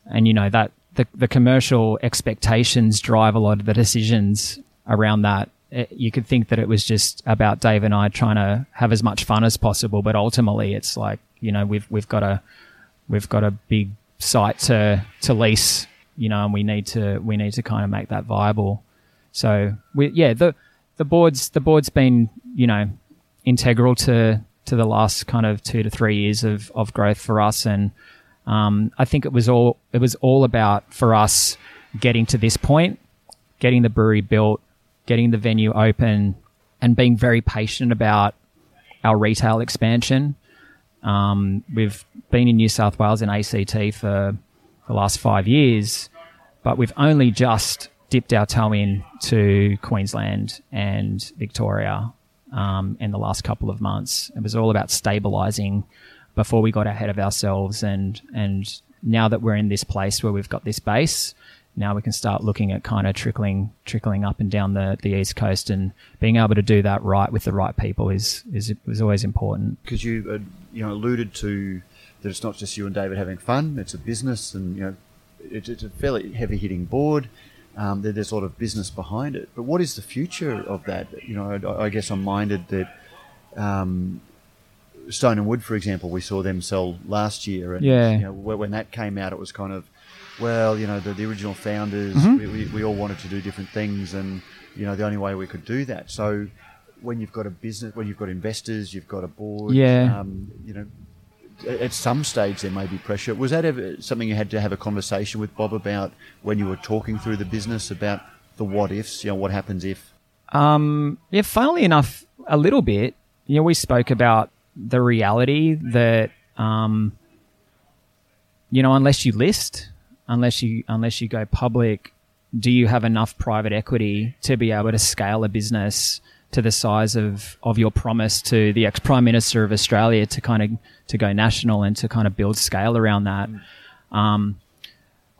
and 0.06 0.26
you 0.26 0.34
know 0.34 0.50
that 0.50 0.72
the 0.94 1.06
the 1.14 1.28
commercial 1.28 1.98
expectations 2.02 3.00
drive 3.00 3.34
a 3.34 3.38
lot 3.38 3.60
of 3.60 3.66
the 3.66 3.74
decisions 3.74 4.58
around 4.86 5.22
that. 5.22 5.48
It- 5.70 5.92
you 5.92 6.10
could 6.10 6.26
think 6.26 6.48
that 6.48 6.58
it 6.58 6.68
was 6.68 6.84
just 6.84 7.22
about 7.26 7.60
Dave 7.60 7.84
and 7.84 7.94
I 7.94 8.08
trying 8.08 8.36
to 8.36 8.66
have 8.72 8.92
as 8.92 9.02
much 9.02 9.24
fun 9.24 9.44
as 9.44 9.56
possible, 9.56 10.02
but 10.02 10.16
ultimately 10.16 10.74
it's 10.74 10.96
like 10.96 11.18
you 11.40 11.52
know 11.52 11.64
we've 11.66 11.86
we've 11.90 12.08
got 12.08 12.22
a 12.22 12.42
we've 13.08 13.28
got 13.28 13.44
a 13.44 13.50
big 13.50 13.90
site 14.18 14.58
to 14.60 15.04
to 15.22 15.34
lease, 15.34 15.86
you 16.16 16.28
know, 16.28 16.44
and 16.44 16.52
we 16.52 16.62
need 16.62 16.86
to 16.88 17.18
we 17.18 17.36
need 17.36 17.52
to 17.54 17.62
kind 17.62 17.84
of 17.84 17.90
make 17.90 18.08
that 18.08 18.24
viable. 18.24 18.82
So 19.32 19.74
we 19.94 20.08
yeah 20.08 20.34
the 20.34 20.54
the 20.96 21.04
board's 21.04 21.50
the 21.50 21.60
board's 21.60 21.88
been 21.88 22.28
you 22.54 22.66
know 22.66 22.88
integral 23.44 23.94
to 23.94 24.40
to 24.66 24.76
the 24.76 24.84
last 24.84 25.26
kind 25.26 25.46
of 25.46 25.62
two 25.62 25.82
to 25.82 25.90
three 25.90 26.16
years 26.16 26.44
of 26.44 26.70
of 26.74 26.92
growth 26.92 27.18
for 27.18 27.40
us, 27.40 27.64
and 27.66 27.90
um, 28.46 28.92
I 28.98 29.04
think 29.04 29.24
it 29.24 29.32
was 29.32 29.48
all 29.48 29.76
it 29.92 29.98
was 29.98 30.14
all 30.16 30.44
about 30.44 30.92
for 30.92 31.14
us 31.14 31.56
getting 31.98 32.26
to 32.26 32.38
this 32.38 32.56
point, 32.56 32.98
getting 33.60 33.82
the 33.82 33.88
brewery 33.88 34.20
built, 34.20 34.60
getting 35.10 35.32
the 35.32 35.38
venue 35.38 35.72
open, 35.72 36.36
and 36.80 36.94
being 36.94 37.16
very 37.16 37.40
patient 37.40 37.90
about 37.90 38.36
our 39.02 39.18
retail 39.18 39.58
expansion. 39.58 40.36
Um, 41.02 41.64
we've 41.74 42.04
been 42.30 42.46
in 42.46 42.54
New 42.54 42.68
South 42.68 42.96
Wales 42.96 43.20
and 43.20 43.28
ACT 43.28 43.92
for 43.92 44.38
the 44.86 44.94
last 44.94 45.18
five 45.18 45.48
years, 45.48 46.08
but 46.62 46.78
we've 46.78 46.92
only 46.96 47.32
just 47.32 47.88
dipped 48.08 48.32
our 48.32 48.46
toe 48.46 48.72
in 48.72 49.02
to 49.22 49.76
Queensland 49.82 50.62
and 50.70 51.32
Victoria 51.36 52.12
um, 52.52 52.96
in 53.00 53.10
the 53.10 53.18
last 53.18 53.42
couple 53.42 53.68
of 53.68 53.80
months. 53.80 54.30
It 54.36 54.44
was 54.44 54.54
all 54.54 54.70
about 54.70 54.92
stabilizing 54.92 55.82
before 56.36 56.62
we 56.62 56.70
got 56.70 56.86
ahead 56.86 57.10
of 57.10 57.18
ourselves, 57.18 57.82
and 57.82 58.22
and 58.32 58.80
now 59.02 59.26
that 59.26 59.42
we're 59.42 59.56
in 59.56 59.70
this 59.70 59.82
place 59.82 60.22
where 60.22 60.32
we've 60.32 60.48
got 60.48 60.64
this 60.64 60.78
base, 60.78 61.34
now 61.76 61.94
we 61.94 62.02
can 62.02 62.12
start 62.12 62.42
looking 62.44 62.72
at 62.72 62.82
kind 62.82 63.06
of 63.06 63.14
trickling 63.14 63.72
trickling 63.84 64.24
up 64.24 64.40
and 64.40 64.50
down 64.50 64.74
the, 64.74 64.98
the 65.02 65.14
east 65.14 65.36
coast, 65.36 65.70
and 65.70 65.92
being 66.18 66.36
able 66.36 66.54
to 66.54 66.62
do 66.62 66.82
that 66.82 67.02
right 67.02 67.30
with 67.32 67.44
the 67.44 67.52
right 67.52 67.76
people 67.76 68.10
is 68.10 68.44
is 68.52 68.72
is 68.86 69.00
always 69.00 69.24
important. 69.24 69.82
Because 69.82 70.04
you 70.04 70.24
uh, 70.30 70.38
you 70.72 70.84
know 70.84 70.92
alluded 70.92 71.34
to 71.34 71.82
that 72.22 72.28
it's 72.28 72.42
not 72.42 72.56
just 72.56 72.76
you 72.76 72.86
and 72.86 72.94
David 72.94 73.16
having 73.18 73.38
fun; 73.38 73.78
it's 73.78 73.94
a 73.94 73.98
business, 73.98 74.52
and 74.54 74.76
you 74.76 74.82
know 74.82 74.96
it's, 75.50 75.68
it's 75.68 75.82
a 75.82 75.88
fairly 75.90 76.32
heavy 76.32 76.56
hitting 76.58 76.84
board. 76.84 77.28
Um, 77.76 78.02
there, 78.02 78.12
there's 78.12 78.32
a 78.32 78.34
lot 78.34 78.44
of 78.44 78.58
business 78.58 78.90
behind 78.90 79.36
it. 79.36 79.48
But 79.54 79.62
what 79.62 79.80
is 79.80 79.94
the 79.94 80.02
future 80.02 80.52
of 80.52 80.84
that? 80.84 81.06
You 81.26 81.36
know, 81.36 81.52
I, 81.78 81.84
I 81.84 81.88
guess 81.88 82.10
I'm 82.10 82.22
minded 82.24 82.66
that 82.68 82.94
um, 83.56 84.20
Stone 85.08 85.38
and 85.38 85.46
Wood, 85.46 85.62
for 85.64 85.76
example, 85.76 86.10
we 86.10 86.20
saw 86.20 86.42
them 86.42 86.60
sell 86.62 86.98
last 87.06 87.46
year, 87.46 87.74
and 87.74 87.84
Yeah. 87.84 88.10
you 88.10 88.18
know, 88.18 88.32
when 88.32 88.72
that 88.72 88.90
came 88.90 89.16
out, 89.18 89.32
it 89.32 89.38
was 89.38 89.50
kind 89.52 89.72
of, 89.72 89.84
well, 90.40 90.78
you 90.78 90.86
know, 90.86 91.00
the, 91.00 91.12
the 91.14 91.24
original 91.26 91.54
founders, 91.54 92.14
Mm-hmm. 92.14 92.36
we, 92.38 92.46
we, 92.46 92.64
we 92.66 92.84
all 92.84 92.94
wanted 92.94 93.18
to 93.20 93.28
do 93.28 93.40
different 93.40 93.70
things, 93.70 94.14
and 94.14 94.42
you 94.76 94.86
know, 94.86 94.94
the 94.96 95.04
only 95.04 95.16
way 95.18 95.34
we 95.34 95.46
could 95.46 95.64
do 95.64 95.84
that. 95.86 96.10
So 96.10 96.46
when 97.00 97.20
you've 97.20 97.32
got 97.32 97.46
a 97.46 97.50
business, 97.50 97.94
when 97.94 98.06
you've 98.06 98.18
got 98.18 98.28
investors, 98.28 98.92
you've 98.94 99.08
got 99.08 99.24
a 99.24 99.28
board, 99.28 99.74
Yeah. 99.74 100.18
um, 100.20 100.50
you 100.64 100.74
know. 100.74 100.86
At 101.68 101.92
some 101.92 102.24
stage, 102.24 102.62
there 102.62 102.70
may 102.70 102.86
be 102.86 102.96
pressure. 102.96 103.34
Was 103.34 103.50
that 103.50 103.66
ever 103.66 104.00
something 104.00 104.26
you 104.26 104.34
had 104.34 104.50
to 104.52 104.60
have 104.62 104.72
a 104.72 104.78
conversation 104.78 105.42
with 105.42 105.54
Bob 105.56 105.74
about 105.74 106.10
when 106.40 106.58
you 106.58 106.66
were 106.66 106.76
talking 106.76 107.18
through 107.18 107.36
the 107.36 107.44
business 107.44 107.90
about 107.90 108.22
the 108.56 108.64
what 108.64 108.90
ifs? 108.90 109.22
You 109.24 109.28
know, 109.32 109.34
what 109.34 109.50
happens 109.50 109.84
if? 109.84 110.14
Um, 110.52 111.18
yeah, 111.30 111.42
funnily 111.42 111.84
enough, 111.84 112.24
a 112.46 112.56
little 112.56 112.80
bit. 112.80 113.14
You 113.46 113.56
know, 113.56 113.62
we 113.62 113.74
spoke 113.74 114.10
about 114.10 114.48
the 114.74 115.02
reality 115.02 115.74
that, 115.92 116.30
um, 116.56 117.12
you 118.70 118.82
know, 118.82 118.94
unless 118.94 119.26
you 119.26 119.32
list, 119.32 119.89
unless 120.30 120.62
you 120.62 120.84
unless 120.88 121.20
you 121.20 121.28
go 121.28 121.44
public, 121.44 122.14
do 122.58 122.70
you 122.70 122.86
have 122.86 123.04
enough 123.04 123.36
private 123.36 123.72
equity 123.72 124.34
to 124.42 124.56
be 124.56 124.70
able 124.70 124.92
to 124.92 124.98
scale 124.98 125.44
a 125.44 125.48
business 125.48 126.20
to 126.52 126.62
the 126.62 126.70
size 126.70 127.16
of 127.16 127.58
of 127.62 127.78
your 127.78 127.90
promise 127.90 128.40
to 128.42 128.72
the 128.72 128.86
ex 128.86 128.98
prime 129.00 129.24
minister 129.24 129.64
of 129.64 129.72
Australia 129.72 130.24
to 130.26 130.40
kind 130.40 130.62
of 130.62 130.70
to 131.08 131.18
go 131.18 131.32
national 131.32 131.82
and 131.82 131.96
to 131.96 132.08
kind 132.08 132.26
of 132.26 132.36
build 132.36 132.56
scale 132.56 132.96
around 132.96 133.24
that? 133.24 133.50
Um, 134.12 134.60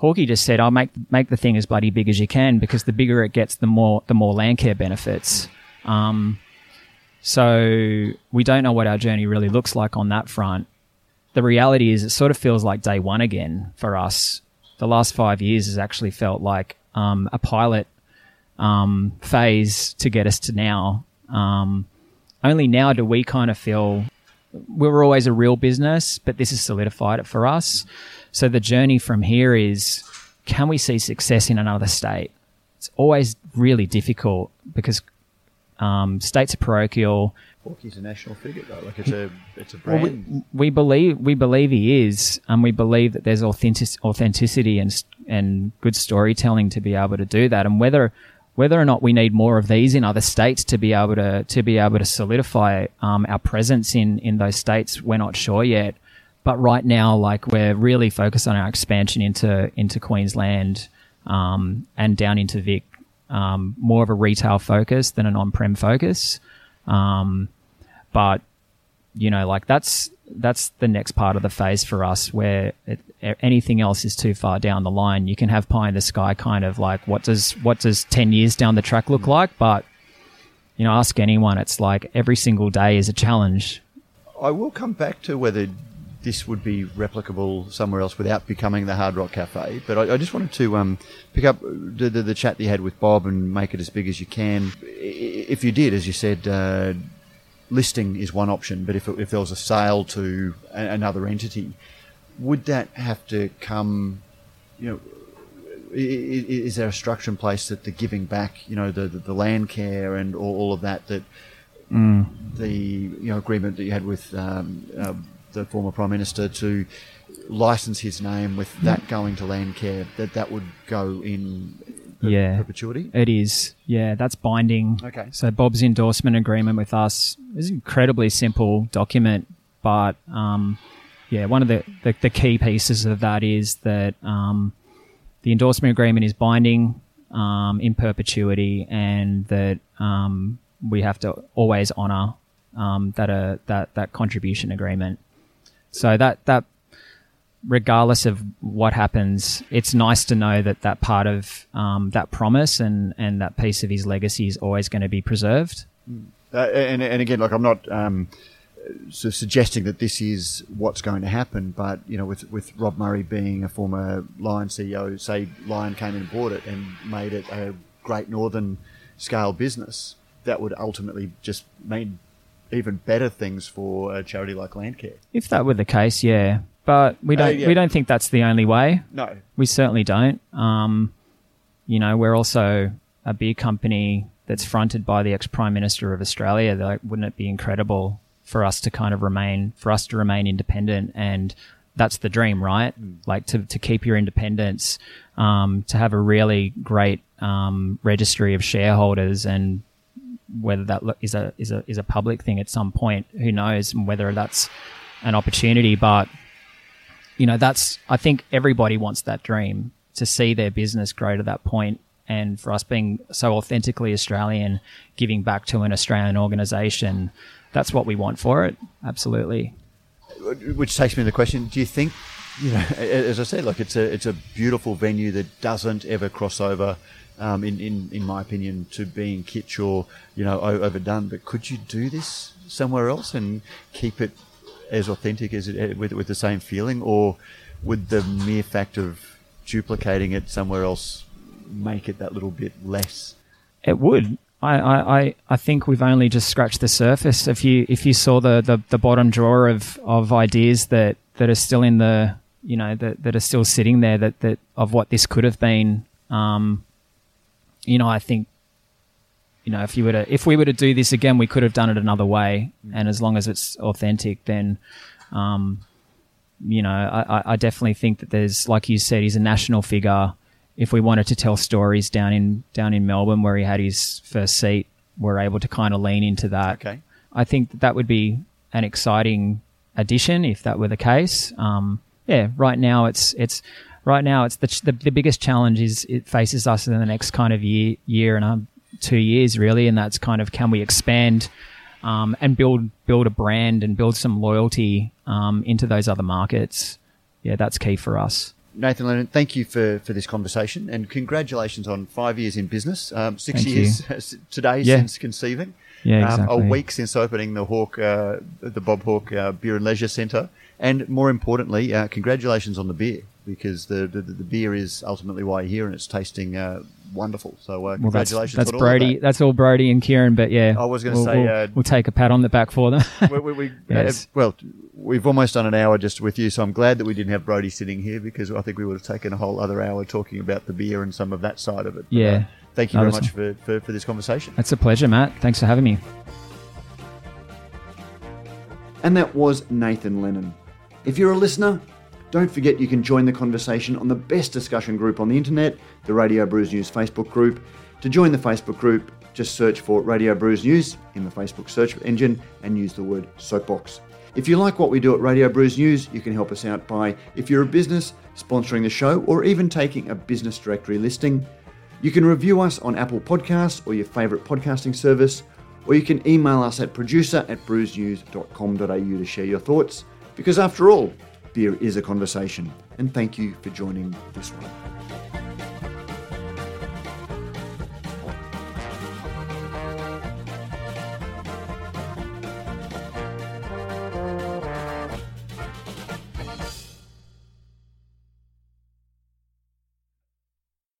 Hawkey 0.03 0.27
just 0.27 0.45
said, 0.45 0.61
"I'll 0.61 0.71
make 0.71 0.91
make 1.11 1.29
the 1.31 1.37
thing 1.37 1.57
as 1.57 1.67
bloody 1.67 1.91
big 1.91 2.09
as 2.09 2.19
you 2.19 2.27
can 2.27 2.59
because 2.59 2.85
the 2.85 2.93
bigger 2.93 3.23
it 3.23 3.33
gets, 3.33 3.55
the 3.55 3.67
more 3.67 4.03
the 4.09 4.15
more 4.15 4.35
Landcare 4.35 4.77
benefits." 4.77 5.49
Um, 5.85 6.39
so 7.23 8.09
we 8.33 8.45
don't 8.45 8.63
know 8.63 8.73
what 8.73 8.87
our 8.87 8.99
journey 8.99 9.27
really 9.27 9.49
looks 9.49 9.77
like 9.77 9.97
on 9.97 10.09
that 10.09 10.29
front. 10.29 10.67
The 11.35 11.43
reality 11.43 11.93
is, 11.93 12.03
it 12.03 12.11
sort 12.11 12.33
of 12.33 12.37
feels 12.37 12.65
like 12.65 12.83
day 12.83 12.99
one 12.99 13.21
again 13.21 13.73
for 13.77 13.97
us. 13.97 14.43
The 14.81 14.89
last 14.89 15.13
five 15.13 15.43
years 15.43 15.67
has 15.67 15.77
actually 15.77 16.11
felt 16.11 16.41
like 16.41 16.79
um, 16.95 17.29
a 17.35 17.39
pilot 17.39 17.87
um, 18.59 19.13
phase 19.21 19.93
to 19.95 20.09
get 20.09 20.27
us 20.27 20.39
to 20.41 20.53
now. 20.53 21.05
Um, 21.29 21.87
only 22.43 22.67
now 22.67 22.95
do 22.95 23.05
we 23.05 23.23
kind 23.23 23.51
of 23.51 23.59
feel 23.59 24.07
we 24.75 24.89
were 24.89 25.05
always 25.05 25.27
a 25.27 25.35
real 25.35 25.57
business, 25.57 26.19
but 26.19 26.39
this 26.39 26.49
has 26.49 26.63
solidified 26.63 27.21
it 27.21 27.27
for 27.27 27.47
us. 27.47 27.85
So 28.33 28.49
the 28.49 28.59
journey 28.59 28.99
from 28.99 29.21
here 29.21 29.55
is 29.55 30.03
can 30.47 30.67
we 30.67 30.79
see 30.79 30.99
success 30.99 31.51
in 31.51 31.59
another 31.59 31.87
state? 31.87 32.31
It's 32.79 32.91
always 32.97 33.37
really 33.55 33.85
difficult 33.87 34.51
because 34.75 35.03
um, 35.79 36.23
states 36.23 36.55
are 36.55 36.57
parochial. 36.57 37.35
Hawkey's 37.65 37.97
a 37.97 38.01
national 38.01 38.35
figure, 38.37 38.63
though. 38.69 38.81
Like 38.81 38.99
it's 38.99 39.11
a 39.11 39.31
it's 39.57 39.75
a 39.75 39.81
Well, 39.85 39.99
brand. 40.01 40.45
we, 40.53 40.67
we 40.67 40.71
believe 40.71 41.19
we 41.19 41.35
believe 41.35 41.71
he 41.71 42.07
is, 42.07 42.41
and 42.49 42.63
we 42.63 42.71
believe 42.71 43.13
that 43.13 43.25
there's 43.25 43.43
authentic, 43.43 43.89
authenticity 44.03 44.79
and 44.79 45.05
and 45.27 45.73
good 45.81 45.95
storytelling 45.95 46.71
to 46.71 46.81
be 46.81 46.95
able 46.95 47.17
to 47.19 47.27
do 47.27 47.49
that. 47.51 47.67
And 47.67 47.79
whether 47.79 48.13
whether 48.55 48.81
or 48.81 48.85
not 48.85 49.03
we 49.03 49.13
need 49.13 49.33
more 49.33 49.59
of 49.59 49.69
these 49.69 49.95
in 49.95 50.05
other 50.05 50.21
states 50.21 50.65
to 50.65 50.79
be 50.79 50.93
able 50.95 51.17
to 51.17 51.45
to 51.45 51.63
be 51.63 51.77
able 51.79 51.99
to 51.99 52.05
solidify 52.05 52.87
um, 53.03 53.27
our 53.29 53.39
presence 53.39 53.95
in 53.95 54.19
in 54.21 54.39
those 54.39 54.57
states, 54.57 55.03
we're 55.03 55.19
not 55.19 55.37
sure 55.37 55.63
yet. 55.63 55.95
But 56.45 56.57
right 56.57 56.85
now, 56.85 57.15
like 57.17 57.47
we're 57.47 57.75
really 57.75 58.09
focused 58.09 58.49
on 58.49 58.57
our 58.57 58.69
expansion 58.69 59.21
into 59.21 59.71
into 59.77 60.01
Queensland 60.01 60.89
um, 61.27 61.87
and 61.99 62.17
down 62.17 62.39
into 62.39 62.63
Vic, 62.63 62.85
um, 63.29 63.75
more 63.79 64.03
of 64.03 64.09
a 64.09 64.15
retail 64.15 64.59
focus 64.59 65.11
than 65.11 65.27
an 65.27 65.37
on-prem 65.37 65.75
focus. 65.75 66.41
Um, 66.91 67.49
but 68.13 68.43
you 69.15 69.31
know, 69.31 69.47
like 69.47 69.67
that's 69.67 70.11
that's 70.37 70.71
the 70.79 70.89
next 70.89 71.13
part 71.13 71.37
of 71.37 71.43
the 71.43 71.51
phase 71.51 71.85
for 71.85 72.05
us 72.05 72.33
where 72.33 72.73
it, 72.87 73.01
anything 73.41 73.81
else 73.81 74.05
is 74.05 74.15
too 74.15 74.35
far 74.35 74.59
down 74.59 74.83
the 74.83 74.91
line. 74.91 75.27
You 75.27 75.37
can 75.37 75.49
have 75.49 75.69
pie 75.69 75.89
in 75.89 75.95
the 75.95 76.01
sky, 76.01 76.35
kind 76.35 76.65
of 76.65 76.79
like 76.79 77.07
what 77.07 77.23
does 77.23 77.53
what 77.63 77.81
does 77.81 78.05
ten 78.05 78.33
years 78.33 78.57
down 78.57 78.75
the 78.75 78.83
track 78.83 79.09
look 79.09 79.27
like? 79.27 79.57
But 79.59 79.85
you 80.77 80.85
know, 80.85 80.93
ask 80.93 81.19
anyone. 81.19 81.59
It's 81.59 81.81
like 81.81 82.11
every 82.15 82.37
single 82.37 82.71
day 82.71 82.97
is 82.97 83.09
a 83.09 83.13
challenge. 83.13 83.83
I 84.41 84.51
will 84.51 84.71
come 84.71 84.93
back 84.93 85.21
to 85.23 85.37
whether 85.37 85.69
this 86.23 86.47
would 86.47 86.63
be 86.63 86.85
replicable 86.85 87.71
somewhere 87.73 88.01
else 88.01 88.19
without 88.19 88.47
becoming 88.47 88.87
the 88.87 88.95
Hard 88.95 89.17
Rock 89.17 89.33
Cafe. 89.33 89.83
But 89.87 89.97
I, 89.99 90.15
I 90.15 90.17
just 90.17 90.35
wanted 90.35 90.53
to 90.53 90.77
um, 90.77 90.99
pick 91.33 91.45
up 91.45 91.61
the, 91.61 92.11
the, 92.11 92.23
the 92.23 92.35
chat 92.35 92.59
that 92.59 92.63
you 92.63 92.69
had 92.69 92.81
with 92.81 92.99
Bob 93.01 93.27
and 93.27 93.53
make 93.53 93.73
it 93.73 93.81
as 93.81 93.89
big 93.89 94.09
as 94.09 94.21
you 94.21 94.27
can. 94.27 94.73
If 94.83 95.65
you 95.65 95.73
did, 95.73 95.95
as 95.95 96.07
you 96.07 96.13
said, 96.13 96.47
uh, 96.47 96.95
listing 97.71 98.17
is 98.17 98.35
one 98.35 98.51
option, 98.51 98.85
but 98.85 98.97
if, 98.97 99.09
it, 99.09 99.19
if 99.19 99.31
there 99.31 99.41
was 99.41 99.51
a 99.51 99.57
sale 99.57 100.05
to 100.07 100.55
a, 100.73 100.89
another 100.89 101.27
entity, 101.27 101.73
would 102.39 102.67
that 102.67 102.89
have 102.95 103.27
to 103.29 103.51
come, 103.61 104.23
you 104.79 104.91
know, 104.91 105.01
is 105.93 106.77
there 106.77 106.87
a 106.87 106.93
structure 106.93 107.33
in 107.33 107.37
place 107.37 107.69
that 107.69 107.83
the 107.83 107.91
giving 107.91 108.25
back, 108.25 108.69
you 108.69 108.77
know, 108.77 108.93
the, 108.93 109.09
the, 109.09 109.19
the 109.19 109.35
Landcare 109.35 110.21
and 110.21 110.37
all, 110.37 110.57
all 110.57 110.73
of 110.73 110.83
that, 110.83 111.09
that 111.09 111.25
the 111.91 112.69
you 112.69 113.33
know 113.33 113.39
agreement 113.39 113.77
that 113.77 113.85
you 113.85 113.91
had 113.91 114.05
with 114.05 114.33
um, 114.35 114.87
uh, 114.97 115.15
the 115.53 115.65
former 115.65 115.93
prime 115.93 116.11
minister 116.11 116.49
to 116.49 116.87
license 117.49 118.01
his 118.01 118.21
name 118.21 118.57
with 118.57 118.75
that 118.83 119.07
going 119.09 119.37
to 119.37 119.45
Landcare, 119.45 120.07
that 120.17 120.35
that 120.35 120.51
would 120.53 120.65
go 120.87 121.21
in 121.23 121.79
per- 122.21 122.29
Yeah. 122.29 122.57
perpetuity. 122.59 123.11
It 123.13 123.29
is, 123.29 123.75
yeah, 123.87 124.15
that's 124.15 124.35
binding. 124.35 125.01
Okay. 125.03 125.29
So 125.33 125.51
Bob's 125.51 125.83
endorsement 125.83 126.37
agreement 126.37 126.77
with 126.77 126.93
us 126.95 127.37
is 127.57 127.69
an 127.71 127.77
incredibly 127.77 128.29
simple 128.29 128.89
document, 128.93 129.47
but 129.83 130.17
um, 130.33 130.79
yeah, 131.31 131.47
one 131.47 131.63
of 131.63 131.69
the, 131.69 131.85
the, 132.03 132.15
the 132.21 132.31
key 132.31 132.59
pieces 132.59 133.05
of 133.05 133.21
that 133.21 133.43
is 133.43 133.77
that 133.77 134.15
um, 134.23 134.73
the 135.43 135.53
endorsement 135.53 135.93
agreement 135.93 136.25
is 136.25 136.33
binding 136.33 137.01
um, 137.31 137.81
in 137.81 137.95
perpetuity, 137.95 138.87
and 138.91 139.47
that 139.47 139.79
um, 140.01 140.59
we 140.89 141.03
have 141.03 141.19
to 141.21 141.31
always 141.55 141.93
honour 141.93 142.35
um, 142.77 143.13
that 143.17 143.31
uh, 143.31 143.57
that 143.67 143.95
that 143.95 144.13
contribution 144.13 144.73
agreement. 144.73 145.21
So 145.91 146.17
that 146.17 146.45
that 146.47 146.65
regardless 147.67 148.27
of 148.27 148.43
what 148.61 148.93
happens, 148.93 149.63
it's 149.71 149.93
nice 149.93 150.25
to 150.27 150.35
know 150.35 150.63
that 150.63 150.81
that 150.83 151.01
part 151.01 151.27
of 151.27 151.67
um, 151.75 152.11
that 152.11 152.31
promise 152.31 152.81
and, 152.81 153.15
and 153.19 153.41
that 153.41 153.57
piece 153.57 153.83
of 153.83 153.91
his 153.91 154.07
legacy 154.07 154.47
is 154.47 154.57
always 154.59 154.89
going 154.89 155.03
to 155.03 155.09
be 155.09 155.21
preserved. 155.21 155.85
Uh, 156.53 156.59
and, 156.59 157.03
and 157.03 157.21
again, 157.21 157.39
like 157.39 157.53
I'm 157.53 157.63
not 157.63 157.91
um, 157.93 158.29
sort 159.11 159.27
of 159.27 159.35
suggesting 159.35 159.85
that 159.85 159.99
this 159.99 160.21
is 160.21 160.65
what's 160.77 161.03
going 161.03 161.23
to 161.23 161.29
happen, 161.29 161.73
but 161.77 162.01
you 162.07 162.17
know, 162.17 162.25
with 162.25 162.51
with 162.51 162.77
Rob 162.77 162.99
Murray 162.99 163.23
being 163.23 163.65
a 163.65 163.69
former 163.69 164.25
Lion 164.39 164.69
CEO, 164.69 165.21
say 165.21 165.49
Lion 165.67 165.95
came 165.95 166.11
in 166.11 166.23
and 166.23 166.31
bought 166.31 166.53
it 166.53 166.65
and 166.67 166.87
made 167.05 167.33
it 167.33 167.49
a 167.51 167.75
Great 168.03 168.29
Northern 168.29 168.79
scale 169.17 169.53
business, 169.53 170.17
that 170.45 170.61
would 170.61 170.75
ultimately 170.79 171.31
just 171.43 171.65
mean 171.85 172.19
even 172.73 172.97
better 172.97 173.29
things 173.29 173.67
for 173.67 174.15
a 174.15 174.23
charity 174.23 174.55
like 174.55 174.71
Landcare. 174.73 175.17
If 175.33 175.49
that 175.49 175.65
were 175.65 175.75
the 175.75 175.85
case, 175.85 176.23
yeah, 176.23 176.61
but 176.85 177.17
we 177.23 177.37
don't 177.37 177.59
yeah. 177.59 177.67
we 177.67 177.75
don't 177.75 177.93
think 177.93 178.09
that's 178.09 178.29
the 178.29 178.43
only 178.43 178.65
way. 178.65 179.03
No, 179.13 179.37
We 179.57 179.67
certainly 179.67 180.05
don't. 180.05 180.41
Um, 180.53 181.13
you 181.87 181.99
know, 181.99 182.17
we're 182.17 182.37
also 182.37 182.93
a 183.25 183.35
beer 183.35 183.55
company 183.55 184.27
that's 184.47 184.65
fronted 184.65 185.07
by 185.07 185.23
the 185.23 185.33
ex 185.33 185.47
Prime 185.47 185.75
Minister 185.75 186.13
of 186.13 186.21
Australia. 186.21 186.75
Like, 186.75 187.01
wouldn't 187.05 187.27
it 187.27 187.37
be 187.37 187.49
incredible 187.49 188.21
for 188.43 188.65
us 188.65 188.81
to 188.81 188.91
kind 188.91 189.15
of 189.15 189.23
remain, 189.23 189.73
for 189.77 189.93
us 189.93 190.07
to 190.09 190.17
remain 190.17 190.47
independent? 190.47 191.13
And 191.15 191.55
that's 191.97 192.19
the 192.19 192.29
dream, 192.29 192.63
right? 192.63 192.95
Like 193.27 193.47
to, 193.47 193.59
to 193.61 193.79
keep 193.79 194.07
your 194.07 194.17
independence, 194.17 194.99
um, 195.37 195.85
to 195.89 195.99
have 195.99 196.13
a 196.13 196.19
really 196.19 196.73
great 196.83 197.21
um, 197.41 197.99
registry 198.03 198.55
of 198.55 198.65
shareholders 198.65 199.47
and 199.47 199.83
whether 200.61 200.85
that 200.85 201.03
is 201.21 201.35
a 201.35 201.53
is 201.59 201.71
a 201.71 201.85
is 201.87 201.99
a 201.99 202.03
public 202.03 202.43
thing 202.43 202.61
at 202.61 202.69
some 202.69 202.93
point, 202.93 203.27
who 203.33 203.53
knows, 203.53 203.95
whether 203.95 204.33
that's 204.33 204.69
an 205.23 205.35
opportunity. 205.35 205.97
But 205.97 206.29
you 207.37 207.47
know, 207.47 207.57
that's 207.57 207.99
I 208.09 208.17
think 208.17 208.45
everybody 208.53 208.97
wants 208.97 209.23
that 209.23 209.43
dream 209.43 209.93
to 210.15 210.27
see 210.27 210.55
their 210.55 210.71
business 210.71 211.13
grow 211.13 211.37
to 211.37 211.43
that 211.45 211.65
point. 211.65 211.99
point 211.99 212.07
and 212.31 212.61
for 212.61 212.73
us 212.73 212.85
being 212.85 213.19
so 213.33 213.55
authentically 213.55 214.13
Australian, 214.13 214.79
giving 215.17 215.43
back 215.43 215.67
to 215.67 215.83
an 215.83 215.93
Australian 215.93 216.37
organisation, 216.37 217.33
that's 217.73 217.93
what 217.93 218.07
we 218.07 218.15
want 218.15 218.39
for 218.39 218.65
it. 218.65 218.77
Absolutely. 219.05 219.75
Which 220.77 220.97
takes 220.97 221.17
me 221.17 221.23
to 221.23 221.25
the 221.25 221.33
question: 221.33 221.67
Do 221.67 221.81
you 221.81 221.87
think, 221.87 222.13
you 222.63 222.71
know, 222.71 222.85
as 222.99 223.41
I 223.41 223.43
said, 223.43 223.65
like 223.65 223.81
it's 223.81 223.97
a 223.97 224.03
it's 224.03 224.27
a 224.27 224.33
beautiful 224.55 224.95
venue 224.95 225.33
that 225.33 225.61
doesn't 225.61 226.05
ever 226.05 226.29
cross 226.29 226.61
over. 226.61 226.97
Um, 227.41 227.65
in, 227.65 227.81
in, 227.81 228.11
in 228.13 228.23
my 228.23 228.43
opinion, 228.43 228.87
to 228.93 229.07
being 229.07 229.45
kitsch 229.45 229.83
or 229.83 230.05
you 230.37 230.45
know 230.45 230.61
overdone, 230.61 231.29
but 231.29 231.45
could 231.47 231.71
you 231.71 231.79
do 231.79 232.11
this 232.11 232.53
somewhere 232.69 233.09
else 233.09 233.33
and 233.33 233.63
keep 233.95 234.21
it 234.21 234.33
as 234.91 235.09
authentic 235.09 235.55
as 235.55 235.67
it 235.67 235.97
with 235.97 236.13
with 236.13 236.27
the 236.27 236.35
same 236.35 236.61
feeling, 236.61 237.01
or 237.01 237.37
would 237.83 238.11
the 238.11 238.23
mere 238.23 238.63
fact 238.63 238.99
of 238.99 239.39
duplicating 239.65 240.33
it 240.33 240.51
somewhere 240.51 240.85
else 240.85 241.25
make 241.67 242.09
it 242.09 242.19
that 242.19 242.35
little 242.35 242.51
bit 242.51 242.73
less? 242.85 243.35
It 243.85 243.99
would. 243.99 244.37
I, 244.63 244.79
I, 244.79 245.35
I 245.49 245.57
think 245.57 245.87
we've 245.87 246.03
only 246.03 246.29
just 246.29 246.49
scratched 246.49 246.81
the 246.81 246.89
surface. 246.89 247.49
If 247.49 247.65
you 247.65 247.87
if 247.89 248.05
you 248.05 248.13
saw 248.13 248.41
the, 248.41 248.61
the, 248.61 248.83
the 248.91 248.99
bottom 248.99 249.31
drawer 249.31 249.69
of, 249.69 249.99
of 250.05 250.33
ideas 250.33 250.89
that, 250.89 251.17
that 251.37 251.49
are 251.49 251.55
still 251.55 251.83
in 251.83 251.99
the 251.99 252.37
you 252.63 252.77
know 252.77 252.95
that, 252.95 253.23
that 253.23 253.35
are 253.35 253.41
still 253.41 253.65
sitting 253.65 254.01
there 254.01 254.19
that, 254.19 254.39
that 254.41 254.59
of 254.77 254.93
what 254.93 255.09
this 255.09 255.25
could 255.25 255.45
have 255.45 255.59
been, 255.59 256.05
um, 256.29 256.85
you 257.85 257.99
know, 257.99 258.09
I 258.09 258.19
think 258.19 258.47
you 259.65 259.73
know 259.73 259.83
if 259.83 259.97
you 259.97 260.05
were 260.05 260.13
to 260.13 260.33
if 260.33 260.47
we 260.47 260.57
were 260.57 260.65
to 260.65 260.73
do 260.73 260.95
this 260.95 261.13
again, 261.13 261.39
we 261.39 261.47
could 261.47 261.63
have 261.63 261.73
done 261.73 261.91
it 261.91 261.97
another 261.97 262.25
way. 262.25 262.73
And 262.93 263.09
as 263.09 263.21
long 263.21 263.37
as 263.37 263.49
it's 263.49 263.77
authentic, 263.77 264.45
then 264.45 264.79
um, 265.33 265.81
you 266.67 266.83
know, 266.83 266.91
I, 266.91 267.43
I 267.53 267.57
definitely 267.57 267.95
think 267.95 268.19
that 268.21 268.31
there's 268.31 268.69
like 268.69 268.89
you 268.89 268.99
said, 268.99 269.23
he's 269.23 269.37
a 269.37 269.41
national 269.41 269.83
figure 269.83 270.35
if 270.77 270.95
we 270.95 271.01
wanted 271.01 271.27
to 271.27 271.37
tell 271.37 271.57
stories 271.57 272.09
down 272.09 272.33
in 272.33 272.65
down 272.73 272.95
in 272.95 273.07
Melbourne 273.07 273.43
where 273.43 273.57
he 273.57 273.65
had 273.65 273.81
his 273.81 274.21
first 274.25 274.57
seat, 274.57 274.87
we're 275.19 275.39
able 275.39 275.61
to 275.61 275.69
kind 275.69 275.93
of 275.93 276.01
lean 276.01 276.25
into 276.25 276.49
that. 276.49 276.77
Okay. 276.77 277.01
I 277.33 277.45
think 277.45 277.71
that, 277.71 277.81
that 277.81 277.95
would 277.95 278.07
be 278.07 278.41
an 278.73 278.85
exciting 278.85 279.61
addition 279.97 280.45
if 280.45 280.63
that 280.63 280.79
were 280.79 280.89
the 280.89 280.97
case. 280.97 281.53
Um, 281.59 282.01
yeah, 282.27 282.49
right 282.57 282.79
now 282.79 283.05
it's 283.07 283.35
it's 283.35 283.63
right 284.05 284.25
now 284.25 284.45
it's 284.45 284.57
the, 284.57 284.67
the, 284.85 284.93
the 284.93 285.11
biggest 285.11 285.41
challenge 285.41 285.81
is 285.81 286.05
it 286.09 286.27
faces 286.29 286.67
us 286.67 286.87
in 286.87 286.99
the 286.99 287.07
next 287.07 287.31
kind 287.33 287.53
of 287.53 287.63
year 287.63 287.97
year 288.07 288.37
and 288.37 288.45
um, 288.45 288.67
two 289.01 289.17
years 289.19 289.59
really, 289.59 289.87
and 289.89 289.97
that's 289.97 290.19
kind 290.19 290.41
of 290.43 290.53
can 290.53 290.71
we 290.71 290.81
expand 290.83 291.49
um, 292.03 292.37
and 292.41 292.57
build 292.57 292.89
build 293.07 293.27
a 293.27 293.31
brand 293.31 293.83
and 293.85 293.97
build 293.97 294.17
some 294.17 294.41
loyalty 294.41 295.13
um, 295.27 295.63
into 295.65 295.87
those 295.87 296.09
other 296.09 296.23
markets. 296.23 296.99
Yeah, 297.43 297.57
that's 297.57 297.79
key 297.79 297.97
for 297.97 298.19
us. 298.19 298.53
Nathan 298.75 299.07
Lennon, 299.07 299.27
thank 299.27 299.57
you 299.57 299.65
for, 299.65 299.99
for 300.05 300.13
this 300.13 300.27
conversation 300.27 300.89
and 300.89 301.11
congratulations 301.11 301.89
on 301.89 302.07
five 302.07 302.39
years 302.39 302.57
in 302.57 302.67
business. 302.69 303.13
Um, 303.13 303.37
six 303.39 303.65
Thank 303.65 303.75
years 303.75 304.37
today 304.51 304.81
Yeah. 304.83 304.97
since 304.99 305.19
conceiving. 305.19 305.75
Yeah, 306.05 306.19
Um, 306.29 306.41
exactly. 306.41 306.55
a 306.67 306.71
week 306.71 306.91
since 306.93 307.17
opening 307.17 307.55
the 307.55 307.65
Hawke, 307.65 307.99
uh, 307.99 308.37
the 308.61 308.81
Bob 308.81 309.03
Hawke 309.03 309.33
uh, 309.33 309.53
Beer 309.53 309.75
and 309.77 309.85
Leisure 309.85 310.07
Centre. 310.09 310.49
And 310.79 311.09
more 311.09 311.31
importantly, 311.31 311.93
uh, 311.93 312.07
congratulations 312.09 312.79
on 312.79 312.87
the 312.89 312.95
beer 312.95 313.23
because 313.47 313.87
the, 313.87 314.07
the, 314.07 314.21
the 314.23 314.45
beer 314.45 314.75
is 314.75 315.03
ultimately 315.07 315.43
why 315.43 315.63
you're 315.63 315.69
here 315.71 315.87
and 315.87 315.95
it's 315.95 316.07
tasting 316.07 316.57
uh, 316.57 316.83
wonderful. 317.15 317.57
So 317.61 317.75
uh, 317.75 317.79
Well, 317.79 317.99
congratulations 317.99 318.57
that's 318.57 318.71
on 318.71 318.75
all 318.75 318.81
Brody. 318.81 319.17
of 319.17 319.23
That's 319.23 319.41
all 319.41 319.53
Brody 319.53 319.91
and 319.91 320.01
Kieran. 320.03 320.35
But 320.35 320.51
yeah, 320.51 320.75
I 320.79 320.85
was 320.85 321.03
gonna 321.03 321.17
we'll, 321.17 321.25
say, 321.25 321.39
we'll, 321.39 321.49
uh, 321.49 321.67
we'll 321.75 321.83
take 321.83 322.09
a 322.09 322.13
pat 322.13 322.31
on 322.31 322.43
the 322.43 322.49
back 322.49 322.71
for 322.71 322.91
them. 322.91 323.03
we, 323.31 323.39
we, 323.39 323.53
we, 323.53 323.73
Yes. 323.89 324.25
uh, 324.25 324.29
well, 324.35 324.55
we've 324.95 325.27
almost 325.27 325.55
done 325.55 325.67
an 325.67 325.75
hour 325.75 325.99
just 325.99 326.21
with 326.21 326.39
you, 326.39 326.51
so 326.51 326.63
I'm 326.63 326.73
glad 326.73 326.99
that 326.99 327.05
we 327.05 327.15
didn't 327.15 327.33
have 327.33 327.45
Brody 327.45 327.71
sitting 327.71 328.03
here 328.03 328.21
because 328.21 328.51
I 328.51 328.61
think 328.63 328.79
we 328.79 328.85
would 328.87 328.95
have 328.95 329.03
taken 329.07 329.33
a 329.33 329.37
whole 329.37 329.59
other 329.61 329.83
hour 329.83 330.05
talking 330.05 330.39
about 330.41 330.67
the 330.67 330.73
beer 330.73 331.03
and 331.03 331.15
some 331.15 331.33
of 331.33 331.41
that 331.41 331.59
side 331.59 331.87
of 331.87 331.97
it. 331.97 332.05
But, 332.11 332.13
Yeah. 332.13 332.31
uh, 332.33 332.43
thank 332.75 332.93
you 332.93 332.99
No, 333.01 333.11
very 333.11 333.13
much 333.13 333.31
for, 333.31 333.55
for, 333.65 333.81
for 333.81 333.93
this 333.93 334.05
conversation. 334.05 334.53
That's 334.57 334.73
a 334.73 334.77
pleasure, 334.77 335.09
Matt. 335.09 335.33
Thanks 335.41 335.59
for 335.61 335.67
having 335.67 335.85
me. 335.85 335.99
And 339.03 339.17
that 339.17 339.35
was 339.35 339.69
Nathan 339.71 340.21
Lennon. 340.21 340.55
If 341.07 341.17
you're 341.17 341.33
a 341.33 341.37
listener, 341.37 341.81
don't 342.31 342.51
forget 342.51 342.81
you 342.81 342.87
can 342.87 343.03
join 343.03 343.25
the 343.25 343.33
conversation 343.33 343.97
on 343.97 344.09
the 344.09 344.15
best 344.15 344.53
discussion 344.53 344.97
group 344.97 345.19
on 345.19 345.29
the 345.29 345.37
internet, 345.37 345.77
the 346.05 346.15
Radio 346.15 346.47
Brews 346.47 346.73
News 346.73 346.91
Facebook 346.91 347.29
group. 347.31 347.65
To 348.03 348.09
join 348.09 348.33
the 348.33 348.39
Facebook 348.39 348.79
group, 348.79 349.11
just 349.35 349.55
search 349.55 349.81
for 349.81 350.01
Radio 350.01 350.35
Brews 350.35 350.65
News 350.65 350.97
in 351.15 351.25
the 351.25 351.31
Facebook 351.31 351.69
search 351.69 352.01
engine 352.03 352.41
and 352.63 352.79
use 352.79 352.93
the 352.93 353.03
word 353.03 353.29
soapbox. 353.37 354.01
If 354.37 354.47
you 354.47 354.57
like 354.57 354.79
what 354.79 354.91
we 354.91 355.01
do 355.01 355.13
at 355.15 355.21
Radio 355.21 355.49
Brews 355.49 355.77
News, 355.77 356.09
you 356.13 356.21
can 356.21 356.33
help 356.33 356.53
us 356.53 356.65
out 356.65 356.87
by, 356.87 357.17
if 357.35 357.51
you're 357.51 357.63
a 357.63 357.67
business, 357.67 358.13
sponsoring 358.37 358.83
the 358.83 358.91
show 358.91 359.23
or 359.23 359.43
even 359.43 359.69
taking 359.69 360.09
a 360.11 360.15
business 360.15 360.57
directory 360.57 360.99
listing. 360.99 361.45
You 362.01 362.13
can 362.13 362.25
review 362.25 362.61
us 362.61 362.79
on 362.79 362.97
Apple 362.97 363.21
Podcasts 363.21 363.85
or 363.87 363.95
your 363.95 364.07
favourite 364.07 364.45
podcasting 364.45 364.95
service, 364.95 365.43
or 365.87 365.95
you 365.95 366.03
can 366.03 366.27
email 366.27 366.63
us 366.63 366.79
at 366.79 366.95
producer 366.95 367.45
at 367.49 367.65
brewsnews.com.au 367.67 368.87
to 368.87 369.25
share 369.25 369.45
your 369.45 369.59
thoughts. 369.59 370.05
Because 370.37 370.59
after 370.59 370.91
all, 370.91 371.13
beer 371.53 371.75
is 371.77 371.97
a 371.97 372.03
conversation. 372.03 372.73
And 372.99 373.13
thank 373.13 373.39
you 373.39 373.55
for 373.63 373.71
joining 373.71 374.15
this 374.35 374.51
one. 374.51 375.00